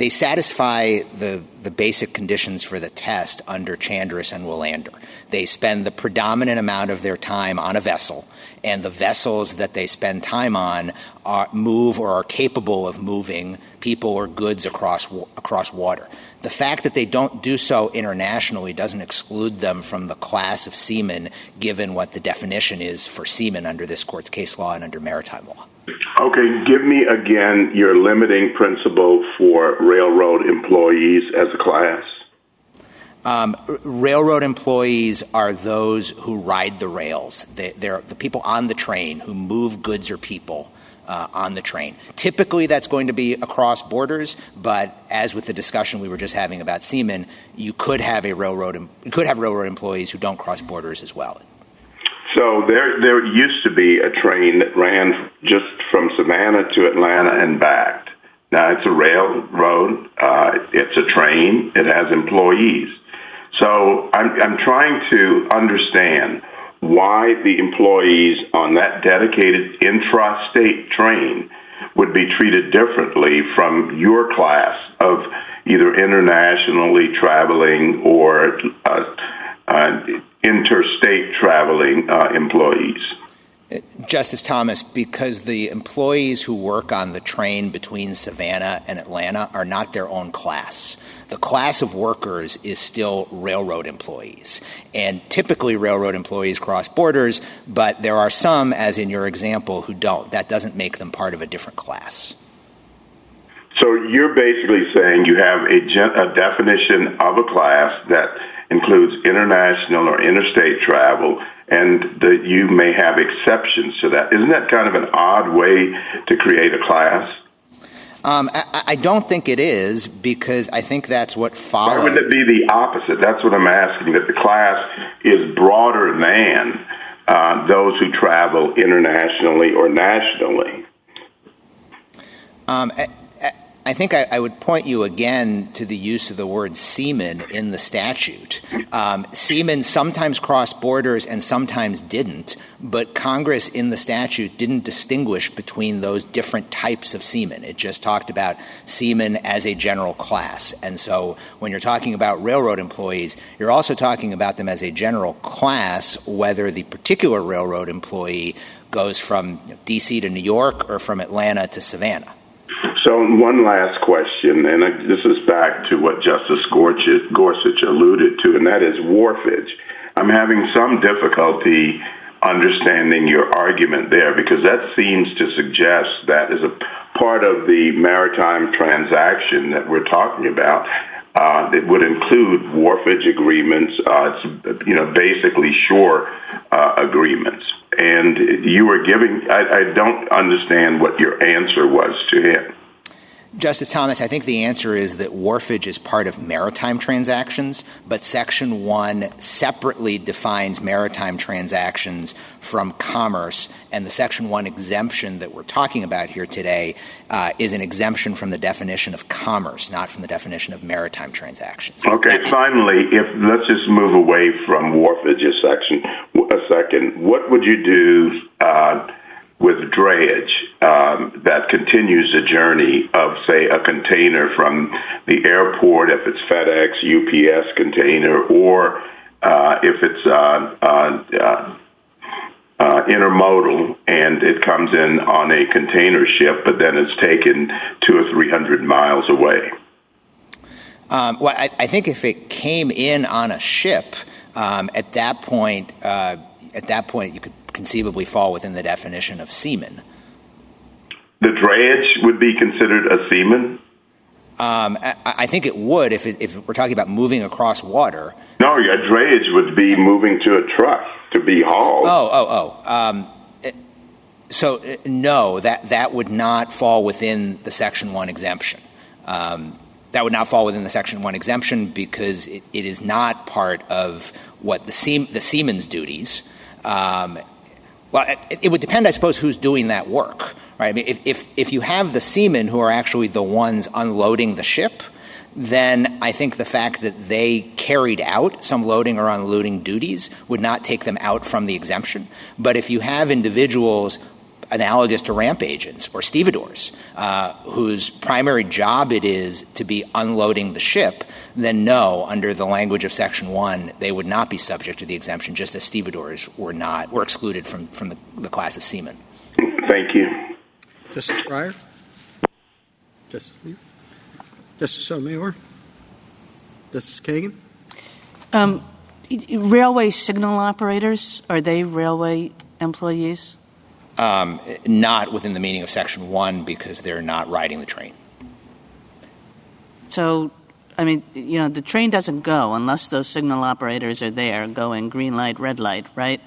they 0.00 0.08
satisfy 0.08 1.00
the, 1.18 1.42
the 1.62 1.70
basic 1.70 2.14
conditions 2.14 2.62
for 2.62 2.80
the 2.80 2.88
test 2.88 3.42
under 3.46 3.76
Chandris 3.76 4.32
and 4.32 4.46
Wilander. 4.46 4.98
They 5.28 5.44
spend 5.44 5.84
the 5.84 5.90
predominant 5.90 6.58
amount 6.58 6.90
of 6.90 7.02
their 7.02 7.18
time 7.18 7.58
on 7.58 7.76
a 7.76 7.82
vessel, 7.82 8.26
and 8.64 8.82
the 8.82 8.88
vessels 8.88 9.54
that 9.56 9.74
they 9.74 9.86
spend 9.86 10.22
time 10.22 10.56
on 10.56 10.92
are, 11.26 11.50
move 11.52 12.00
or 12.00 12.12
are 12.12 12.24
capable 12.24 12.88
of 12.88 13.02
moving 13.02 13.58
people 13.80 14.10
or 14.10 14.26
goods 14.26 14.66
across 14.66 15.06
across 15.36 15.72
water. 15.72 16.08
The 16.42 16.50
fact 16.50 16.84
that 16.84 16.94
they 16.94 17.04
don't 17.04 17.42
do 17.42 17.58
so 17.58 17.90
internationally 17.90 18.72
doesn't 18.72 19.00
exclude 19.00 19.60
them 19.60 19.82
from 19.82 20.06
the 20.06 20.14
class 20.14 20.66
of 20.66 20.74
seamen, 20.74 21.30
given 21.58 21.94
what 21.94 22.12
the 22.12 22.20
definition 22.20 22.80
is 22.80 23.06
for 23.06 23.26
seamen 23.26 23.66
under 23.66 23.86
this 23.86 24.04
court's 24.04 24.30
case 24.30 24.58
law 24.58 24.74
and 24.74 24.84
under 24.84 25.00
maritime 25.00 25.46
law. 25.46 25.66
Okay, 26.20 26.64
give 26.64 26.82
me 26.82 27.04
again 27.04 27.72
your 27.74 27.96
limiting 27.96 28.54
principle 28.54 29.24
for 29.36 29.76
railroad 29.80 30.46
employees 30.46 31.32
as 31.36 31.48
a 31.52 31.58
class. 31.58 32.04
Um, 33.24 33.56
railroad 33.84 34.42
employees 34.42 35.22
are 35.34 35.52
those 35.52 36.10
who 36.10 36.38
ride 36.38 36.78
the 36.78 36.88
rails. 36.88 37.44
They, 37.54 37.88
are 37.88 38.02
the 38.08 38.14
people 38.14 38.40
on 38.44 38.66
the 38.66 38.74
train 38.74 39.20
who 39.20 39.34
move 39.34 39.82
goods 39.82 40.10
or 40.10 40.16
people 40.16 40.72
uh, 41.10 41.26
on 41.34 41.54
the 41.54 41.60
train. 41.60 41.96
Typically, 42.14 42.68
that's 42.68 42.86
going 42.86 43.08
to 43.08 43.12
be 43.12 43.34
across 43.34 43.82
borders, 43.82 44.36
but 44.56 44.96
as 45.10 45.34
with 45.34 45.44
the 45.44 45.52
discussion 45.52 45.98
we 45.98 46.08
were 46.08 46.16
just 46.16 46.34
having 46.34 46.60
about 46.60 46.84
seamen, 46.84 47.26
you 47.56 47.72
could 47.72 48.00
have 48.00 48.24
a 48.24 48.32
railroad 48.32 48.88
you 49.02 49.10
could 49.10 49.26
have 49.26 49.38
railroad 49.38 49.66
employees 49.66 50.10
who 50.12 50.18
don't 50.18 50.38
cross 50.38 50.60
borders 50.60 51.02
as 51.02 51.14
well. 51.14 51.42
So 52.36 52.62
there, 52.68 53.00
there 53.00 53.26
used 53.26 53.64
to 53.64 53.74
be 53.74 53.98
a 53.98 54.10
train 54.22 54.60
that 54.60 54.76
ran 54.76 55.30
just 55.42 55.66
from 55.90 56.10
Savannah 56.16 56.72
to 56.74 56.86
Atlanta 56.86 57.42
and 57.42 57.58
back. 57.58 58.06
Now 58.52 58.70
it's 58.70 58.86
a 58.86 58.90
railroad. 58.90 60.08
Uh, 60.16 60.50
it's 60.72 60.96
a 60.96 61.06
train. 61.18 61.72
It 61.74 61.86
has 61.86 62.12
employees. 62.12 62.88
So 63.58 64.10
I'm, 64.14 64.40
I'm 64.40 64.58
trying 64.58 65.10
to 65.10 65.48
understand 65.52 66.42
why 66.80 67.34
the 67.42 67.58
employees 67.58 68.38
on 68.52 68.74
that 68.74 69.02
dedicated 69.02 69.80
intrastate 69.80 70.90
train 70.90 71.50
would 71.94 72.14
be 72.14 72.30
treated 72.30 72.72
differently 72.72 73.42
from 73.54 73.98
your 73.98 74.34
class 74.34 74.90
of 75.00 75.24
either 75.66 75.94
internationally 75.94 77.12
traveling 77.14 78.02
or 78.04 78.60
uh, 78.86 79.16
uh, 79.68 80.06
interstate 80.42 81.34
traveling 81.34 82.08
uh, 82.10 82.30
employees. 82.34 83.02
Justice 84.06 84.42
Thomas, 84.42 84.82
because 84.82 85.42
the 85.42 85.68
employees 85.68 86.42
who 86.42 86.54
work 86.54 86.90
on 86.90 87.12
the 87.12 87.20
train 87.20 87.70
between 87.70 88.16
Savannah 88.16 88.82
and 88.88 88.98
Atlanta 88.98 89.48
are 89.54 89.64
not 89.64 89.92
their 89.92 90.08
own 90.08 90.32
class. 90.32 90.96
The 91.28 91.36
class 91.36 91.80
of 91.80 91.94
workers 91.94 92.58
is 92.64 92.80
still 92.80 93.28
railroad 93.30 93.86
employees. 93.86 94.60
And 94.92 95.22
typically, 95.30 95.76
railroad 95.76 96.16
employees 96.16 96.58
cross 96.58 96.88
borders, 96.88 97.40
but 97.68 98.02
there 98.02 98.16
are 98.16 98.30
some, 98.30 98.72
as 98.72 98.98
in 98.98 99.08
your 99.08 99.28
example, 99.28 99.82
who 99.82 99.94
don't. 99.94 100.32
That 100.32 100.48
doesn't 100.48 100.74
make 100.74 100.98
them 100.98 101.12
part 101.12 101.34
of 101.34 101.42
a 101.42 101.46
different 101.46 101.76
class. 101.76 102.34
So 103.80 103.94
you're 103.94 104.34
basically 104.34 104.92
saying 104.92 105.26
you 105.26 105.36
have 105.36 105.62
a, 105.62 105.80
gen- 105.86 106.18
a 106.18 106.34
definition 106.34 107.18
of 107.20 107.38
a 107.38 107.44
class 107.44 108.08
that 108.08 108.30
includes 108.70 109.24
international 109.24 110.08
or 110.08 110.20
interstate 110.20 110.80
travel, 110.82 111.40
and 111.70 112.20
that 112.20 112.42
you 112.44 112.66
may 112.68 112.92
have 112.92 113.18
exceptions 113.18 113.98
to 114.00 114.10
that. 114.10 114.32
Isn't 114.32 114.50
that 114.50 114.68
kind 114.68 114.88
of 114.88 114.94
an 114.94 115.08
odd 115.12 115.54
way 115.54 115.94
to 116.26 116.36
create 116.36 116.74
a 116.74 116.84
class? 116.86 117.32
Um, 118.22 118.50
I, 118.52 118.82
I, 118.88 118.96
don't 118.96 119.26
think 119.26 119.48
it 119.48 119.58
is 119.58 120.06
because 120.06 120.68
I 120.70 120.82
think 120.82 121.06
that's 121.06 121.38
what 121.38 121.56
follows. 121.56 121.96
Why 121.96 122.04
would 122.04 122.18
it 122.18 122.30
be 122.30 122.44
the 122.44 122.70
opposite? 122.70 123.18
That's 123.22 123.42
what 123.42 123.54
I'm 123.54 123.66
asking. 123.66 124.12
That 124.12 124.26
the 124.26 124.34
class 124.34 125.16
is 125.24 125.54
broader 125.54 126.12
than 126.20 126.86
uh, 127.26 127.66
those 127.66 127.98
who 127.98 128.12
travel 128.12 128.74
internationally 128.74 129.72
or 129.72 129.88
nationally. 129.88 130.84
Um, 132.68 132.92
I 133.86 133.94
think 133.94 134.12
I, 134.12 134.26
I, 134.30 134.38
would 134.38 134.60
point 134.60 134.84
you 134.84 135.04
again 135.04 135.72
to 135.72 135.86
the 135.86 135.96
use 135.96 136.30
of 136.30 136.36
the 136.36 136.46
word 136.46 136.76
seaman 136.76 137.40
in 137.50 137.70
the 137.70 137.78
statute. 137.78 138.60
Um, 138.92 139.26
seamen 139.32 139.82
sometimes 139.84 140.38
crossed 140.38 140.82
borders 140.82 141.24
and 141.24 141.42
sometimes 141.42 142.02
didn't, 142.02 142.56
but 142.78 143.14
Congress 143.14 143.68
in 143.68 143.88
the 143.88 143.96
statute 143.96 144.58
didn't 144.58 144.84
distinguish 144.84 145.48
between 145.48 146.02
those 146.02 146.24
different 146.24 146.70
types 146.70 147.14
of 147.14 147.24
seamen. 147.24 147.64
It 147.64 147.78
just 147.78 148.02
talked 148.02 148.28
about 148.28 148.56
seamen 148.84 149.36
as 149.38 149.64
a 149.64 149.74
general 149.74 150.12
class. 150.12 150.74
And 150.82 151.00
so 151.00 151.38
when 151.58 151.70
you're 151.70 151.80
talking 151.80 152.12
about 152.12 152.44
railroad 152.44 152.80
employees, 152.80 153.34
you're 153.58 153.70
also 153.70 153.94
talking 153.94 154.34
about 154.34 154.58
them 154.58 154.68
as 154.68 154.82
a 154.82 154.90
general 154.90 155.32
class, 155.34 156.16
whether 156.26 156.70
the 156.70 156.82
particular 156.82 157.40
railroad 157.40 157.88
employee 157.88 158.56
goes 158.90 159.18
from 159.18 159.58
D.C. 159.86 160.20
to 160.20 160.28
New 160.28 160.40
York 160.40 160.90
or 160.90 160.98
from 160.98 161.20
Atlanta 161.20 161.66
to 161.68 161.80
Savannah. 161.80 162.34
So 163.04 163.16
one 163.16 163.64
last 163.64 164.02
question, 164.02 164.66
and 164.66 165.08
this 165.08 165.24
is 165.24 165.46
back 165.46 165.88
to 165.88 165.96
what 165.96 166.20
Justice 166.20 166.66
Gorsuch 166.70 167.82
alluded 167.82 168.40
to, 168.40 168.56
and 168.56 168.66
that 168.66 168.82
is 168.82 168.98
wharfage. 168.98 169.70
I'm 170.16 170.28
having 170.28 170.68
some 170.74 171.00
difficulty 171.00 172.02
understanding 172.42 173.26
your 173.26 173.56
argument 173.56 174.10
there 174.10 174.34
because 174.34 174.62
that 174.64 174.92
seems 174.96 175.28
to 175.38 175.50
suggest 175.56 176.26
that 176.26 176.52
as 176.52 176.60
a 176.60 176.76
part 177.18 177.42
of 177.42 177.66
the 177.66 177.92
maritime 177.96 178.72
transaction 178.72 179.70
that 179.70 179.88
we're 179.88 180.04
talking 180.04 180.48
about, 180.48 180.86
uh, 181.36 181.70
it 181.72 181.86
would 181.86 182.04
include 182.04 182.62
wharfage 182.76 183.26
agreements, 183.26 183.94
uh, 184.06 184.40
you 184.84 184.94
know, 184.94 185.12
basically 185.16 185.72
shore 185.88 186.28
uh, 186.72 186.94
agreements. 186.98 187.64
And 187.96 188.36
you 188.64 188.84
were 188.84 189.04
giving, 189.04 189.48
I, 189.50 189.60
I 189.60 189.94
don't 189.94 190.28
understand 190.32 191.00
what 191.00 191.18
your 191.18 191.42
answer 191.42 191.86
was 191.86 192.14
to 192.30 192.36
him. 192.42 192.74
Justice 193.56 193.90
Thomas, 193.90 194.20
I 194.20 194.28
think 194.28 194.44
the 194.44 194.64
answer 194.64 194.94
is 194.94 195.16
that 195.16 195.30
wharfage 195.30 195.88
is 195.88 195.98
part 195.98 196.28
of 196.28 196.40
maritime 196.40 197.00
transactions, 197.00 197.84
but 198.06 198.22
Section 198.22 198.84
1 198.84 199.40
separately 199.40 200.18
defines 200.18 200.80
maritime 200.80 201.36
transactions 201.36 202.34
from 202.60 202.92
commerce, 202.92 203.68
and 203.90 204.06
the 204.06 204.10
Section 204.10 204.50
1 204.50 204.68
exemption 204.68 205.40
that 205.40 205.52
we're 205.52 205.64
talking 205.64 206.04
about 206.04 206.30
here 206.30 206.46
today 206.46 206.94
uh, 207.28 207.50
is 207.58 207.72
an 207.72 207.80
exemption 207.80 208.36
from 208.36 208.50
the 208.50 208.58
definition 208.58 209.14
of 209.14 209.28
commerce, 209.28 209.90
not 209.90 210.10
from 210.10 210.22
the 210.22 210.28
definition 210.28 210.72
of 210.72 210.84
maritime 210.84 211.32
transactions. 211.32 212.06
Okay, 212.06 212.48
finally, 212.48 213.06
if 213.10 213.26
let's 213.36 213.66
just 213.66 213.88
move 213.88 214.14
away 214.14 214.50
from 214.64 214.92
wharfage 214.92 215.44
a 215.44 215.60
section 215.60 216.02
a 216.50 216.68
second. 216.68 217.22
What 217.22 217.50
would 217.50 217.64
you 217.64 217.82
do 217.82 218.40
uh, 218.60 219.08
with 219.60 219.76
drayage 219.92 220.50
um, 220.82 221.42
that 221.44 221.68
continues 221.68 222.32
the 222.32 222.42
journey 222.42 223.10
of, 223.12 223.36
say, 223.46 223.66
a 223.66 223.78
container 223.80 224.54
from 224.56 224.90
the 225.26 225.46
airport, 225.46 226.10
if 226.10 226.20
it's 226.26 226.40
FedEx, 226.50 226.96
UPS 227.04 227.76
container, 227.76 228.42
or 228.42 229.02
uh, 229.42 229.78
if 229.82 230.02
it's 230.02 230.26
uh, 230.26 230.76
uh, 230.82 231.24
uh, 231.38 231.76
uh, 232.80 233.04
intermodal 233.04 233.96
and 234.06 234.42
it 234.42 234.62
comes 234.62 234.90
in 234.92 235.20
on 235.20 235.52
a 235.52 235.66
container 235.66 236.26
ship, 236.26 236.64
but 236.64 236.78
then 236.78 236.96
it's 236.96 237.14
taken 237.20 237.70
two 238.00 238.16
or 238.16 238.30
three 238.30 238.50
hundred 238.50 238.82
miles 238.82 239.28
away. 239.28 239.70
Um, 241.10 241.38
well, 241.40 241.54
I, 241.56 241.70
I, 241.78 241.86
think 241.88 242.06
if 242.08 242.24
it 242.24 242.48
came 242.48 242.90
in 242.90 243.26
on 243.26 243.50
a 243.50 243.58
ship, 243.58 244.14
um, 244.54 244.88
at 244.94 245.12
that 245.14 245.42
point, 245.42 245.90
uh, 246.02 246.36
at 246.72 246.86
that 246.86 247.08
point, 247.08 247.34
you 247.34 247.40
could 247.40 247.59
conceivably 247.72 248.24
fall 248.24 248.52
within 248.52 248.72
the 248.72 248.82
definition 248.82 249.40
of 249.40 249.50
seaman. 249.50 250.02
The 251.40 251.48
drayage 251.48 252.22
would 252.22 252.38
be 252.38 252.54
considered 252.54 253.06
a 253.10 253.28
seaman? 253.30 253.78
Um, 254.58 254.98
I, 255.00 255.16
I, 255.24 255.46
think 255.46 255.64
it 255.64 255.74
would 255.74 256.12
if, 256.12 256.26
it, 256.26 256.36
if 256.38 256.54
we're 256.68 256.74
talking 256.74 256.92
about 256.92 257.08
moving 257.08 257.42
across 257.42 257.82
water. 257.82 258.34
No, 258.60 258.74
a 258.74 258.78
drayage 258.78 259.54
would 259.54 259.74
be 259.74 259.96
moving 259.96 260.38
to 260.40 260.54
a 260.54 260.76
truck 260.76 261.02
to 261.32 261.40
be 261.40 261.62
hauled. 261.62 262.06
Oh, 262.06 262.28
oh, 262.30 262.82
oh. 262.84 262.92
Um, 262.92 263.72
so, 264.50 264.78
uh, 264.78 264.96
no, 265.06 265.60
that, 265.60 265.88
that 265.88 266.12
would 266.12 266.28
not 266.28 266.74
fall 266.74 267.04
within 267.04 267.58
the 267.62 267.70
Section 267.70 268.12
1 268.12 268.28
exemption. 268.28 268.80
Um, 269.24 269.78
that 270.12 270.24
would 270.24 270.32
not 270.32 270.48
fall 270.48 270.66
within 270.66 270.82
the 270.82 270.90
Section 270.90 271.22
1 271.22 271.34
exemption 271.34 271.92
because 271.92 272.48
it, 272.48 272.62
it 272.72 272.84
is 272.84 273.00
not 273.00 273.46
part 273.46 273.82
of 273.88 274.32
what 274.60 274.84
the, 274.84 274.92
seam, 274.92 275.26
the 275.26 275.40
seaman's 275.40 275.86
duties. 275.86 276.42
Um, 276.84 277.38
well, 278.12 278.36
it, 278.50 278.70
would 278.70 278.80
depend, 278.80 279.06
I 279.06 279.10
suppose, 279.10 279.36
who's 279.36 279.56
doing 279.56 279.88
that 279.88 280.08
work, 280.08 280.54
right? 280.78 280.88
I 280.88 280.92
mean, 280.92 281.20
if, 281.24 281.46
if 281.56 281.72
you 281.72 281.80
have 281.80 282.12
the 282.12 282.20
seamen 282.20 282.66
who 282.66 282.80
are 282.80 282.90
actually 282.90 283.28
the 283.28 283.42
ones 283.42 283.88
unloading 283.94 284.56
the 284.56 284.64
ship, 284.64 285.02
then 285.54 286.18
I 286.20 286.32
think 286.32 286.56
the 286.56 286.64
fact 286.64 287.02
that 287.02 287.28
they 287.28 287.60
carried 287.76 288.20
out 288.20 288.64
some 288.64 288.86
loading 288.86 289.18
or 289.18 289.28
unloading 289.28 289.82
duties 289.82 290.30
would 290.48 290.60
not 290.60 290.84
take 290.84 291.04
them 291.04 291.18
out 291.20 291.44
from 291.44 291.66
the 291.66 291.74
exemption. 291.74 292.28
But 292.58 292.76
if 292.76 292.90
you 292.90 293.00
have 293.00 293.30
individuals 293.30 294.18
analogous 294.70 295.22
to 295.22 295.32
ramp 295.32 295.62
agents 295.62 296.08
or 296.12 296.22
stevedores, 296.22 296.92
uh, 297.16 297.52
whose 297.64 298.10
primary 298.10 298.64
job 298.64 299.12
it 299.12 299.24
is 299.24 299.64
to 299.74 299.84
be 299.84 300.04
unloading 300.14 300.72
the 300.72 300.80
ship, 300.80 301.24
then 301.56 301.84
no, 301.84 302.24
under 302.26 302.54
the 302.54 302.66
language 302.66 303.04
of 303.04 303.12
Section 303.12 303.48
1, 303.48 303.92
they 303.98 304.12
would 304.12 304.26
not 304.26 304.48
be 304.48 304.58
subject 304.58 304.98
to 305.00 305.06
the 305.06 305.14
exemption, 305.14 305.54
just 305.54 305.74
as 305.74 305.84
stevedores 305.84 306.48
were 306.56 306.72
not, 306.72 307.12
were 307.12 307.22
excluded 307.22 307.66
from, 307.66 307.88
from 307.88 308.10
the, 308.10 308.16
the 308.38 308.48
class 308.48 308.76
of 308.76 308.84
seamen. 308.84 309.16
Thank 309.88 310.14
you. 310.14 310.28
Justice 311.12 311.40
Breyer? 311.40 311.76
Justice 313.30 313.58
Lee? 313.64 313.76
Justice 314.78 315.04
Sotomayor? 315.04 315.54
Justice 316.92 317.20
Kagan? 317.20 317.54
Um, 318.52 318.84
railway 319.50 320.10
signal 320.10 320.58
operators, 320.58 321.42
are 321.48 321.60
they 321.60 321.82
railway 321.84 322.52
employees? 322.80 323.56
Um, 324.20 324.60
not 324.86 325.32
within 325.32 325.54
the 325.54 325.60
meaning 325.60 325.82
of 325.82 325.88
Section 325.88 326.28
1 326.28 326.66
because 326.66 327.00
they're 327.00 327.22
not 327.22 327.48
riding 327.48 327.80
the 327.80 327.86
train. 327.86 328.12
So, 330.10 330.50
I 330.98 331.04
mean, 331.04 331.22
you 331.32 331.58
know, 331.58 331.70
the 331.70 331.80
train 331.80 332.10
doesn't 332.10 332.42
go 332.42 332.74
unless 332.74 333.08
those 333.08 333.28
signal 333.28 333.64
operators 333.64 334.22
are 334.22 334.30
there 334.30 334.68
going 334.68 335.08
green 335.08 335.38
light, 335.38 335.58
red 335.58 335.80
light, 335.80 336.06
right? 336.16 336.42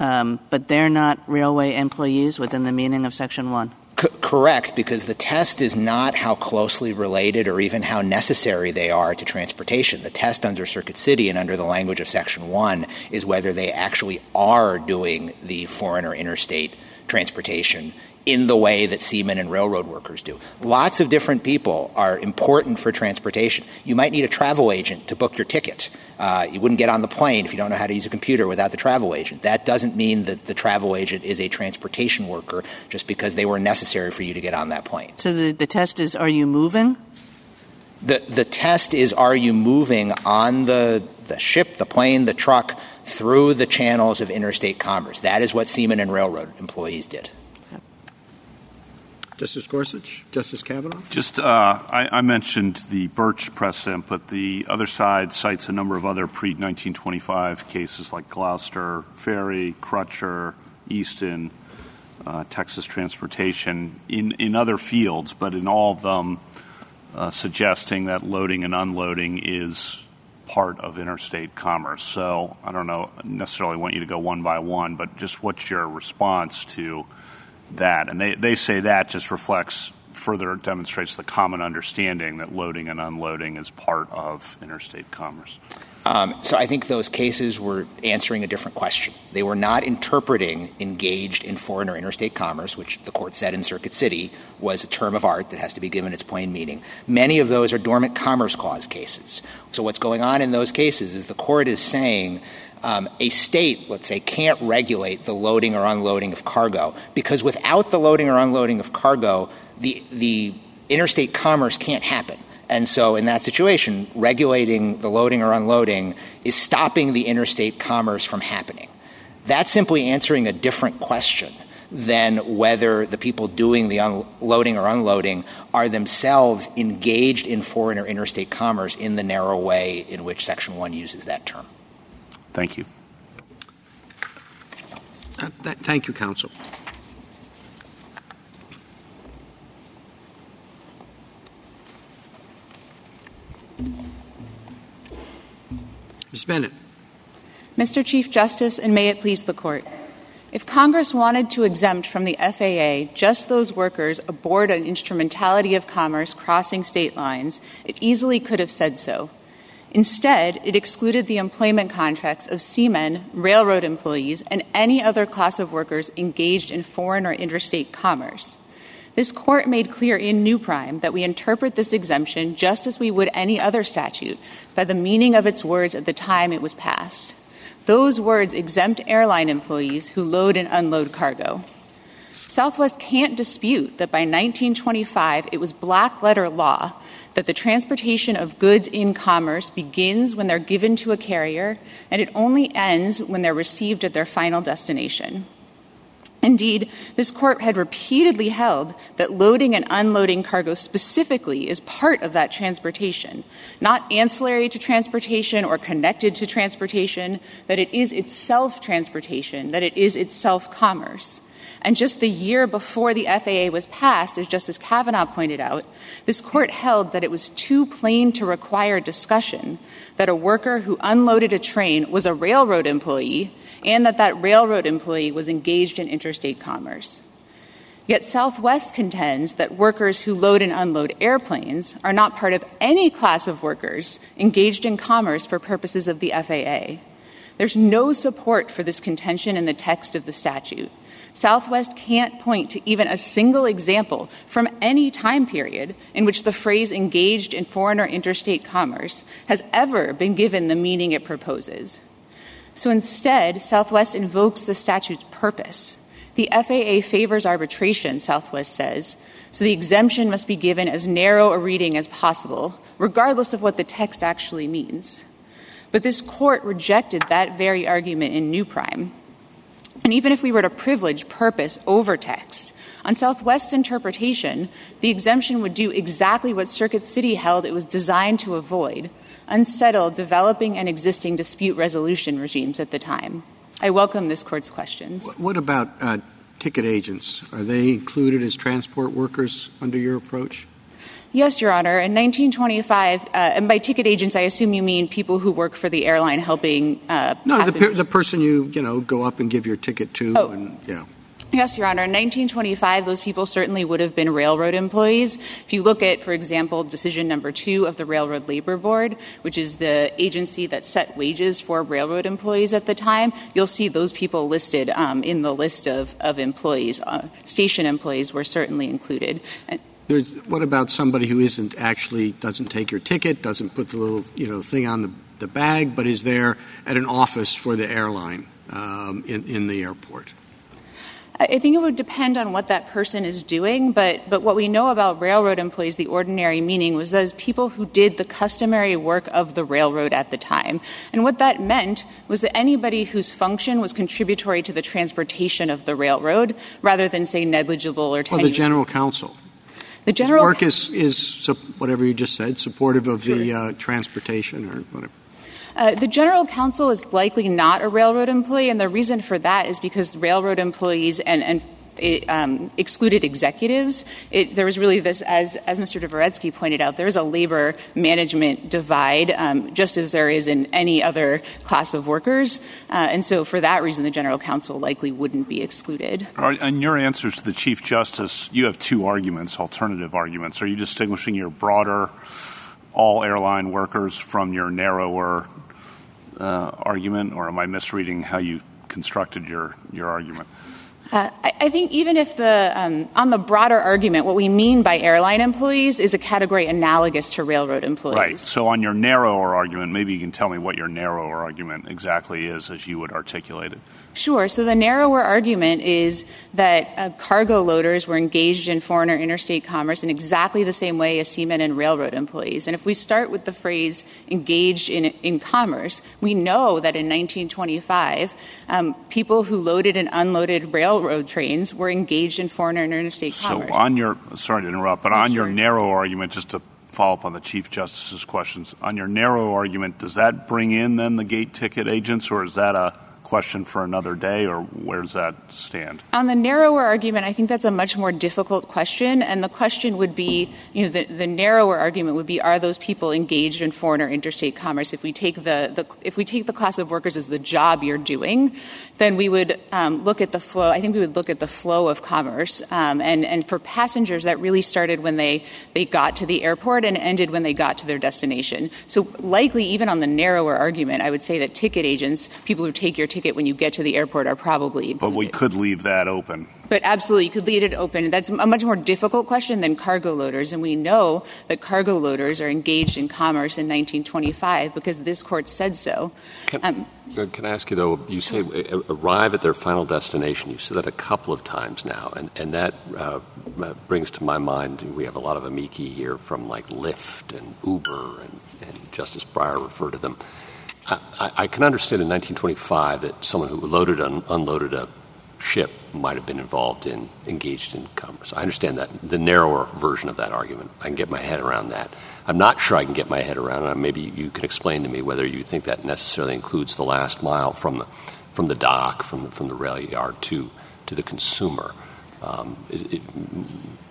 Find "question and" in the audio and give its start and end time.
438.68-439.42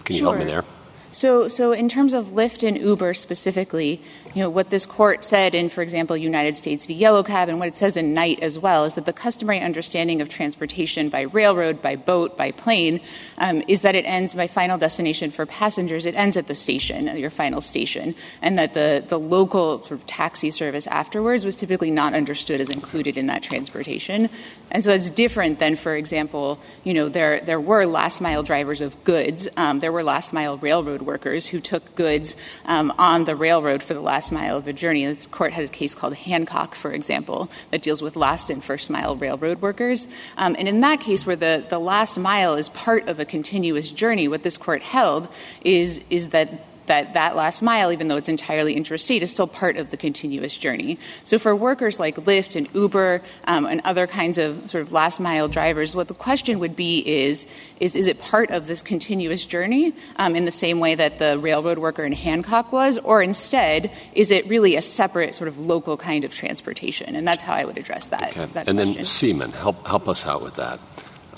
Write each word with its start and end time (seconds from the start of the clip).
can 0.04 0.16
you 0.16 0.24
help 0.24 0.38
me 0.38 0.46
there? 0.46 0.64
So, 1.12 1.50
so 1.50 1.74
in 1.74 1.90
terms 1.90 2.14
of 2.14 2.28
Lyft 2.28 2.66
and 2.66 2.78
Uber 2.78 3.14
specifically, 3.14 4.02
you 4.34 4.42
know, 4.42 4.50
what 4.50 4.70
this 4.70 4.86
court 4.86 5.24
said 5.24 5.56
in, 5.56 5.70
for 5.70 5.82
example, 5.82 6.16
United 6.16 6.56
States 6.56 6.86
v. 6.86 6.94
Yellow 6.94 7.24
Cab 7.24 7.50
and 7.50 7.60
what 7.60 7.68
it 7.68 7.76
says 7.76 7.98
in 7.98 8.14
Knight 8.14 8.40
as 8.42 8.58
well 8.58 8.86
is 8.86 8.96
that 8.96 9.06
the 9.06 9.14
customary 9.14 9.60
understanding 9.60 10.22
of 10.22 10.30
transportation 10.30 11.10
by 11.10 11.22
railroad, 11.22 11.82
by 11.82 11.96
boat, 11.96 12.38
by 12.38 12.52
plane 12.52 13.02
um, 13.40 13.62
is 13.68 13.82
that 13.82 13.96
it 13.96 14.06
ends 14.06 14.34
by 14.34 14.48
final 14.48 14.78
destination 14.78 15.32
for 15.32 15.46
passengers. 15.46 16.06
It 16.06 16.16
ends 16.16 16.38
at 16.38 16.48
the 16.48 16.56
station, 16.56 17.08
your 17.18 17.30
final 17.30 17.60
station, 17.60 18.16
and 18.42 18.58
that 18.58 18.74
the, 18.74 19.04
the 19.08 19.20
local 19.20 19.80
sort 19.80 20.00
of 20.00 20.06
taxi 20.06 20.52
service 20.52 20.88
afterwards 20.88 21.44
was 21.44 21.56
typically 21.56 21.92
not 21.92 22.14
understood 22.14 22.62
as 22.62 22.70
included 22.70 23.18
in 23.18 23.28
that 23.28 23.44
transportation. 23.44 24.30
And 24.72 24.84
so 24.84 24.92
it's 24.92 25.10
different 25.10 25.60
than, 25.60 25.76
for 25.76 25.96
example, 25.96 26.60
you 26.84 26.94
know, 26.94 27.10
there, 27.10 27.42
there 27.42 27.60
were 27.60 27.86
last 27.86 28.22
mile 28.22 28.44
drivers 28.44 28.80
of 28.80 29.04
goods. 29.04 29.48
Um, 29.58 29.80
there 29.80 29.92
were 29.92 30.04
last 30.04 30.32
mile 30.32 30.58
railroad 30.58 31.02
workers 31.02 31.46
who 31.46 31.60
took 31.60 31.96
goods 31.96 32.36
um, 32.66 32.94
on 32.98 33.26
the 33.26 33.36
railroad 33.36 33.84
for 33.84 33.94
the 33.94 34.00
last 34.00 34.21
mile 34.30 34.58
of 34.58 34.66
the 34.66 34.74
journey. 34.74 35.06
This 35.06 35.26
court 35.26 35.54
has 35.54 35.70
a 35.70 35.72
case 35.72 35.96
called 35.96 36.16
Hancock, 36.16 36.76
for 36.76 36.92
example, 36.92 37.50
that 37.70 37.82
deals 37.82 38.02
with 38.02 38.18
last 38.18 38.50
and 38.50 38.62
first 38.62 38.90
mile 38.90 39.16
railroad 39.16 39.62
workers. 39.62 40.10
Um, 40.36 40.58
and 40.60 40.68
in 40.68 40.82
that 40.82 41.00
case, 41.00 41.26
where 41.26 41.38
the, 41.38 41.64
the 41.70 41.80
last 41.80 42.18
mile 42.18 42.56
is 42.56 42.68
part 42.70 43.08
of 43.08 43.22
a 43.22 43.26
continuous 43.26 43.90
journey, 43.90 44.28
what 44.28 44.44
this 44.44 44.58
court 44.58 44.82
held 44.82 45.30
is, 45.64 46.02
is 46.10 46.30
that 46.30 46.66
that 46.92 47.14
that 47.14 47.38
last 47.38 47.62
mile, 47.62 47.94
even 47.94 48.10
though 48.10 48.18
it's 48.18 48.28
entirely 48.28 48.74
interstate, 48.76 49.24
is 49.24 49.32
still 49.32 49.48
part 49.48 49.78
of 49.78 49.92
the 49.92 49.98
continuous 49.98 50.58
journey. 50.58 51.00
So 51.24 51.40
for 51.40 51.56
workers 51.56 52.00
like 52.00 52.16
Lyft 52.16 52.58
and 52.58 52.68
Uber 52.74 53.22
um, 53.46 53.66
and 53.66 53.80
other 53.86 54.08
kinds 54.08 54.38
of 54.38 54.70
sort 54.70 54.82
of 54.82 54.92
last 54.92 55.20
mile 55.22 55.48
drivers, 55.48 55.96
what 55.96 56.10
the 56.10 56.14
question 56.14 56.60
would 56.60 56.76
be 56.76 57.00
is, 57.00 57.46
is, 57.80 57.96
is 57.96 58.08
it 58.08 58.20
part 58.20 58.52
of 58.52 58.68
this 58.68 58.82
continuous 58.82 59.46
journey 59.46 59.94
um, 60.18 60.36
in 60.36 60.44
the 60.44 60.52
same 60.52 60.82
way 60.82 60.96
that 60.96 61.18
the 61.18 61.40
railroad 61.40 61.80
worker 61.80 62.04
in 62.04 62.12
Hancock 62.12 62.74
was, 62.74 62.98
or 62.98 63.22
instead, 63.22 63.90
is 64.14 64.30
it 64.32 64.46
really 64.48 64.76
a 64.76 64.82
separate 64.82 65.34
sort 65.34 65.48
of 65.48 65.58
local 65.58 65.96
kind 65.96 66.26
of 66.26 66.34
transportation? 66.34 67.16
And 67.16 67.26
that's 67.26 67.42
how 67.42 67.54
I 67.54 67.64
would 67.64 67.78
address 67.78 68.08
that. 68.08 68.32
Okay. 68.32 68.46
that 68.54 68.68
and 68.68 68.78
question. 68.78 68.96
then 68.96 69.06
Seaman, 69.06 69.52
help, 69.54 69.88
help 69.88 70.10
us 70.10 70.28
out 70.28 70.42
with 70.44 70.56
that. 70.56 70.80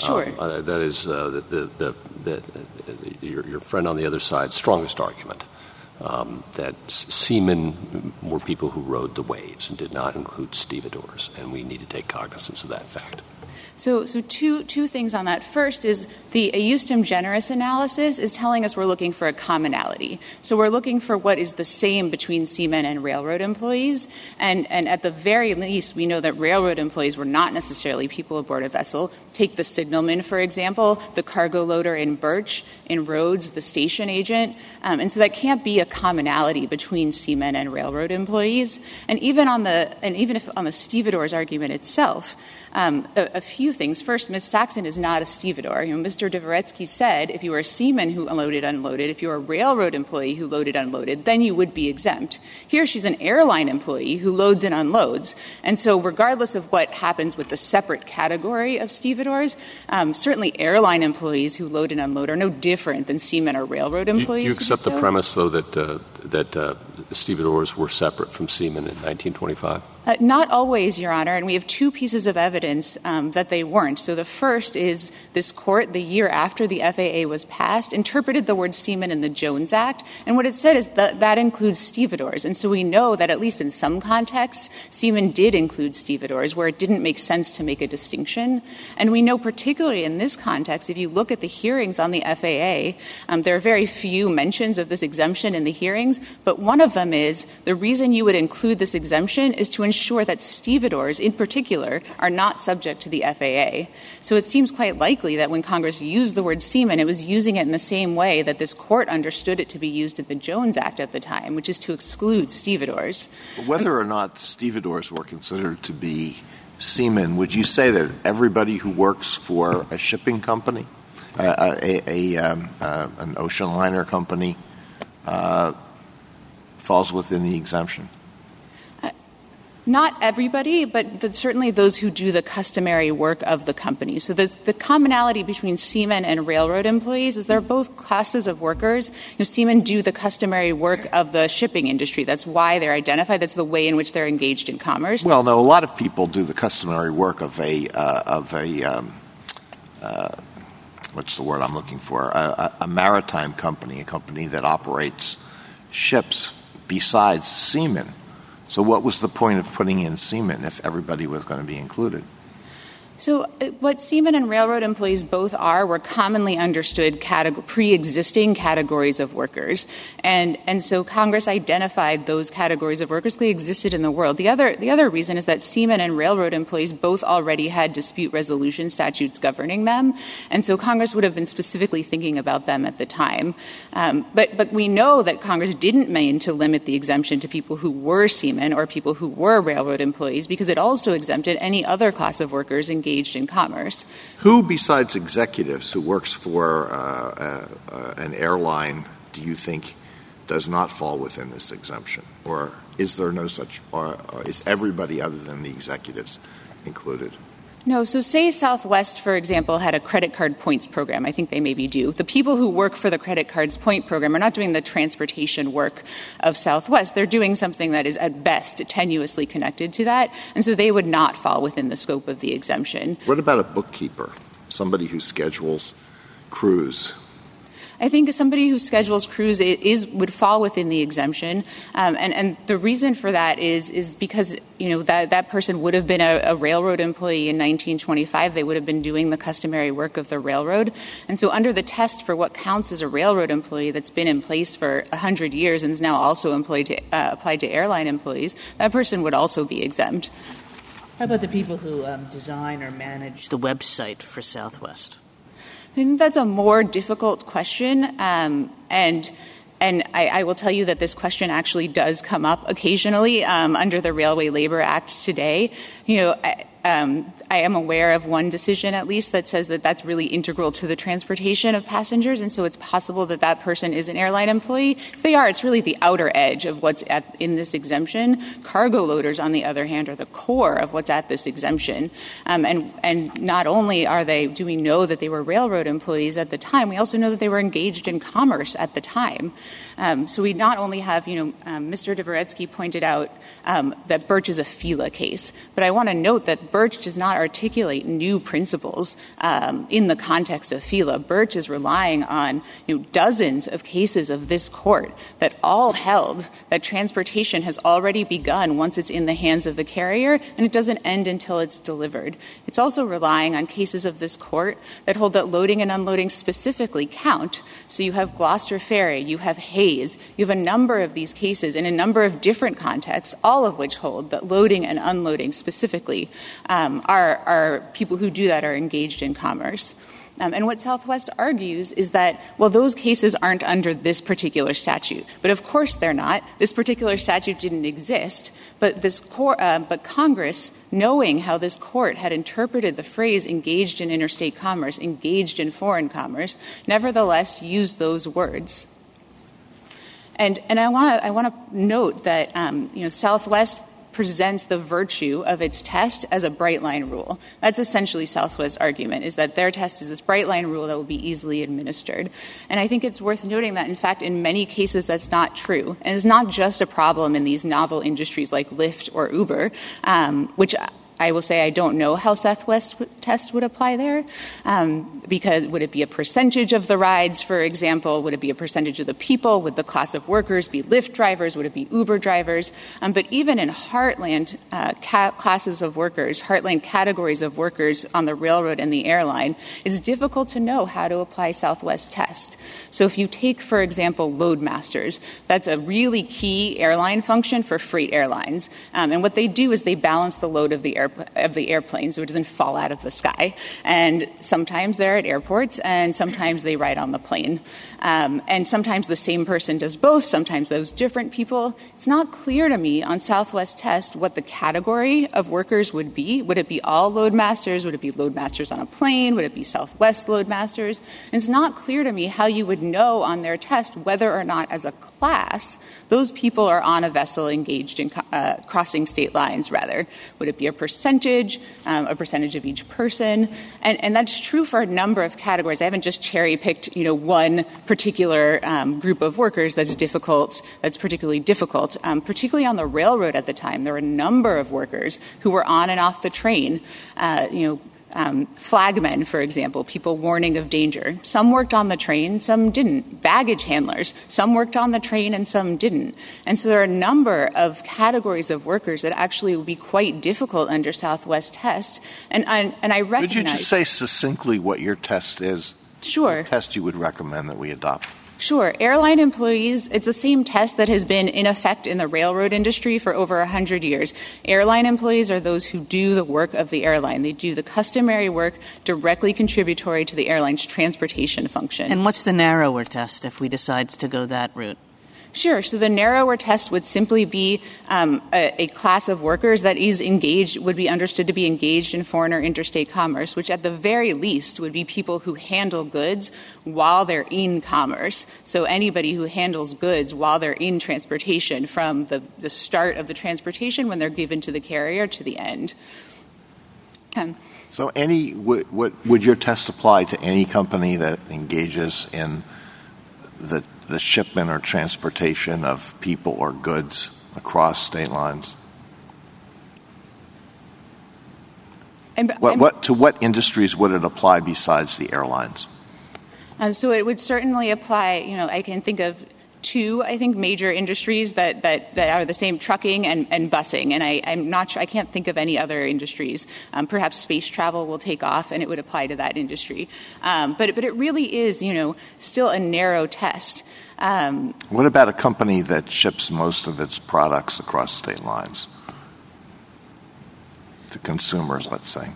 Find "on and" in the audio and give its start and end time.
445.65-445.99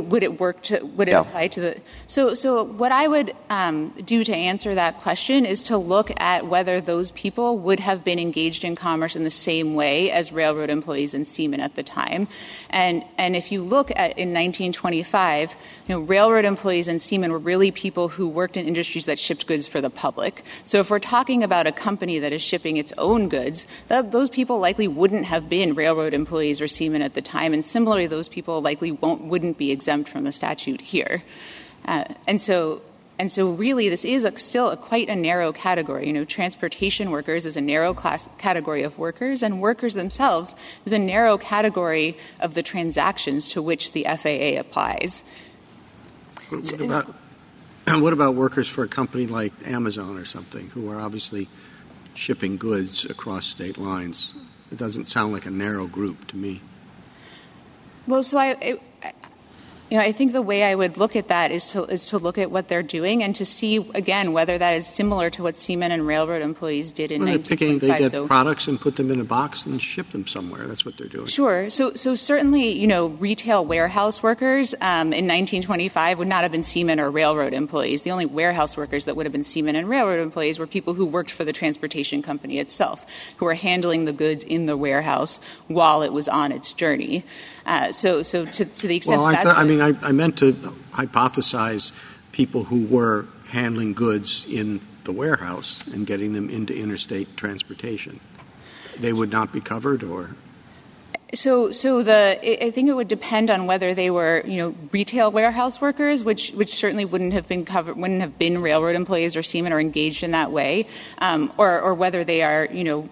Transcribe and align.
Would 0.00 0.22
it 0.22 0.40
work 0.40 0.62
to 0.62 0.84
would 0.84 1.08
it 1.08 1.12
apply 1.12 1.48
to 1.48 1.60
the 1.60 1.80
so 2.06 2.34
so 2.34 2.64
what 2.64 2.92
i 2.92 3.06
would 3.06 3.34
um, 3.50 3.90
do 4.04 4.24
to 4.24 4.34
answer 4.34 4.74
that 4.74 5.00
question 5.00 5.44
is 5.44 5.62
to 5.62 5.76
look 5.76 6.12
at 6.20 6.46
whether 6.46 6.80
those 6.80 7.10
people 7.12 7.58
would 7.58 7.80
have 7.80 8.04
been 8.04 8.18
engaged 8.18 8.64
in 8.64 8.76
commerce 8.76 9.16
in 9.16 9.24
the 9.24 9.30
same 9.30 9.74
way 9.74 10.10
as 10.10 10.32
railroad 10.32 10.70
employees 10.70 11.14
and 11.14 11.26
seamen 11.26 11.60
at 11.60 11.74
the 11.74 11.82
time. 11.82 12.28
And 12.70 13.04
and 13.18 13.36
if 13.36 13.52
you 13.52 13.62
look 13.62 13.90
at 13.90 14.18
in 14.18 14.32
1925 14.32 15.54
you 15.86 15.94
know 15.94 16.00
railroad 16.00 16.44
employees 16.44 16.88
and 16.88 17.00
seamen 17.00 17.32
were 17.32 17.38
really 17.38 17.70
people 17.70 18.08
who 18.08 18.28
worked 18.28 18.56
in 18.56 18.66
industries 18.66 19.06
that 19.06 19.18
shipped 19.18 19.46
goods 19.46 19.66
for 19.66 19.80
the 19.80 19.90
public. 19.90 20.44
So 20.64 20.80
if 20.80 20.90
we're 20.90 20.98
talking 20.98 21.42
about 21.42 21.66
a 21.66 21.72
company 21.72 22.18
that 22.20 22.32
is 22.32 22.42
shipping 22.42 22.76
its 22.76 22.92
own 22.98 23.28
goods 23.28 23.66
those 23.88 24.30
people 24.30 24.58
likely 24.58 24.88
wouldn't 24.88 25.26
have 25.26 25.48
been 25.48 25.74
railroad 25.74 26.14
employees 26.14 26.60
or 26.60 26.68
seamen 26.68 27.02
at 27.02 27.14
the 27.14 27.22
time. 27.22 27.52
And 27.52 27.64
similarly 27.64 28.06
those 28.06 28.28
people 28.28 28.62
likely 28.62 28.92
won't 28.92 29.24
wouldn't 29.24 29.58
be 29.58 29.70
exempt 29.82 30.08
from 30.08 30.22
the 30.22 30.32
statute 30.32 30.80
here. 30.80 31.22
Uh, 31.84 32.04
and 32.28 32.40
so 32.40 32.80
and 33.18 33.30
so 33.30 33.50
really 33.50 33.88
this 33.88 34.04
is 34.04 34.24
a, 34.24 34.36
still 34.38 34.70
a 34.70 34.76
quite 34.76 35.08
a 35.08 35.16
narrow 35.16 35.52
category. 35.52 36.06
You 36.06 36.12
know, 36.12 36.24
transportation 36.24 37.10
workers 37.10 37.46
is 37.46 37.56
a 37.56 37.60
narrow 37.60 37.94
class 37.94 38.28
category 38.38 38.84
of 38.84 38.98
workers, 38.98 39.42
and 39.42 39.60
workers 39.60 39.94
themselves 39.94 40.54
is 40.84 40.92
a 40.92 40.98
narrow 40.98 41.36
category 41.36 42.16
of 42.40 42.54
the 42.54 42.62
transactions 42.62 43.50
to 43.50 43.62
which 43.62 43.92
the 43.92 44.04
FAA 44.04 44.58
applies. 44.58 45.22
What 46.50 46.80
about, 46.80 47.06
what 48.00 48.12
about 48.12 48.34
workers 48.34 48.68
for 48.68 48.84
a 48.84 48.88
company 48.88 49.26
like 49.26 49.52
Amazon 49.66 50.16
or 50.16 50.24
something 50.24 50.68
who 50.70 50.90
are 50.90 51.00
obviously 51.00 51.48
shipping 52.14 52.56
goods 52.56 53.04
across 53.04 53.46
state 53.46 53.78
lines? 53.78 54.34
It 54.70 54.78
doesn't 54.78 55.06
sound 55.06 55.32
like 55.32 55.46
a 55.46 55.50
narrow 55.50 55.86
group 55.86 56.28
to 56.28 56.36
me. 56.36 56.60
Well, 58.06 58.22
so 58.22 58.38
I, 58.38 58.46
it, 58.60 58.82
you 59.92 59.98
know, 59.98 60.04
I 60.04 60.12
think 60.12 60.32
the 60.32 60.40
way 60.40 60.64
I 60.64 60.74
would 60.74 60.96
look 60.96 61.16
at 61.16 61.28
that 61.28 61.50
is 61.50 61.66
to 61.72 61.84
is 61.84 62.06
to 62.06 62.18
look 62.18 62.38
at 62.38 62.50
what 62.50 62.68
they're 62.68 62.82
doing 62.82 63.22
and 63.22 63.36
to 63.36 63.44
see 63.44 63.76
again 63.92 64.32
whether 64.32 64.56
that 64.56 64.72
is 64.72 64.86
similar 64.86 65.28
to 65.28 65.42
what 65.42 65.58
seamen 65.58 65.92
and 65.92 66.06
railroad 66.06 66.40
employees 66.40 66.92
did 66.92 67.12
in 67.12 67.20
well, 67.20 67.36
they're 67.36 67.38
picking, 67.38 67.78
They 67.78 67.98
get 67.98 68.10
so, 68.10 68.26
products 68.26 68.68
and 68.68 68.80
put 68.80 68.96
them 68.96 69.10
in 69.10 69.20
a 69.20 69.24
box 69.24 69.66
and 69.66 69.82
ship 69.82 70.08
them 70.08 70.26
somewhere. 70.26 70.66
That's 70.66 70.86
what 70.86 70.96
they're 70.96 71.08
doing. 71.08 71.26
Sure. 71.26 71.68
So 71.68 71.92
so 71.92 72.14
certainly, 72.14 72.70
you 72.70 72.86
know, 72.86 73.08
retail 73.08 73.66
warehouse 73.66 74.22
workers 74.22 74.72
um, 74.80 75.12
in 75.12 75.28
1925 75.28 76.16
would 76.16 76.26
not 76.26 76.42
have 76.42 76.52
been 76.52 76.62
seamen 76.62 76.98
or 76.98 77.10
railroad 77.10 77.52
employees. 77.52 78.00
The 78.00 78.12
only 78.12 78.24
warehouse 78.24 78.78
workers 78.78 79.04
that 79.04 79.14
would 79.14 79.26
have 79.26 79.32
been 79.34 79.44
seamen 79.44 79.76
and 79.76 79.90
railroad 79.90 80.20
employees 80.22 80.58
were 80.58 80.66
people 80.66 80.94
who 80.94 81.04
worked 81.04 81.30
for 81.30 81.44
the 81.44 81.52
transportation 81.52 82.22
company 82.22 82.58
itself, 82.58 83.04
who 83.36 83.44
were 83.44 83.52
handling 83.52 84.06
the 84.06 84.14
goods 84.14 84.42
in 84.42 84.64
the 84.64 84.76
warehouse 84.78 85.38
while 85.68 86.00
it 86.00 86.14
was 86.14 86.30
on 86.30 86.50
its 86.50 86.72
journey. 86.72 87.26
Uh, 87.64 87.92
so, 87.92 88.22
so 88.22 88.44
to, 88.44 88.64
to, 88.64 88.88
the 88.88 88.96
extent 88.96 89.20
well, 89.20 89.26
I, 89.26 89.42
th- 89.42 89.54
I 89.54 89.64
mean, 89.64 89.81
I, 89.82 90.08
I, 90.08 90.12
meant 90.12 90.38
to 90.38 90.52
hypothesize 90.92 91.92
people 92.32 92.64
who 92.64 92.86
were 92.86 93.26
handling 93.48 93.92
goods 93.92 94.46
in 94.48 94.80
the 95.04 95.12
warehouse 95.12 95.84
and 95.88 96.06
getting 96.06 96.32
them 96.32 96.48
into 96.48 96.74
interstate 96.74 97.36
transportation. 97.36 98.20
They 98.98 99.12
would 99.12 99.30
not 99.30 99.52
be 99.52 99.60
covered, 99.60 100.02
or 100.02 100.30
So, 101.34 101.72
so 101.72 102.02
the 102.02 102.66
I 102.66 102.70
think 102.70 102.88
it 102.88 102.92
would 102.92 103.08
depend 103.08 103.50
on 103.50 103.66
whether 103.66 103.94
they 103.94 104.10
were, 104.10 104.42
you 104.46 104.58
know, 104.58 104.74
retail 104.92 105.32
warehouse 105.32 105.80
workers, 105.80 106.22
which 106.22 106.50
which 106.50 106.74
certainly 106.74 107.06
wouldn't 107.06 107.32
have 107.32 107.48
been 107.48 107.64
covered, 107.64 107.96
wouldn't 107.96 108.20
have 108.20 108.38
been 108.38 108.60
railroad 108.60 108.94
employees 108.94 109.34
or 109.34 109.42
seamen 109.42 109.72
or 109.72 109.80
engaged 109.80 110.22
in 110.22 110.32
that 110.32 110.52
way, 110.52 110.86
um, 111.18 111.50
or 111.56 111.80
or 111.80 111.94
whether 111.94 112.22
they 112.22 112.42
are, 112.42 112.68
you 112.70 112.84
know, 112.84 113.08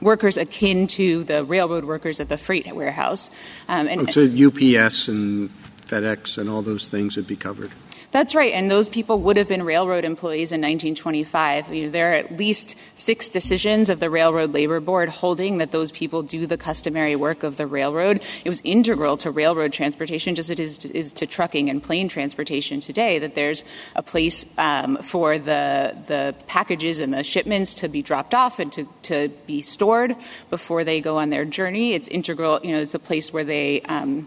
workers 0.00 0.36
akin 0.36 0.86
to 0.88 1.24
the 1.24 1.44
railroad 1.44 1.84
workers 1.84 2.20
at 2.20 2.28
the 2.28 2.38
freight 2.38 2.72
warehouse. 2.74 3.30
Um, 3.68 3.88
and, 3.88 4.12
so 4.12 4.22
UPS 4.22 5.08
and 5.08 5.50
FedEx 5.86 6.38
and 6.38 6.48
all 6.48 6.62
those 6.62 6.88
things 6.88 7.16
would 7.16 7.26
be 7.26 7.36
covered. 7.36 7.70
That's 8.10 8.34
right, 8.34 8.54
and 8.54 8.70
those 8.70 8.88
people 8.88 9.20
would 9.20 9.36
have 9.36 9.48
been 9.48 9.62
railroad 9.62 10.06
employees 10.06 10.50
in 10.50 10.62
1925. 10.62 11.74
You 11.74 11.84
know, 11.84 11.90
there 11.90 12.12
are 12.12 12.14
at 12.14 12.38
least 12.38 12.74
six 12.94 13.28
decisions 13.28 13.90
of 13.90 14.00
the 14.00 14.08
Railroad 14.08 14.54
Labor 14.54 14.80
Board 14.80 15.10
holding 15.10 15.58
that 15.58 15.72
those 15.72 15.92
people 15.92 16.22
do 16.22 16.46
the 16.46 16.56
customary 16.56 17.16
work 17.16 17.42
of 17.42 17.58
the 17.58 17.66
railroad. 17.66 18.22
It 18.46 18.48
was 18.48 18.62
integral 18.64 19.18
to 19.18 19.30
railroad 19.30 19.74
transportation, 19.74 20.34
just 20.34 20.48
as 20.48 20.52
it 20.52 20.60
is 20.60 20.78
to, 20.78 20.96
is 20.96 21.12
to 21.12 21.26
trucking 21.26 21.68
and 21.68 21.82
plane 21.82 22.08
transportation 22.08 22.80
today. 22.80 23.18
That 23.18 23.34
there's 23.34 23.62
a 23.94 24.02
place 24.02 24.46
um, 24.56 24.96
for 25.02 25.38
the 25.38 25.94
the 26.06 26.34
packages 26.46 27.00
and 27.00 27.12
the 27.12 27.22
shipments 27.22 27.74
to 27.74 27.88
be 27.88 28.00
dropped 28.00 28.32
off 28.32 28.58
and 28.58 28.72
to 28.72 28.88
to 29.02 29.28
be 29.46 29.60
stored 29.60 30.16
before 30.48 30.82
they 30.82 31.02
go 31.02 31.18
on 31.18 31.28
their 31.28 31.44
journey. 31.44 31.92
It's 31.92 32.08
integral. 32.08 32.60
You 32.64 32.72
know, 32.72 32.80
it's 32.80 32.94
a 32.94 32.98
place 32.98 33.34
where 33.34 33.44
they 33.44 33.82
um, 33.82 34.26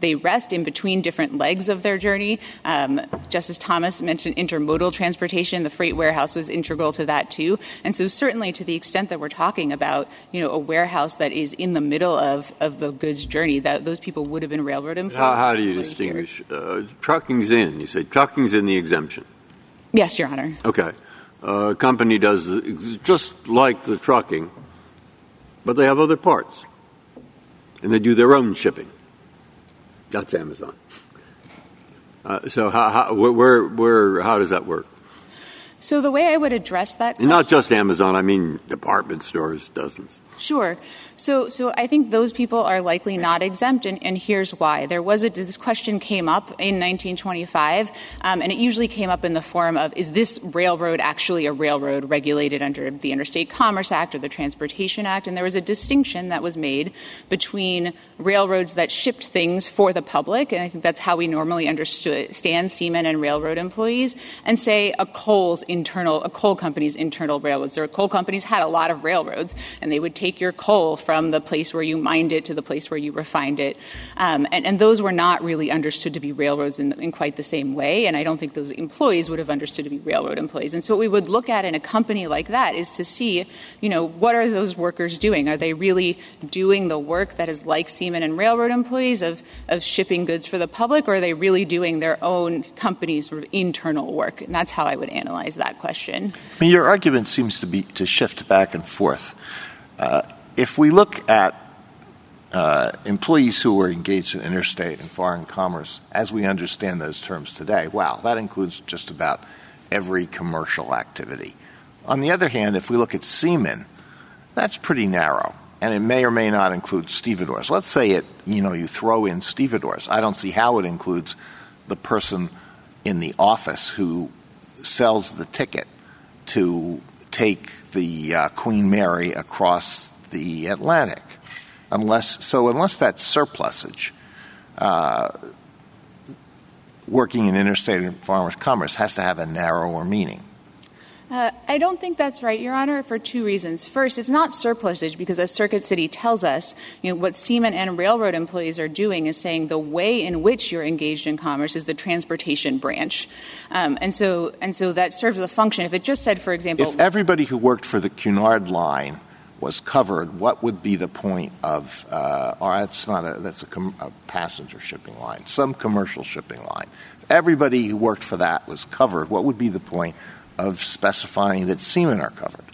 they 0.00 0.14
rest 0.14 0.52
in 0.52 0.64
between 0.64 1.02
different 1.02 1.38
legs 1.38 1.68
of 1.68 1.82
their 1.82 1.98
journey. 1.98 2.38
Um, 2.64 3.00
Justice 3.28 3.58
Thomas 3.58 4.02
mentioned 4.02 4.36
intermodal 4.36 4.92
transportation. 4.92 5.62
The 5.62 5.70
freight 5.70 5.96
warehouse 5.96 6.36
was 6.36 6.48
integral 6.48 6.92
to 6.94 7.06
that 7.06 7.30
too. 7.30 7.58
And 7.84 7.94
so 7.94 8.08
certainly 8.08 8.52
to 8.52 8.64
the 8.64 8.74
extent 8.74 9.08
that 9.10 9.20
we're 9.20 9.28
talking 9.28 9.72
about, 9.72 10.08
you 10.32 10.40
know, 10.40 10.50
a 10.50 10.58
warehouse 10.58 11.16
that 11.16 11.32
is 11.32 11.52
in 11.54 11.72
the 11.72 11.80
middle 11.80 12.16
of, 12.16 12.52
of 12.60 12.78
the 12.80 12.90
goods 12.90 13.24
journey, 13.24 13.58
that 13.60 13.84
those 13.84 14.00
people 14.00 14.26
would 14.26 14.42
have 14.42 14.50
been 14.50 14.64
railroad 14.64 14.98
employees. 14.98 15.18
How, 15.18 15.34
how 15.34 15.54
do 15.54 15.62
you 15.62 15.74
distinguish? 15.74 16.42
Uh, 16.50 16.82
trucking's 17.00 17.50
in. 17.50 17.80
You 17.80 17.86
say 17.86 18.04
trucking's 18.04 18.52
in 18.52 18.66
the 18.66 18.76
exemption. 18.76 19.24
Yes, 19.92 20.18
Your 20.18 20.28
Honor. 20.28 20.56
Okay. 20.64 20.92
A 21.42 21.46
uh, 21.46 21.74
company 21.74 22.18
does 22.18 22.98
just 22.98 23.48
like 23.48 23.82
the 23.82 23.96
trucking, 23.96 24.50
but 25.64 25.76
they 25.76 25.84
have 25.84 25.98
other 25.98 26.16
parts. 26.16 26.66
And 27.82 27.92
they 27.92 27.98
do 27.98 28.14
their 28.14 28.34
own 28.34 28.54
shipping. 28.54 28.90
That's 30.10 30.34
Amazon. 30.34 30.74
Uh, 32.24 32.48
so 32.48 32.70
how, 32.70 32.90
how, 32.90 33.14
where, 33.14 33.64
where, 33.64 34.20
how 34.20 34.38
does 34.38 34.50
that 34.50 34.66
work? 34.66 34.86
So 35.78 36.00
the 36.00 36.10
way 36.10 36.26
I 36.32 36.36
would 36.36 36.52
address 36.52 36.94
that, 36.96 37.20
not 37.20 37.48
just 37.48 37.70
Amazon, 37.70 38.16
I 38.16 38.22
mean 38.22 38.60
department 38.66 39.22
stores, 39.22 39.68
dozens. 39.68 40.20
Sure. 40.38 40.76
So, 41.18 41.48
so 41.48 41.72
I 41.74 41.86
think 41.86 42.10
those 42.10 42.34
people 42.34 42.58
are 42.58 42.82
likely 42.82 43.16
not 43.16 43.42
exempt, 43.42 43.86
and, 43.86 44.02
and 44.04 44.18
here's 44.18 44.50
why. 44.50 44.84
There 44.84 45.02
was 45.02 45.24
a 45.24 45.30
this 45.30 45.56
question 45.56 45.98
came 45.98 46.28
up 46.28 46.50
in 46.60 46.78
1925, 46.78 47.90
um, 48.20 48.42
and 48.42 48.52
it 48.52 48.58
usually 48.58 48.86
came 48.86 49.08
up 49.08 49.24
in 49.24 49.32
the 49.32 49.40
form 49.40 49.78
of 49.78 49.96
is 49.96 50.10
this 50.10 50.38
railroad 50.42 51.00
actually 51.00 51.46
a 51.46 51.54
railroad 51.54 52.10
regulated 52.10 52.60
under 52.60 52.90
the 52.90 53.12
Interstate 53.12 53.48
Commerce 53.48 53.90
Act 53.90 54.14
or 54.14 54.18
the 54.18 54.28
Transportation 54.28 55.06
Act? 55.06 55.26
And 55.26 55.34
there 55.34 55.44
was 55.44 55.56
a 55.56 55.60
distinction 55.62 56.28
that 56.28 56.42
was 56.42 56.58
made 56.58 56.92
between 57.30 57.94
railroads 58.18 58.74
that 58.74 58.90
shipped 58.90 59.26
things 59.26 59.68
for 59.68 59.94
the 59.94 60.02
public, 60.02 60.52
and 60.52 60.62
I 60.62 60.68
think 60.68 60.84
that's 60.84 61.00
how 61.00 61.16
we 61.16 61.28
normally 61.28 61.66
understand 61.66 62.70
seamen 62.70 63.06
and 63.06 63.22
railroad 63.22 63.56
employees, 63.56 64.16
and 64.44 64.60
say 64.60 64.92
a 64.98 65.06
coal's 65.06 65.62
internal, 65.62 66.22
a 66.24 66.30
coal 66.30 66.56
company's 66.56 66.94
internal 66.94 67.40
railroads. 67.40 67.78
Or 67.78 67.88
coal 67.88 68.10
companies 68.10 68.44
had 68.44 68.62
a 68.62 68.68
lot 68.68 68.90
of 68.90 69.02
railroads, 69.02 69.54
and 69.80 69.90
they 69.90 69.98
would 69.98 70.14
take 70.14 70.25
your 70.40 70.52
coal 70.52 70.96
from 70.96 71.30
the 71.30 71.40
place 71.40 71.72
where 71.72 71.82
you 71.82 71.96
mined 71.96 72.32
it 72.32 72.44
to 72.46 72.54
the 72.54 72.62
place 72.62 72.90
where 72.90 72.98
you 72.98 73.12
refined 73.12 73.60
it. 73.60 73.76
Um, 74.16 74.46
and, 74.52 74.66
and, 74.66 74.76
those 74.76 75.00
were 75.00 75.12
not 75.12 75.42
really 75.42 75.70
understood 75.70 76.12
to 76.14 76.20
be 76.20 76.32
railroads 76.32 76.78
in, 76.78 76.92
in, 77.00 77.10
quite 77.10 77.36
the 77.36 77.42
same 77.42 77.74
way. 77.74 78.06
And 78.06 78.16
I 78.16 78.24
don't 78.24 78.38
think 78.38 78.52
those 78.52 78.70
employees 78.72 79.30
would 79.30 79.38
have 79.38 79.48
understood 79.48 79.84
to 79.84 79.90
be 79.90 79.98
railroad 80.00 80.38
employees. 80.38 80.74
And 80.74 80.84
so 80.84 80.94
what 80.94 81.00
we 81.00 81.08
would 81.08 81.28
look 81.28 81.48
at 81.48 81.64
in 81.64 81.74
a 81.74 81.80
company 81.80 82.26
like 82.26 82.48
that 82.48 82.74
is 82.74 82.90
to 82.92 83.04
see, 83.04 83.46
you 83.80 83.88
know, 83.88 84.04
what 84.06 84.34
are 84.34 84.48
those 84.48 84.76
workers 84.76 85.16
doing? 85.16 85.48
Are 85.48 85.56
they 85.56 85.72
really 85.72 86.18
doing 86.50 86.88
the 86.88 86.98
work 86.98 87.36
that 87.36 87.48
is 87.48 87.64
like 87.64 87.88
seamen 87.88 88.22
and 88.22 88.36
railroad 88.36 88.70
employees 88.70 89.22
of, 89.22 89.42
of 89.68 89.82
shipping 89.82 90.24
goods 90.24 90.46
for 90.46 90.58
the 90.58 90.68
public, 90.68 91.08
or 91.08 91.14
are 91.14 91.20
they 91.20 91.32
really 91.32 91.64
doing 91.64 92.00
their 92.00 92.22
own 92.22 92.64
company's 92.74 93.28
sort 93.28 93.44
of 93.44 93.48
internal 93.52 94.12
work? 94.12 94.42
And 94.42 94.54
that's 94.54 94.70
how 94.70 94.84
I 94.84 94.96
would 94.96 95.08
analyze 95.08 95.54
that 95.56 95.78
question. 95.78 96.32
I 96.34 96.60
mean, 96.60 96.70
your 96.70 96.86
argument 96.86 97.28
seems 97.28 97.60
to 97.60 97.66
be 97.66 97.82
to 97.94 98.06
shift 98.06 98.46
back 98.48 98.74
and 98.74 98.86
forth. 98.86 99.34
Uh, 99.98 100.22
if 100.56 100.78
we 100.78 100.90
look 100.90 101.28
at 101.28 101.54
uh, 102.52 102.92
employees 103.04 103.60
who 103.60 103.80
are 103.80 103.90
engaged 103.90 104.34
in 104.34 104.40
interstate 104.40 105.00
and 105.00 105.10
foreign 105.10 105.44
commerce, 105.44 106.02
as 106.12 106.32
we 106.32 106.44
understand 106.44 107.00
those 107.00 107.20
terms 107.20 107.54
today, 107.54 107.88
wow, 107.88 108.16
that 108.22 108.38
includes 108.38 108.80
just 108.80 109.10
about 109.10 109.40
every 109.90 110.26
commercial 110.26 110.94
activity. 110.94 111.54
On 112.06 112.20
the 112.20 112.30
other 112.30 112.48
hand, 112.48 112.76
if 112.76 112.90
we 112.90 112.96
look 112.96 113.14
at 113.14 113.24
seamen, 113.24 113.86
that's 114.54 114.76
pretty 114.76 115.06
narrow, 115.06 115.54
and 115.80 115.92
it 115.92 116.00
may 116.00 116.24
or 116.24 116.30
may 116.30 116.50
not 116.50 116.72
include 116.72 117.10
stevedores. 117.10 117.68
Let's 117.68 117.88
say 117.88 118.22
you 118.46 118.86
throw 118.86 119.26
in 119.26 119.40
stevedores. 119.40 120.08
I 120.08 120.20
don't 120.20 120.36
see 120.36 120.50
how 120.50 120.78
it 120.78 120.86
includes 120.86 121.36
the 121.88 121.96
person 121.96 122.50
in 123.04 123.20
the 123.20 123.34
office 123.38 123.88
who 123.88 124.30
sells 124.82 125.32
the 125.32 125.44
ticket 125.46 125.86
to 126.46 127.00
take 127.30 127.70
the 127.96 128.34
uh, 128.34 128.48
Queen 128.50 128.90
Mary 128.90 129.32
across 129.32 130.12
the 130.30 130.66
Atlantic. 130.66 131.22
Unless, 131.90 132.44
so 132.44 132.68
unless 132.68 132.98
that's 132.98 133.22
surplusage, 133.22 134.12
uh, 134.76 135.30
working 137.08 137.46
in 137.46 137.56
interstate 137.56 138.02
and 138.02 138.16
foreign 138.18 138.52
commerce 138.52 138.96
has 138.96 139.14
to 139.14 139.22
have 139.22 139.38
a 139.38 139.46
narrower 139.46 140.04
meaning. 140.04 140.42
Uh, 141.28 141.50
I 141.66 141.78
don't 141.78 142.00
think 142.00 142.18
that's 142.18 142.40
right, 142.40 142.58
Your 142.58 142.72
Honor, 142.72 143.02
for 143.02 143.18
two 143.18 143.44
reasons. 143.44 143.88
First, 143.88 144.16
it's 144.16 144.28
not 144.28 144.54
surplusage 144.54 145.18
because, 145.18 145.40
as 145.40 145.50
Circuit 145.50 145.84
City 145.84 146.06
tells 146.06 146.44
us, 146.44 146.72
you 147.02 147.10
know, 147.10 147.16
what 147.16 147.36
seamen 147.36 147.74
and 147.74 147.98
railroad 147.98 148.36
employees 148.36 148.78
are 148.78 148.86
doing 148.86 149.26
is 149.26 149.36
saying 149.36 149.66
the 149.66 149.78
way 149.78 150.24
in 150.24 150.42
which 150.42 150.70
you're 150.70 150.84
engaged 150.84 151.26
in 151.26 151.36
commerce 151.36 151.74
is 151.74 151.84
the 151.84 151.94
transportation 151.94 152.78
branch, 152.78 153.28
um, 153.72 153.98
and 154.00 154.14
so 154.14 154.54
and 154.60 154.76
so 154.76 154.92
that 154.92 155.14
serves 155.14 155.40
a 155.40 155.48
function. 155.48 155.84
If 155.84 155.94
it 155.94 156.04
just 156.04 156.22
said, 156.22 156.40
for 156.40 156.52
example, 156.52 156.90
if 156.90 157.00
everybody 157.00 157.44
who 157.44 157.58
worked 157.58 157.86
for 157.86 157.98
the 157.98 158.08
Cunard 158.08 158.68
line 158.68 159.18
was 159.58 159.80
covered, 159.80 160.38
what 160.38 160.62
would 160.62 160.82
be 160.82 160.96
the 160.96 161.08
point 161.08 161.50
of, 161.62 162.06
uh, 162.10 162.54
or 162.60 162.78
that's 162.78 163.08
not 163.08 163.24
a, 163.24 163.40
that's 163.40 163.62
a, 163.62 163.66
com- 163.66 163.96
a, 164.00 164.10
passenger 164.26 164.78
shipping 164.78 165.18
line, 165.18 165.44
some 165.46 165.72
commercial 165.72 166.22
shipping 166.22 166.62
line. 166.66 166.86
Everybody 167.30 167.86
who 167.86 167.96
worked 167.96 168.22
for 168.22 168.36
that 168.36 168.68
was 168.68 168.84
covered. 168.84 169.30
What 169.30 169.44
would 169.44 169.56
be 169.56 169.70
the 169.70 169.80
point 169.80 170.14
of 170.58 170.82
specifying 170.82 171.66
that 171.66 171.80
seamen 171.80 172.20
are 172.20 172.30
covered? 172.30 172.64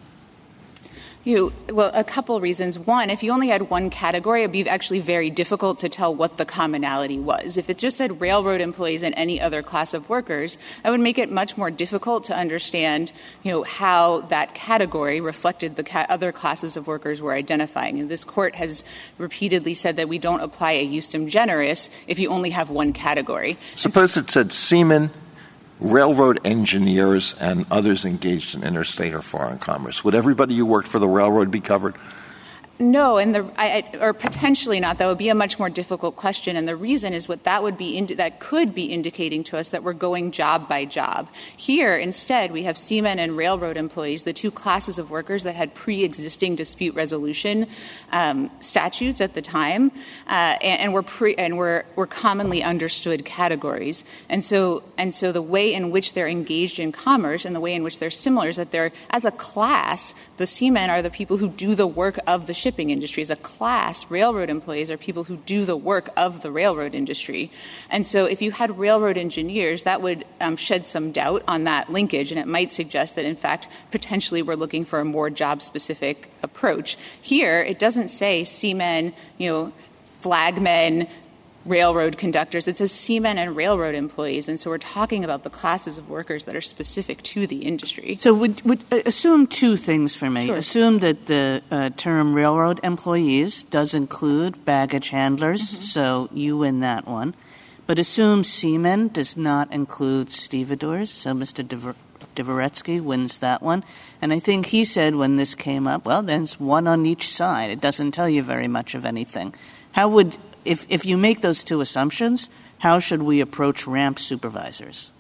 You, 1.24 1.52
well, 1.70 1.92
a 1.94 2.02
couple 2.02 2.40
reasons. 2.40 2.80
One, 2.80 3.08
if 3.08 3.22
you 3.22 3.30
only 3.30 3.46
had 3.46 3.70
one 3.70 3.90
category, 3.90 4.42
it 4.42 4.46
would 4.46 4.52
be 4.52 4.68
actually 4.68 4.98
very 4.98 5.30
difficult 5.30 5.78
to 5.78 5.88
tell 5.88 6.12
what 6.12 6.36
the 6.36 6.44
commonality 6.44 7.20
was. 7.20 7.56
If 7.56 7.70
it 7.70 7.78
just 7.78 7.96
said 7.96 8.20
railroad 8.20 8.60
employees 8.60 9.04
and 9.04 9.14
any 9.14 9.40
other 9.40 9.62
class 9.62 9.94
of 9.94 10.08
workers, 10.08 10.58
that 10.82 10.90
would 10.90 10.98
make 10.98 11.18
it 11.18 11.30
much 11.30 11.56
more 11.56 11.70
difficult 11.70 12.24
to 12.24 12.36
understand, 12.36 13.12
you 13.44 13.52
know, 13.52 13.62
how 13.62 14.22
that 14.22 14.54
category 14.54 15.20
reflected 15.20 15.76
the 15.76 15.84
ca- 15.84 16.06
other 16.08 16.32
classes 16.32 16.76
of 16.76 16.88
workers 16.88 17.22
we're 17.22 17.34
identifying. 17.34 18.00
And 18.00 18.08
this 18.08 18.24
court 18.24 18.56
has 18.56 18.82
repeatedly 19.16 19.74
said 19.74 19.94
that 19.96 20.08
we 20.08 20.18
don't 20.18 20.40
apply 20.40 20.74
ejusdem 20.74 21.28
generis 21.28 21.88
if 22.08 22.18
you 22.18 22.30
only 22.30 22.50
have 22.50 22.68
one 22.68 22.92
category. 22.92 23.58
Suppose 23.76 24.16
it 24.16 24.28
said 24.28 24.52
seamen 24.52 25.12
railroad 25.82 26.40
engineers 26.44 27.34
and 27.40 27.66
others 27.70 28.04
engaged 28.04 28.54
in 28.54 28.62
interstate 28.62 29.12
or 29.12 29.22
foreign 29.22 29.58
commerce. 29.58 30.04
Would 30.04 30.14
everybody 30.14 30.56
who 30.56 30.64
worked 30.64 30.88
for 30.88 30.98
the 30.98 31.08
railroad 31.08 31.50
be 31.50 31.60
covered? 31.60 31.96
No, 32.82 33.16
and 33.16 33.32
the, 33.32 34.00
or 34.00 34.12
potentially 34.12 34.80
not. 34.80 34.98
That 34.98 35.06
would 35.06 35.16
be 35.16 35.28
a 35.28 35.36
much 35.36 35.56
more 35.56 35.70
difficult 35.70 36.16
question, 36.16 36.56
and 36.56 36.66
the 36.66 36.74
reason 36.74 37.12
is 37.12 37.28
what 37.28 37.44
that 37.44 37.62
would 37.62 37.78
be 37.78 38.00
that 38.16 38.40
could 38.40 38.74
be 38.74 38.86
indicating 38.86 39.44
to 39.44 39.56
us 39.56 39.68
that 39.68 39.84
we're 39.84 39.92
going 39.92 40.32
job 40.32 40.68
by 40.68 40.84
job. 40.84 41.28
Here, 41.56 41.96
instead, 41.96 42.50
we 42.50 42.64
have 42.64 42.76
seamen 42.76 43.20
and 43.20 43.36
railroad 43.36 43.76
employees, 43.76 44.24
the 44.24 44.32
two 44.32 44.50
classes 44.50 44.98
of 44.98 45.10
workers 45.10 45.44
that 45.44 45.54
had 45.54 45.74
pre-existing 45.74 46.56
dispute 46.56 46.96
resolution 46.96 47.68
um, 48.10 48.50
statutes 48.58 49.20
at 49.20 49.34
the 49.34 49.42
time, 49.42 49.92
uh, 50.26 50.58
and, 50.60 50.92
were 50.92 51.04
pre- 51.04 51.36
and 51.36 51.56
were, 51.56 51.84
were 51.94 52.08
commonly 52.08 52.64
understood 52.64 53.24
categories. 53.24 54.04
And 54.28 54.42
so, 54.42 54.82
and 54.98 55.14
so, 55.14 55.30
the 55.30 55.40
way 55.40 55.72
in 55.72 55.92
which 55.92 56.14
they're 56.14 56.26
engaged 56.26 56.80
in 56.80 56.90
commerce 56.90 57.44
and 57.44 57.54
the 57.54 57.60
way 57.60 57.74
in 57.74 57.84
which 57.84 58.00
they're 58.00 58.10
similar 58.10 58.48
is 58.48 58.56
that 58.56 58.72
they're, 58.72 58.90
as 59.10 59.24
a 59.24 59.30
class, 59.30 60.16
the 60.38 60.48
seamen 60.48 60.90
are 60.90 61.00
the 61.00 61.10
people 61.10 61.36
who 61.36 61.48
do 61.48 61.76
the 61.76 61.86
work 61.86 62.18
of 62.26 62.48
the 62.48 62.54
ship 62.54 62.71
shipping 62.72 62.88
industry. 62.88 63.22
As 63.22 63.28
a 63.28 63.36
class, 63.36 64.10
railroad 64.10 64.48
employees 64.48 64.90
are 64.90 64.96
people 64.96 65.24
who 65.24 65.36
do 65.36 65.66
the 65.66 65.76
work 65.76 66.08
of 66.16 66.40
the 66.40 66.50
railroad 66.50 66.94
industry. 66.94 67.50
And 67.90 68.06
so 68.06 68.24
if 68.24 68.40
you 68.40 68.50
had 68.50 68.78
railroad 68.78 69.18
engineers, 69.18 69.82
that 69.82 70.00
would 70.00 70.24
um, 70.40 70.56
shed 70.56 70.86
some 70.86 71.12
doubt 71.12 71.42
on 71.46 71.64
that 71.64 71.90
linkage, 71.90 72.32
and 72.32 72.40
it 72.40 72.46
might 72.46 72.72
suggest 72.72 73.16
that, 73.16 73.26
in 73.26 73.36
fact, 73.36 73.68
potentially 73.90 74.40
we're 74.40 74.54
looking 74.54 74.86
for 74.86 75.00
a 75.00 75.04
more 75.04 75.28
job-specific 75.28 76.30
approach. 76.42 76.96
Here, 77.20 77.62
it 77.62 77.78
doesn't 77.78 78.08
say 78.08 78.42
seamen, 78.44 79.12
you 79.36 79.50
know, 79.50 79.72
flagmen, 80.22 81.10
railroad 81.64 82.18
conductors. 82.18 82.66
It 82.66 82.78
says 82.78 82.90
seamen 82.92 83.38
and 83.38 83.54
railroad 83.54 83.94
employees. 83.94 84.48
And 84.48 84.58
so 84.58 84.70
we're 84.70 84.78
talking 84.78 85.22
about 85.24 85.44
the 85.44 85.50
classes 85.50 85.96
of 85.98 86.08
workers 86.08 86.44
that 86.44 86.56
are 86.56 86.60
specific 86.60 87.22
to 87.24 87.46
the 87.46 87.58
industry. 87.58 88.16
So 88.18 88.34
would, 88.34 88.60
would 88.62 88.84
uh, 88.90 89.00
assume 89.06 89.46
two 89.46 89.76
things 89.76 90.14
for 90.16 90.28
me. 90.28 90.46
Sure. 90.46 90.56
Assume 90.56 90.98
that 91.00 91.26
the 91.26 91.62
uh, 91.70 91.90
term 91.96 92.34
railroad 92.34 92.80
employees 92.82 93.64
does 93.64 93.94
include 93.94 94.64
baggage 94.64 95.10
handlers, 95.10 95.62
Mm-hmm. 95.62 95.82
so 95.82 96.28
you 96.32 96.56
win 96.58 96.80
that 96.80 97.06
one. 97.06 97.34
But 97.86 97.98
assume 97.98 98.42
seamen 98.44 99.08
does 99.08 99.36
not 99.36 99.72
include 99.72 100.30
stevedores, 100.30 101.10
so 101.10 101.32
Mr. 101.32 101.64
Dvor- 101.66 101.96
Dvoretzky 102.36 103.00
wins 103.00 103.38
that 103.40 103.62
one. 103.62 103.84
And 104.22 104.32
I 104.32 104.38
think 104.38 104.66
he 104.66 104.84
said 104.84 105.16
when 105.16 105.36
this 105.36 105.54
came 105.54 105.86
up, 105.86 106.04
well, 106.04 106.22
there's 106.22 106.58
one 106.58 106.86
on 106.86 107.04
each 107.06 107.28
side. 107.28 107.70
It 107.70 107.80
doesn't 107.80 108.12
tell 108.12 108.28
you 108.28 108.42
very 108.42 108.68
much 108.68 108.94
of 108.94 109.04
anything. 109.04 109.54
How 109.92 110.08
would, 110.08 110.36
if, 110.64 110.86
you 111.04 111.16
make 111.16 111.40
those 111.40 111.64
two 111.64 111.80
assumptions, 111.80 112.50
how 112.78 112.98
should 112.98 113.22
we 113.22 113.40
approach 113.40 113.86
ramp 113.86 114.18
supervisors? 114.18 115.10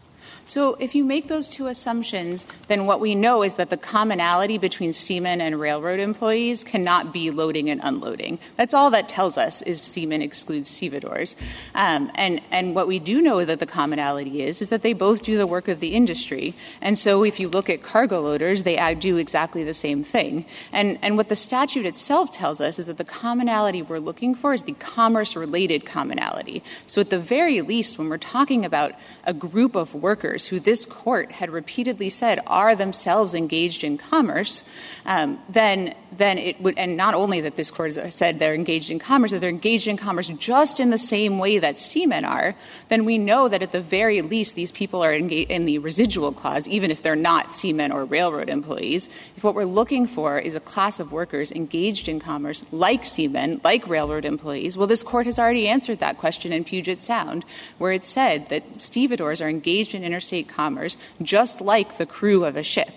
So 0.44 0.74
if 0.80 0.94
you 0.94 1.04
make 1.04 1.28
those 1.28 1.48
two 1.48 1.68
assumptions, 1.68 2.46
then 2.68 2.86
what 2.86 3.00
we 3.00 3.14
know 3.14 3.42
is 3.42 3.54
that 3.54 3.70
the 3.70 3.76
commonality 3.76 4.58
between 4.58 4.92
seamen 4.92 5.40
and 5.40 5.58
railroad 5.60 6.00
employees 6.00 6.64
cannot 6.64 7.12
be 7.12 7.30
loading 7.30 7.70
and 7.70 7.80
unloading. 7.84 8.38
That's 8.56 8.74
all 8.74 8.90
that 8.90 9.08
tells 9.08 9.38
us 9.38 9.62
is 9.62 9.78
seamen 9.78 10.22
excludes 10.22 10.68
stevedores. 10.68 11.36
Um, 11.74 12.10
and, 12.16 12.40
and 12.50 12.74
what 12.74 12.88
we 12.88 12.98
do 12.98 13.20
know 13.20 13.44
that 13.44 13.60
the 13.60 13.66
commonality 13.66 14.42
is, 14.42 14.60
is 14.60 14.70
that 14.70 14.82
they 14.82 14.94
both 14.94 15.22
do 15.22 15.36
the 15.36 15.46
work 15.46 15.68
of 15.68 15.80
the 15.80 15.94
industry. 15.94 16.54
And 16.80 16.98
so 16.98 17.22
if 17.24 17.38
you 17.38 17.48
look 17.48 17.70
at 17.70 17.82
cargo 17.82 18.20
loaders, 18.20 18.64
they 18.64 18.76
do 18.98 19.18
exactly 19.18 19.62
the 19.64 19.74
same 19.74 20.02
thing. 20.02 20.44
And, 20.72 20.98
and 21.02 21.16
what 21.16 21.28
the 21.28 21.36
statute 21.36 21.86
itself 21.86 22.32
tells 22.32 22.60
us 22.60 22.78
is 22.78 22.86
that 22.86 22.98
the 22.98 23.04
commonality 23.04 23.82
we're 23.82 23.98
looking 23.98 24.34
for 24.34 24.54
is 24.54 24.64
the 24.64 24.72
commerce-related 24.72 25.86
commonality. 25.86 26.62
So 26.86 27.00
at 27.00 27.10
the 27.10 27.18
very 27.18 27.60
least, 27.60 27.96
when 27.98 28.08
we're 28.08 28.18
talking 28.18 28.64
about 28.64 28.92
a 29.24 29.32
group 29.32 29.76
of 29.76 29.94
workers 29.94 30.31
who 30.38 30.60
this 30.60 30.86
court 30.86 31.30
had 31.32 31.50
repeatedly 31.50 32.08
said 32.08 32.40
are 32.46 32.74
themselves 32.74 33.34
engaged 33.34 33.84
in 33.84 33.98
commerce, 33.98 34.64
um, 35.04 35.38
then 35.48 35.94
then 36.16 36.38
it 36.38 36.60
would, 36.60 36.76
and 36.78 36.96
not 36.96 37.14
only 37.14 37.40
that 37.40 37.56
this 37.56 37.70
court 37.70 37.96
has 37.96 38.14
said 38.14 38.38
they're 38.38 38.54
engaged 38.54 38.90
in 38.90 38.98
commerce, 38.98 39.30
that 39.30 39.40
they're 39.40 39.48
engaged 39.48 39.88
in 39.88 39.96
commerce 39.96 40.28
just 40.38 40.78
in 40.78 40.90
the 40.90 40.98
same 40.98 41.38
way 41.38 41.58
that 41.58 41.78
seamen 41.78 42.24
are, 42.24 42.54
then 42.88 43.04
we 43.04 43.18
know 43.18 43.48
that 43.48 43.62
at 43.62 43.72
the 43.72 43.80
very 43.80 44.20
least 44.22 44.54
these 44.54 44.70
people 44.70 45.02
are 45.02 45.14
engaged 45.14 45.50
in 45.50 45.64
the 45.64 45.78
residual 45.78 46.32
clause, 46.32 46.68
even 46.68 46.90
if 46.90 47.02
they're 47.02 47.16
not 47.16 47.54
seamen 47.54 47.90
or 47.90 48.04
railroad 48.04 48.48
employees. 48.48 49.08
If 49.36 49.44
what 49.44 49.54
we're 49.54 49.64
looking 49.64 50.06
for 50.06 50.38
is 50.38 50.54
a 50.54 50.60
class 50.60 51.00
of 51.00 51.12
workers 51.12 51.50
engaged 51.50 52.08
in 52.08 52.20
commerce 52.20 52.62
like 52.72 53.04
seamen, 53.04 53.60
like 53.64 53.88
railroad 53.88 54.24
employees, 54.24 54.76
well, 54.76 54.86
this 54.86 55.02
court 55.02 55.26
has 55.26 55.38
already 55.38 55.68
answered 55.68 56.00
that 56.00 56.18
question 56.18 56.52
in 56.52 56.64
Puget 56.64 57.02
Sound, 57.02 57.44
where 57.78 57.92
it 57.92 58.04
said 58.04 58.48
that 58.50 58.64
stevedores 58.78 59.40
are 59.40 59.48
engaged 59.48 59.94
in 59.94 60.04
interstate 60.22 60.48
commerce 60.48 60.96
just 61.20 61.60
like 61.60 61.98
the 61.98 62.06
crew 62.06 62.44
of 62.44 62.56
a 62.56 62.62
ship. 62.62 62.92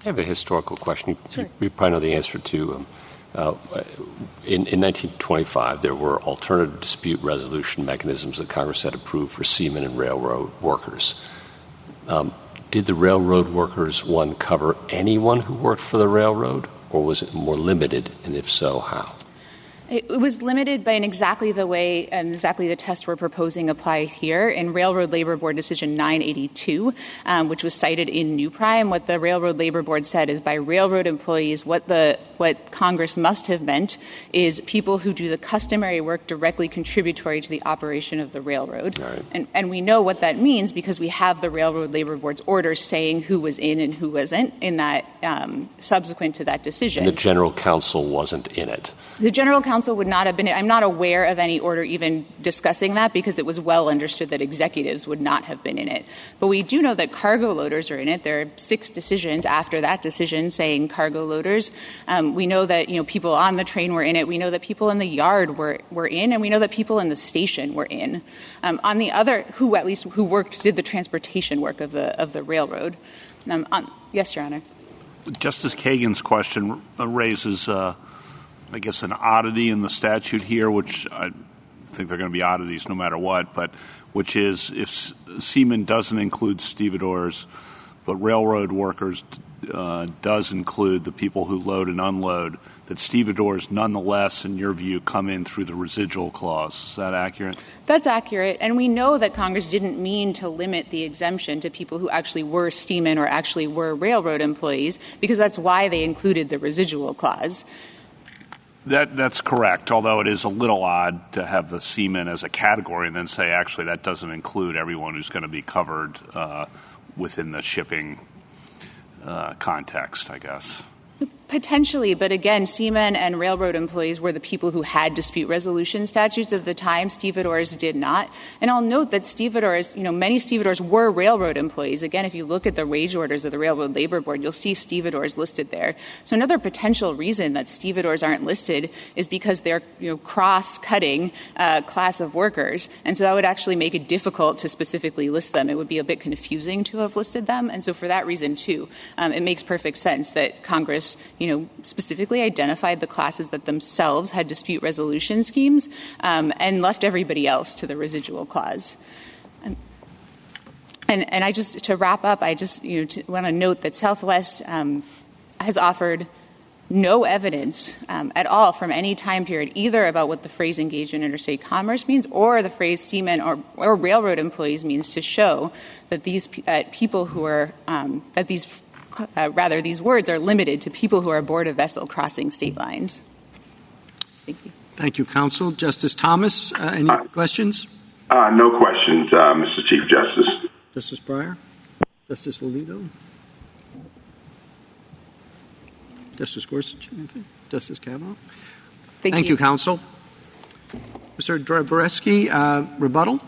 I 0.00 0.04
have 0.04 0.18
a 0.18 0.22
historical 0.22 0.76
question. 0.76 1.16
You, 1.36 1.50
you 1.60 1.70
probably 1.70 1.90
know 1.90 2.00
the 2.00 2.14
answer 2.14 2.38
to. 2.38 2.74
Um, 2.74 2.86
uh, 3.34 3.54
in, 4.44 4.66
in 4.66 4.80
1925, 4.80 5.82
there 5.82 5.94
were 5.94 6.22
alternative 6.22 6.80
dispute 6.80 7.20
resolution 7.22 7.84
mechanisms 7.84 8.38
that 8.38 8.48
Congress 8.48 8.82
had 8.82 8.94
approved 8.94 9.32
for 9.32 9.44
seamen 9.44 9.84
and 9.84 9.98
railroad 9.98 10.50
workers. 10.60 11.14
Um, 12.08 12.32
did 12.70 12.86
the 12.86 12.94
railroad 12.94 13.48
workers 13.48 14.04
one 14.04 14.34
cover 14.34 14.76
anyone 14.88 15.40
who 15.40 15.54
worked 15.54 15.82
for 15.82 15.98
the 15.98 16.08
railroad, 16.08 16.66
or 16.88 17.04
was 17.04 17.20
it 17.22 17.34
more 17.34 17.56
limited? 17.56 18.10
And 18.24 18.34
if 18.34 18.48
so, 18.48 18.78
how? 18.80 19.14
It 19.90 20.08
was 20.08 20.40
limited 20.40 20.84
by 20.84 20.92
in 20.92 21.02
exactly 21.02 21.50
the 21.50 21.66
way 21.66 22.06
and 22.08 22.32
exactly 22.32 22.68
the 22.68 22.76
test 22.76 23.08
we're 23.08 23.16
proposing 23.16 23.68
apply 23.68 24.04
here 24.04 24.48
in 24.48 24.72
Railroad 24.72 25.10
Labor 25.10 25.36
Board 25.36 25.56
Decision 25.56 25.96
982, 25.96 26.94
um, 27.26 27.48
which 27.48 27.64
was 27.64 27.74
cited 27.74 28.08
in 28.08 28.36
New 28.36 28.50
Prime. 28.50 28.88
What 28.88 29.08
the 29.08 29.18
Railroad 29.18 29.58
Labor 29.58 29.82
Board 29.82 30.06
said 30.06 30.30
is 30.30 30.38
by 30.38 30.54
railroad 30.54 31.08
employees, 31.08 31.66
what 31.66 31.88
the 31.88 32.20
what 32.36 32.70
Congress 32.70 33.16
must 33.16 33.48
have 33.48 33.62
meant 33.62 33.98
is 34.32 34.60
people 34.60 34.98
who 34.98 35.12
do 35.12 35.28
the 35.28 35.36
customary 35.36 36.00
work 36.00 36.24
directly 36.28 36.68
contributory 36.68 37.40
to 37.40 37.50
the 37.50 37.60
operation 37.66 38.20
of 38.20 38.30
the 38.30 38.40
railroad. 38.40 38.96
Right. 38.96 39.24
And, 39.32 39.48
and 39.54 39.70
we 39.70 39.80
know 39.80 40.02
what 40.02 40.20
that 40.20 40.38
means 40.38 40.70
because 40.70 41.00
we 41.00 41.08
have 41.08 41.40
the 41.40 41.50
Railroad 41.50 41.92
Labor 41.92 42.16
Board's 42.16 42.42
orders 42.46 42.80
saying 42.80 43.22
who 43.22 43.40
was 43.40 43.58
in 43.58 43.80
and 43.80 43.92
who 43.92 44.08
wasn't 44.10 44.54
in 44.60 44.76
that 44.76 45.04
um, 45.24 45.68
subsequent 45.80 46.36
to 46.36 46.44
that 46.44 46.62
decision. 46.62 47.04
And 47.04 47.12
the 47.12 47.20
general 47.20 47.52
counsel 47.52 48.08
wasn't 48.08 48.46
in 48.48 48.68
it. 48.68 48.94
The 49.18 49.32
general 49.32 49.60
counsel 49.60 49.79
would 49.88 50.06
not 50.06 50.26
have 50.26 50.36
been, 50.36 50.48
I'm 50.48 50.66
not 50.66 50.82
aware 50.82 51.24
of 51.24 51.38
any 51.38 51.58
order 51.58 51.82
even 51.82 52.26
discussing 52.42 52.94
that 52.94 53.12
because 53.12 53.38
it 53.38 53.46
was 53.46 53.58
well 53.58 53.88
understood 53.88 54.30
that 54.30 54.42
executives 54.42 55.06
would 55.06 55.20
not 55.20 55.44
have 55.44 55.62
been 55.62 55.78
in 55.78 55.88
it. 55.88 56.04
But 56.38 56.48
we 56.48 56.62
do 56.62 56.82
know 56.82 56.94
that 56.94 57.12
cargo 57.12 57.52
loaders 57.52 57.90
are 57.90 57.98
in 57.98 58.08
it. 58.08 58.24
There 58.24 58.42
are 58.42 58.46
six 58.56 58.90
decisions 58.90 59.46
after 59.46 59.80
that 59.80 60.02
decision 60.02 60.50
saying 60.50 60.88
cargo 60.88 61.24
loaders. 61.24 61.70
Um, 62.08 62.34
we 62.34 62.46
know 62.46 62.66
that, 62.66 62.88
you 62.88 62.96
know, 62.96 63.04
people 63.04 63.34
on 63.34 63.56
the 63.56 63.64
train 63.64 63.94
were 63.94 64.02
in 64.02 64.16
it. 64.16 64.28
We 64.28 64.38
know 64.38 64.50
that 64.50 64.62
people 64.62 64.90
in 64.90 64.98
the 64.98 65.06
yard 65.06 65.56
were, 65.56 65.78
were 65.90 66.06
in, 66.06 66.32
and 66.32 66.40
we 66.40 66.50
know 66.50 66.58
that 66.58 66.70
people 66.70 66.98
in 66.98 67.08
the 67.08 67.16
station 67.16 67.74
were 67.74 67.86
in. 67.86 68.22
Um, 68.62 68.80
on 68.84 68.98
the 68.98 69.12
other, 69.12 69.42
who 69.54 69.76
at 69.76 69.86
least, 69.86 70.04
who 70.04 70.24
worked, 70.24 70.62
did 70.62 70.76
the 70.76 70.82
transportation 70.82 71.60
work 71.60 71.80
of 71.80 71.92
the, 71.92 72.20
of 72.20 72.32
the 72.32 72.42
railroad. 72.42 72.96
Um, 73.48 73.66
yes, 74.12 74.36
Your 74.36 74.44
Honor. 74.44 74.62
Justice 75.38 75.74
Kagan's 75.74 76.22
question 76.22 76.82
raises, 76.98 77.68
uh, 77.68 77.94
I 78.72 78.78
guess, 78.78 79.02
an 79.02 79.12
oddity 79.12 79.70
in 79.70 79.82
the 79.82 79.90
statute 79.90 80.42
here, 80.42 80.70
which 80.70 81.06
I 81.10 81.30
think 81.86 82.08
they're 82.08 82.18
going 82.18 82.30
to 82.30 82.32
be 82.32 82.42
oddities 82.42 82.88
no 82.88 82.94
matter 82.94 83.18
what, 83.18 83.52
but 83.54 83.74
which 84.12 84.36
is 84.36 84.70
if 84.70 84.88
seaman 85.40 85.84
doesn't 85.84 86.18
include 86.18 86.60
stevedores, 86.60 87.46
but 88.04 88.16
railroad 88.16 88.72
workers 88.72 89.24
uh, 89.72 90.06
does 90.22 90.52
include 90.52 91.04
the 91.04 91.12
people 91.12 91.44
who 91.44 91.58
load 91.62 91.88
and 91.88 92.00
unload, 92.00 92.58
that 92.86 92.98
stevedores 92.98 93.70
nonetheless, 93.70 94.44
in 94.44 94.58
your 94.58 94.72
view, 94.72 95.00
come 95.00 95.28
in 95.28 95.44
through 95.44 95.64
the 95.64 95.74
residual 95.74 96.30
clause. 96.30 96.90
Is 96.90 96.96
that 96.96 97.14
accurate? 97.14 97.56
That's 97.86 98.06
accurate. 98.06 98.56
And 98.60 98.76
we 98.76 98.88
know 98.88 99.18
that 99.18 99.34
Congress 99.34 99.68
didn't 99.68 100.00
mean 100.02 100.32
to 100.34 100.48
limit 100.48 100.90
the 100.90 101.04
exemption 101.04 101.60
to 101.60 101.70
people 101.70 101.98
who 101.98 102.10
actually 102.10 102.42
were 102.42 102.70
seamen 102.70 103.18
or 103.18 103.26
actually 103.26 103.68
were 103.68 103.94
railroad 103.94 104.40
employees, 104.40 104.98
because 105.20 105.38
that's 105.38 105.58
why 105.58 105.88
they 105.88 106.02
included 106.02 106.48
the 106.48 106.58
residual 106.58 107.14
clause. 107.14 107.64
That, 108.86 109.14
that's 109.14 109.42
correct, 109.42 109.92
although 109.92 110.20
it 110.20 110.26
is 110.26 110.44
a 110.44 110.48
little 110.48 110.82
odd 110.82 111.32
to 111.34 111.44
have 111.44 111.68
the 111.68 111.80
seaman 111.80 112.28
as 112.28 112.42
a 112.42 112.48
category 112.48 113.08
and 113.08 113.14
then 113.14 113.26
say, 113.26 113.50
actually, 113.50 113.84
that 113.84 114.02
doesn't 114.02 114.30
include 114.30 114.74
everyone 114.74 115.14
who's 115.14 115.28
going 115.28 115.42
to 115.42 115.48
be 115.48 115.60
covered 115.60 116.18
uh, 116.34 116.64
within 117.16 117.52
the 117.52 117.60
shipping 117.60 118.18
uh, 119.22 119.52
context, 119.54 120.30
I 120.30 120.38
guess. 120.38 120.82
Potentially, 121.50 122.14
but 122.14 122.30
again, 122.30 122.64
seamen 122.64 123.16
and 123.16 123.36
railroad 123.36 123.74
employees 123.74 124.20
were 124.20 124.30
the 124.30 124.38
people 124.38 124.70
who 124.70 124.82
had 124.82 125.14
dispute 125.14 125.48
resolution 125.48 126.06
statutes 126.06 126.52
at 126.52 126.64
the 126.64 126.74
time. 126.74 127.10
Stevedores 127.10 127.74
did 127.74 127.96
not. 127.96 128.30
And 128.60 128.70
I'll 128.70 128.80
note 128.80 129.10
that 129.10 129.26
stevedores, 129.26 129.92
you 129.96 130.04
know, 130.04 130.12
many 130.12 130.38
stevedores 130.38 130.80
were 130.80 131.10
railroad 131.10 131.56
employees. 131.56 132.04
Again, 132.04 132.24
if 132.24 132.36
you 132.36 132.46
look 132.46 132.68
at 132.68 132.76
the 132.76 132.86
wage 132.86 133.16
orders 133.16 133.44
of 133.44 133.50
the 133.50 133.58
Railroad 133.58 133.96
Labor 133.96 134.20
Board, 134.20 134.44
you'll 134.44 134.52
see 134.52 134.74
stevedores 134.74 135.36
listed 135.36 135.72
there. 135.72 135.96
So 136.22 136.36
another 136.36 136.56
potential 136.56 137.16
reason 137.16 137.54
that 137.54 137.66
stevedores 137.66 138.22
aren't 138.22 138.44
listed 138.44 138.92
is 139.16 139.26
because 139.26 139.62
they're, 139.62 139.82
you 139.98 140.10
know, 140.10 140.18
cross-cutting 140.18 141.32
uh, 141.56 141.82
class 141.82 142.20
of 142.20 142.32
workers. 142.32 142.88
And 143.04 143.16
so 143.16 143.24
that 143.24 143.34
would 143.34 143.44
actually 143.44 143.74
make 143.74 143.96
it 143.96 144.06
difficult 144.06 144.58
to 144.58 144.68
specifically 144.68 145.30
list 145.30 145.52
them. 145.52 145.68
It 145.68 145.76
would 145.76 145.88
be 145.88 145.98
a 145.98 146.04
bit 146.04 146.20
confusing 146.20 146.84
to 146.84 146.98
have 146.98 147.16
listed 147.16 147.48
them. 147.48 147.70
And 147.70 147.82
so 147.82 147.92
for 147.92 148.06
that 148.06 148.24
reason, 148.24 148.54
too, 148.54 148.88
um, 149.18 149.32
it 149.32 149.42
makes 149.42 149.64
perfect 149.64 149.96
sense 149.96 150.30
that 150.30 150.62
Congress 150.62 151.16
you 151.40 151.46
know, 151.48 151.68
specifically 151.82 152.42
identified 152.42 153.00
the 153.00 153.06
classes 153.06 153.48
that 153.48 153.64
themselves 153.64 154.30
had 154.30 154.46
dispute 154.46 154.82
resolution 154.82 155.42
schemes 155.42 155.88
um, 156.20 156.52
and 156.58 156.82
left 156.82 157.02
everybody 157.02 157.48
else 157.48 157.74
to 157.74 157.86
the 157.86 157.96
residual 157.96 158.46
clause. 158.46 158.96
And, 161.10 161.28
and 161.32 161.42
I 161.42 161.50
just, 161.50 161.82
to 161.84 161.96
wrap 161.96 162.24
up, 162.24 162.40
I 162.40 162.54
just 162.54 162.84
you 162.84 163.04
know, 163.04 163.22
want 163.26 163.46
to 163.46 163.50
note 163.50 163.80
that 163.80 163.96
Southwest 163.96 164.62
um, 164.66 165.02
has 165.58 165.76
offered 165.76 166.28
no 166.88 167.24
evidence 167.24 167.96
um, 168.08 168.32
at 168.36 168.46
all 168.46 168.72
from 168.72 168.92
any 168.92 169.16
time 169.16 169.44
period, 169.44 169.72
either 169.74 170.06
about 170.06 170.28
what 170.28 170.44
the 170.44 170.48
phrase 170.48 170.78
engaged 170.78 171.12
in 171.12 171.24
interstate 171.24 171.62
commerce 171.62 172.06
means 172.06 172.26
or 172.30 172.62
the 172.62 172.70
phrase 172.70 173.02
seamen 173.02 173.40
or, 173.40 173.58
or 173.76 173.96
railroad 173.96 174.38
employees 174.38 174.84
means 174.84 175.08
to 175.08 175.20
show 175.20 175.72
that 176.10 176.22
these 176.22 176.48
uh, 176.68 176.84
people 176.92 177.26
who 177.26 177.44
are, 177.44 177.72
um, 177.88 178.22
that 178.34 178.46
these 178.46 178.66
uh, 179.36 179.50
rather, 179.52 179.82
these 179.82 180.00
words 180.00 180.28
are 180.28 180.38
limited 180.38 180.80
to 180.82 180.90
people 180.90 181.20
who 181.20 181.30
are 181.30 181.38
aboard 181.38 181.66
a 181.66 181.72
vessel 181.72 182.06
crossing 182.06 182.50
state 182.50 182.76
lines. 182.76 183.22
Thank 184.46 184.64
you. 184.64 184.72
Thank 184.96 185.18
you, 185.18 185.24
counsel. 185.24 185.70
Justice 185.72 186.14
Thomas, 186.14 186.72
uh, 186.74 186.92
any 186.94 187.08
uh, 187.08 187.24
questions? 187.24 187.88
Uh, 188.28 188.50
no 188.50 188.78
questions, 188.78 189.32
uh, 189.32 189.54
Mr. 189.54 189.84
Chief 189.86 190.02
Justice. 190.08 190.70
Justice 190.94 191.20
Breyer? 191.20 191.56
Justice 192.28 192.58
Alito? 192.58 193.08
Justice 196.36 196.66
Gorsuch? 196.66 197.08
Anything? 197.16 197.44
Justice 197.70 197.98
Kavanaugh? 197.98 198.34
Thank, 199.20 199.34
Thank 199.34 199.46
you. 199.46 199.54
you. 199.54 199.56
counsel. 199.56 200.00
Mr. 201.38 201.58
Dvoretzky, 201.58 202.50
uh, 202.50 202.86
rebuttal? 202.98 203.40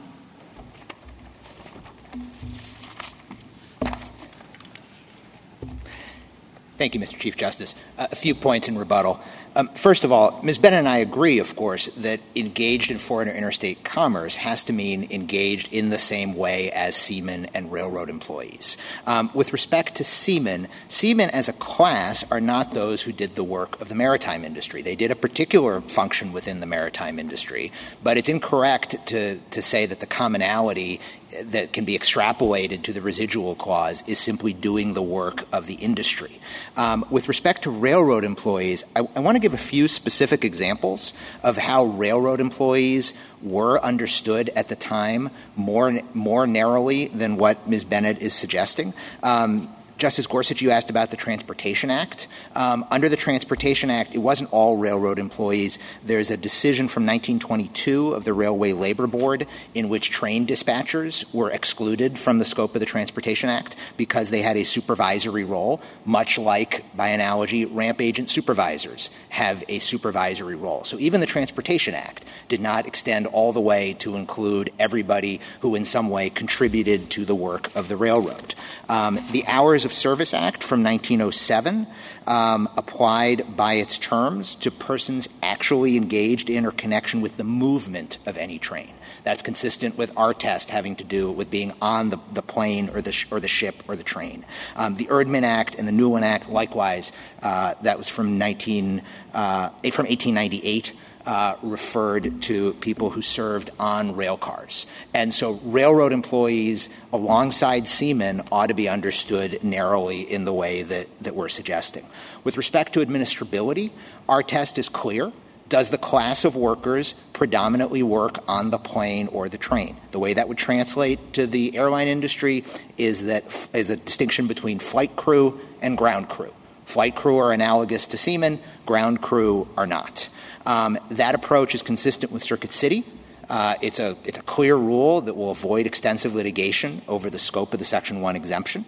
Thank 6.83 6.95
you, 6.97 7.01
Mr. 7.01 7.17
Chief 7.17 7.37
Justice. 7.37 7.77
Uh, 7.97 8.09
a 8.11 8.17
few 8.17 8.35
points 8.35 8.67
in 8.67 8.77
rebuttal. 8.77 9.21
Um, 9.55 9.69
first 9.69 10.03
of 10.03 10.11
all, 10.11 10.41
Ms. 10.43 10.59
Bennett 10.59 10.81
and 10.81 10.89
I 10.89 10.97
agree, 10.97 11.39
of 11.39 11.55
course, 11.55 11.89
that 11.99 12.19
engaged 12.35 12.91
in 12.91 12.99
foreign 12.99 13.29
or 13.29 13.33
interstate 13.33 13.85
commerce 13.85 14.35
has 14.35 14.65
to 14.65 14.73
mean 14.73 15.07
engaged 15.13 15.73
in 15.73 15.91
the 15.91 15.99
same 15.99 16.35
way 16.35 16.73
as 16.73 16.97
seamen 16.97 17.47
and 17.55 17.71
railroad 17.71 18.11
employees. 18.11 18.77
Um, 19.07 19.31
with 19.33 19.53
respect 19.53 19.95
to 19.97 20.05
seamen, 20.05 20.67
seamen 20.89 21.31
as 21.31 21.49
a 21.49 21.53
class 21.53 22.25
are 22.33 22.41
not 22.41 22.75
those 22.75 23.03
who 23.03 23.13
did 23.13 23.37
the 23.37 23.45
work 23.45 23.81
of 23.81 23.89
the 23.89 23.95
maritime 23.95 24.45
industry. 24.45 24.83
They 24.83 24.97
did 24.97 25.13
a 25.13 25.17
particular 25.17 25.83
function 25.83 26.33
within 26.33 26.59
the 26.59 26.67
maritime 26.67 27.21
industry, 27.21 27.71
but 28.03 28.17
it's 28.17 28.29
incorrect 28.29 28.97
to, 29.07 29.39
to 29.39 29.63
say 29.63 29.87
that 29.87 30.01
the 30.01 30.07
commonality 30.07 30.99
that 31.43 31.73
can 31.73 31.85
be 31.85 31.99
extrapolated 31.99 32.83
to 32.83 32.93
the 32.93 33.01
residual 33.01 33.55
clause 33.55 34.03
is 34.07 34.19
simply 34.19 34.53
doing 34.53 34.95
the 34.95 35.03
work 35.03 35.47
of 35.53 35.67
the 35.67 35.75
industry. 35.75 36.41
Um, 36.77 37.05
with 37.11 37.29
respect 37.29 37.63
to 37.63 37.71
railroad 37.71 38.25
employees, 38.25 38.85
I, 38.95 39.01
I 39.17 39.21
want 39.21 39.37
to 39.37 39.41
give 39.41 39.55
a 39.55 39.59
few 39.59 39.89
specific 39.89 40.45
examples 40.45 41.13
of 41.43 41.57
how 41.57 41.85
railroad 41.85 42.41
employees 42.41 43.13
were 43.43 43.83
understood 43.85 44.51
at 44.55 44.69
the 44.69 44.77
time 44.77 45.31
more, 45.57 46.01
more 46.15 46.47
narrowly 46.47 47.09
than 47.09 47.37
what 47.37 47.69
Ms. 47.69 47.85
Bennett 47.85 48.21
is 48.21 48.33
suggesting. 48.33 48.95
Um, 49.23 49.75
Justice 50.03 50.27
Gorsuch, 50.27 50.61
you 50.61 50.73
asked 50.73 50.91
about 50.91 51.13
the 51.13 51.17
Transportation 51.17 51.89
Act. 51.89 52.27
Um, 52.57 52.85
under 52.91 53.09
the 53.09 53.15
Transportation 53.15 53.89
Act, 53.89 54.17
it 54.17 54.19
wasn't 54.19 54.53
all 54.53 54.77
railroad 54.77 55.21
employees. 55.21 55.79
There's 56.05 56.29
a 56.29 56.37
decision 56.37 56.89
from 56.89 57.05
1922 57.05 58.13
of 58.13 58.25
the 58.25 58.33
Railway 58.33 58.73
Labor 58.73 59.07
Board 59.07 59.47
in 59.75 59.89
which 59.89 60.11
train 60.11 60.45
dispatchers 60.45 61.25
were 61.33 61.51
excluded 61.51 62.19
from 62.19 62.41
the 62.41 62.45
scope 62.45 62.75
of 62.75 62.81
the 62.81 62.87
Transportation 62.87 63.49
Act 63.49 63.77
because 63.97 64.31
they 64.31 64.43
had 64.43 64.57
a 64.57 64.65
supervisory 64.65 65.45
role, 65.45 65.81
much 66.05 66.37
like, 66.37 66.85
by 66.97 67.11
analogy, 67.11 67.65
ramp 67.65 68.01
agent 68.01 68.29
supervisors 68.29 69.09
have 69.29 69.63
a 69.69 69.79
supervisory 69.79 70.57
role. 70.57 70.83
So 70.83 70.99
even 70.99 71.21
the 71.21 71.27
Transportation 71.27 71.95
Act 71.95 72.25
did 72.49 72.61
not 72.61 72.89
extend 72.89 73.29
all 73.29 73.53
the 73.53 73.61
way 73.61 73.93
to 74.01 74.17
include 74.17 74.73
everybody 74.81 75.41
who 75.61 75.77
in 75.77 75.85
some 75.85 76.11
way 76.11 76.29
contributed 76.29 77.09
to 77.11 77.25
the 77.25 77.37
work 77.37 77.71
of 77.77 77.87
the 77.87 77.97
railroad. 77.97 78.57
Um, 78.89 79.21
the 79.31 79.47
hours 79.47 79.85
of 79.85 79.92
Service 79.93 80.35
Act 80.35 80.65
from 80.65 80.83
1907 80.83 81.87
um, 82.27 82.69
applied 82.77 83.57
by 83.57 83.75
its 83.75 83.99
terms 83.99 84.55
to 84.57 84.71
persons 84.71 85.29
actually 85.43 85.97
engaged 85.97 86.51
in 86.51 86.67
or 86.67 86.73
connection 86.73 87.21
with 87.21 87.37
the 87.37 87.45
movement 87.45 88.19
of 88.27 88.37
any 88.37 88.59
train. 88.59 88.95
That's 89.25 89.43
consistent 89.43 89.97
with 89.97 90.13
our 90.17 90.35
test 90.35 90.71
having 90.71 90.97
to 90.97 91.05
do 91.05 91.31
with 91.31 91.51
being 91.51 91.73
on 91.81 92.11
the, 92.11 92.19
the 92.33 92.43
plane 92.43 92.91
or 92.91 93.01
the, 93.01 93.13
sh- 93.13 93.27
or 93.31 93.41
the 93.41 93.49
ship 93.49 93.83
or 93.89 93.97
the 93.97 94.03
train. 94.03 94.45
Um, 94.77 94.97
the 94.97 95.07
Erdman 95.07 95.45
Act 95.45 95.77
and 95.77 95.87
the 95.87 95.93
Newland 95.93 96.25
Act, 96.25 96.49
likewise, 96.49 97.13
uh, 97.43 97.75
that 97.83 97.99
was 97.99 98.09
from 98.09 98.39
19 98.39 99.03
uh, 99.33 99.69
from 99.69 100.07
1898 100.07 100.93
uh, 101.27 101.57
referred 101.63 102.43
to 102.43 102.73
people 102.75 103.11
who 103.11 103.23
served 103.23 103.71
on 103.79 104.17
rail 104.17 104.37
cars. 104.37 104.87
And 105.15 105.33
so 105.33 105.53
railroad 105.65 106.13
employees 106.13 106.89
alongside 107.13 107.89
seamen 107.89 108.43
ought 108.51 108.69
to 108.69 108.75
be 108.75 108.89
understood 108.89 109.63
narrowly 109.63 110.21
in 110.21 110.45
the 110.45 110.53
way 110.53 110.83
that, 110.83 111.09
that 111.23 111.35
we're 111.35 111.49
suggesting. 111.49 112.07
With 112.45 112.57
respect 112.57 112.95
to 112.95 113.01
administrability, 113.01 113.91
our 114.29 114.43
test 114.43 114.79
is 114.79 114.89
clear. 114.89 115.33
Does 115.69 115.89
the 115.91 115.99
class 115.99 116.45
of 116.45 116.55
workers 116.55 117.15
predominantly 117.33 118.03
work 118.03 118.45
on 118.47 118.71
the 118.71 118.79
plane 118.79 119.29
or 119.29 119.49
the 119.49 119.57
train? 119.57 119.97
The 120.11 120.19
way 120.19 120.35
that 120.35 120.47
would 120.49 120.59
translate 120.59 121.33
to 121.35 121.47
the 121.47 121.79
airline 121.79 122.09
industry 122.09 122.65
is 122.99 123.25
that 123.25 123.45
is 123.73 123.89
a 123.89 123.97
distinction 123.97 124.49
between 124.49 124.81
flight 124.81 125.17
crew 125.17 125.61
and 125.81 125.97
ground 125.97 126.29
crew. 126.29 126.53
Flight 126.85 127.17
crew 127.17 127.39
are 127.39 127.53
analogous 127.53 128.05
to 128.09 128.19
seamen, 128.19 128.61
ground 128.85 129.23
crew 129.23 129.67
are 129.79 129.87
not. 129.87 130.29
Um, 130.67 130.99
that 131.11 131.35
approach 131.35 131.75
is 131.75 131.83
consistent 131.83 132.33
with 132.33 132.43
Circuit 132.43 132.73
City. 132.73 133.05
Uh, 133.49 133.75
it's, 133.83 133.99
a, 133.99 134.15
clear 134.47 134.77
rule 134.77 135.21
that 135.21 135.35
will 135.35 135.51
avoid 135.51 135.87
extensive 135.87 136.35
litigation 136.35 137.03
over 137.09 137.29
the 137.29 137.39
scope 137.39 137.73
of 137.73 137.79
the 137.79 137.85
Section 137.85 138.21
1 138.21 138.37
exemption. 138.37 138.85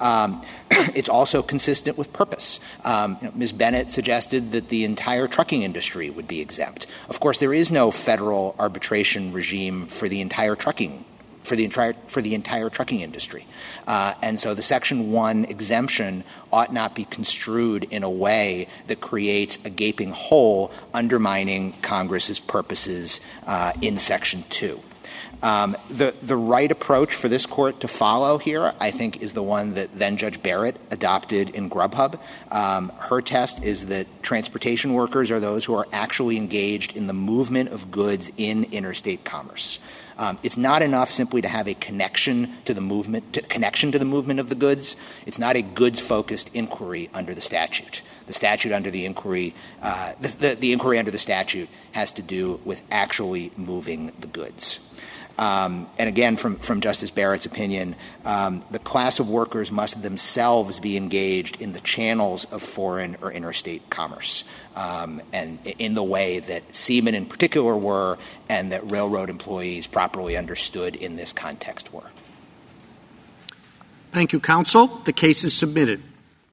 Um, 0.00 0.42
it's 0.70 1.08
also 1.08 1.42
consistent 1.42 1.98
with 1.98 2.12
purpose. 2.12 2.60
Um, 2.84 3.18
Ms. 3.34 3.52
Bennett 3.52 3.90
suggested 3.90 4.52
that 4.52 4.68
the 4.68 4.84
entire 4.84 5.26
trucking 5.26 5.62
industry 5.62 6.08
would 6.08 6.28
be 6.28 6.40
exempt. 6.40 6.86
Of 7.08 7.20
course, 7.20 7.38
there 7.38 7.52
is 7.52 7.70
no 7.70 7.90
federal 7.90 8.54
arbitration 8.58 9.32
regime 9.32 9.86
for 9.86 10.08
the 10.08 10.20
entire 10.20 10.56
trucking 10.56 11.04
for 11.46 11.56
the 11.56 11.64
entire 11.64 11.94
for 12.08 12.20
the 12.20 12.34
entire 12.34 12.68
trucking 12.68 13.00
industry, 13.00 13.46
uh, 13.86 14.14
and 14.20 14.38
so 14.38 14.54
the 14.54 14.62
Section 14.62 15.12
One 15.12 15.44
exemption 15.44 16.24
ought 16.52 16.72
not 16.72 16.94
be 16.94 17.04
construed 17.04 17.84
in 17.84 18.02
a 18.02 18.10
way 18.10 18.66
that 18.88 19.00
creates 19.00 19.58
a 19.64 19.70
gaping 19.70 20.10
hole 20.10 20.70
undermining 20.92 21.72
Congress's 21.82 22.40
purposes 22.40 23.20
uh, 23.46 23.72
in 23.80 23.96
Section 23.98 24.44
Two. 24.50 24.80
Um, 25.42 25.76
the, 25.90 26.14
the 26.22 26.36
right 26.36 26.70
approach 26.72 27.14
for 27.14 27.28
this 27.28 27.44
court 27.44 27.80
to 27.80 27.88
follow 27.88 28.38
here, 28.38 28.72
I 28.80 28.90
think, 28.90 29.22
is 29.22 29.34
the 29.34 29.42
one 29.42 29.74
that 29.74 29.96
then 29.96 30.16
Judge 30.16 30.42
Barrett 30.42 30.76
adopted 30.90 31.50
in 31.50 31.68
Grubhub. 31.68 32.18
Um, 32.50 32.90
her 32.98 33.20
test 33.20 33.62
is 33.62 33.86
that 33.86 34.06
transportation 34.22 34.94
workers 34.94 35.30
are 35.30 35.38
those 35.38 35.64
who 35.64 35.74
are 35.74 35.86
actually 35.92 36.38
engaged 36.38 36.96
in 36.96 37.06
the 37.06 37.12
movement 37.12 37.68
of 37.68 37.90
goods 37.90 38.30
in 38.38 38.64
interstate 38.72 39.24
commerce. 39.24 39.78
Um, 40.18 40.38
it's 40.42 40.56
not 40.56 40.82
enough 40.82 41.12
simply 41.12 41.42
to 41.42 41.48
have 41.48 41.68
a 41.68 41.74
connection 41.74 42.56
to 42.64 42.72
the 42.72 42.80
movement, 42.80 43.34
to, 43.34 43.42
connection 43.42 43.92
to 43.92 43.98
the 43.98 44.04
movement 44.04 44.40
of 44.40 44.48
the 44.48 44.54
goods. 44.54 44.96
It's 45.26 45.38
not 45.38 45.56
a 45.56 45.62
goods-focused 45.62 46.50
inquiry 46.54 47.10
under 47.12 47.34
the 47.34 47.42
statute. 47.42 48.02
The 48.26 48.32
statute 48.32 48.72
under 48.72 48.90
the 48.90 49.04
inquiry, 49.04 49.54
uh, 49.82 50.14
inquiry 50.62 50.98
under 50.98 51.10
the 51.10 51.18
statute 51.18 51.68
has 51.92 52.12
to 52.12 52.22
do 52.22 52.60
with 52.64 52.80
actually 52.90 53.52
moving 53.56 54.12
the 54.18 54.26
goods. 54.26 54.80
Um, 55.38 55.86
and 55.98 56.08
again, 56.08 56.36
from, 56.36 56.56
from 56.56 56.80
Justice 56.80 57.10
Barrett's 57.10 57.44
opinion, 57.44 57.94
um, 58.24 58.64
the 58.70 58.78
class 58.78 59.20
of 59.20 59.28
workers 59.28 59.70
must 59.70 60.02
themselves 60.02 60.80
be 60.80 60.96
engaged 60.96 61.60
in 61.60 61.72
the 61.72 61.80
channels 61.80 62.46
of 62.46 62.62
foreign 62.62 63.16
or 63.20 63.30
interstate 63.30 63.90
commerce, 63.90 64.44
um, 64.74 65.20
and 65.32 65.58
in 65.64 65.94
the 65.94 66.02
way 66.02 66.38
that 66.40 66.74
seamen 66.74 67.14
in 67.14 67.26
particular 67.26 67.76
were, 67.76 68.18
and 68.48 68.72
that 68.72 68.90
railroad 68.90 69.28
employees 69.28 69.86
properly 69.86 70.36
understood 70.36 70.96
in 70.96 71.16
this 71.16 71.32
context 71.32 71.92
were. 71.92 72.10
Thank 74.12 74.32
you, 74.32 74.40
counsel. 74.40 74.86
The 75.04 75.12
case 75.12 75.44
is 75.44 75.52
submitted. 75.52 76.02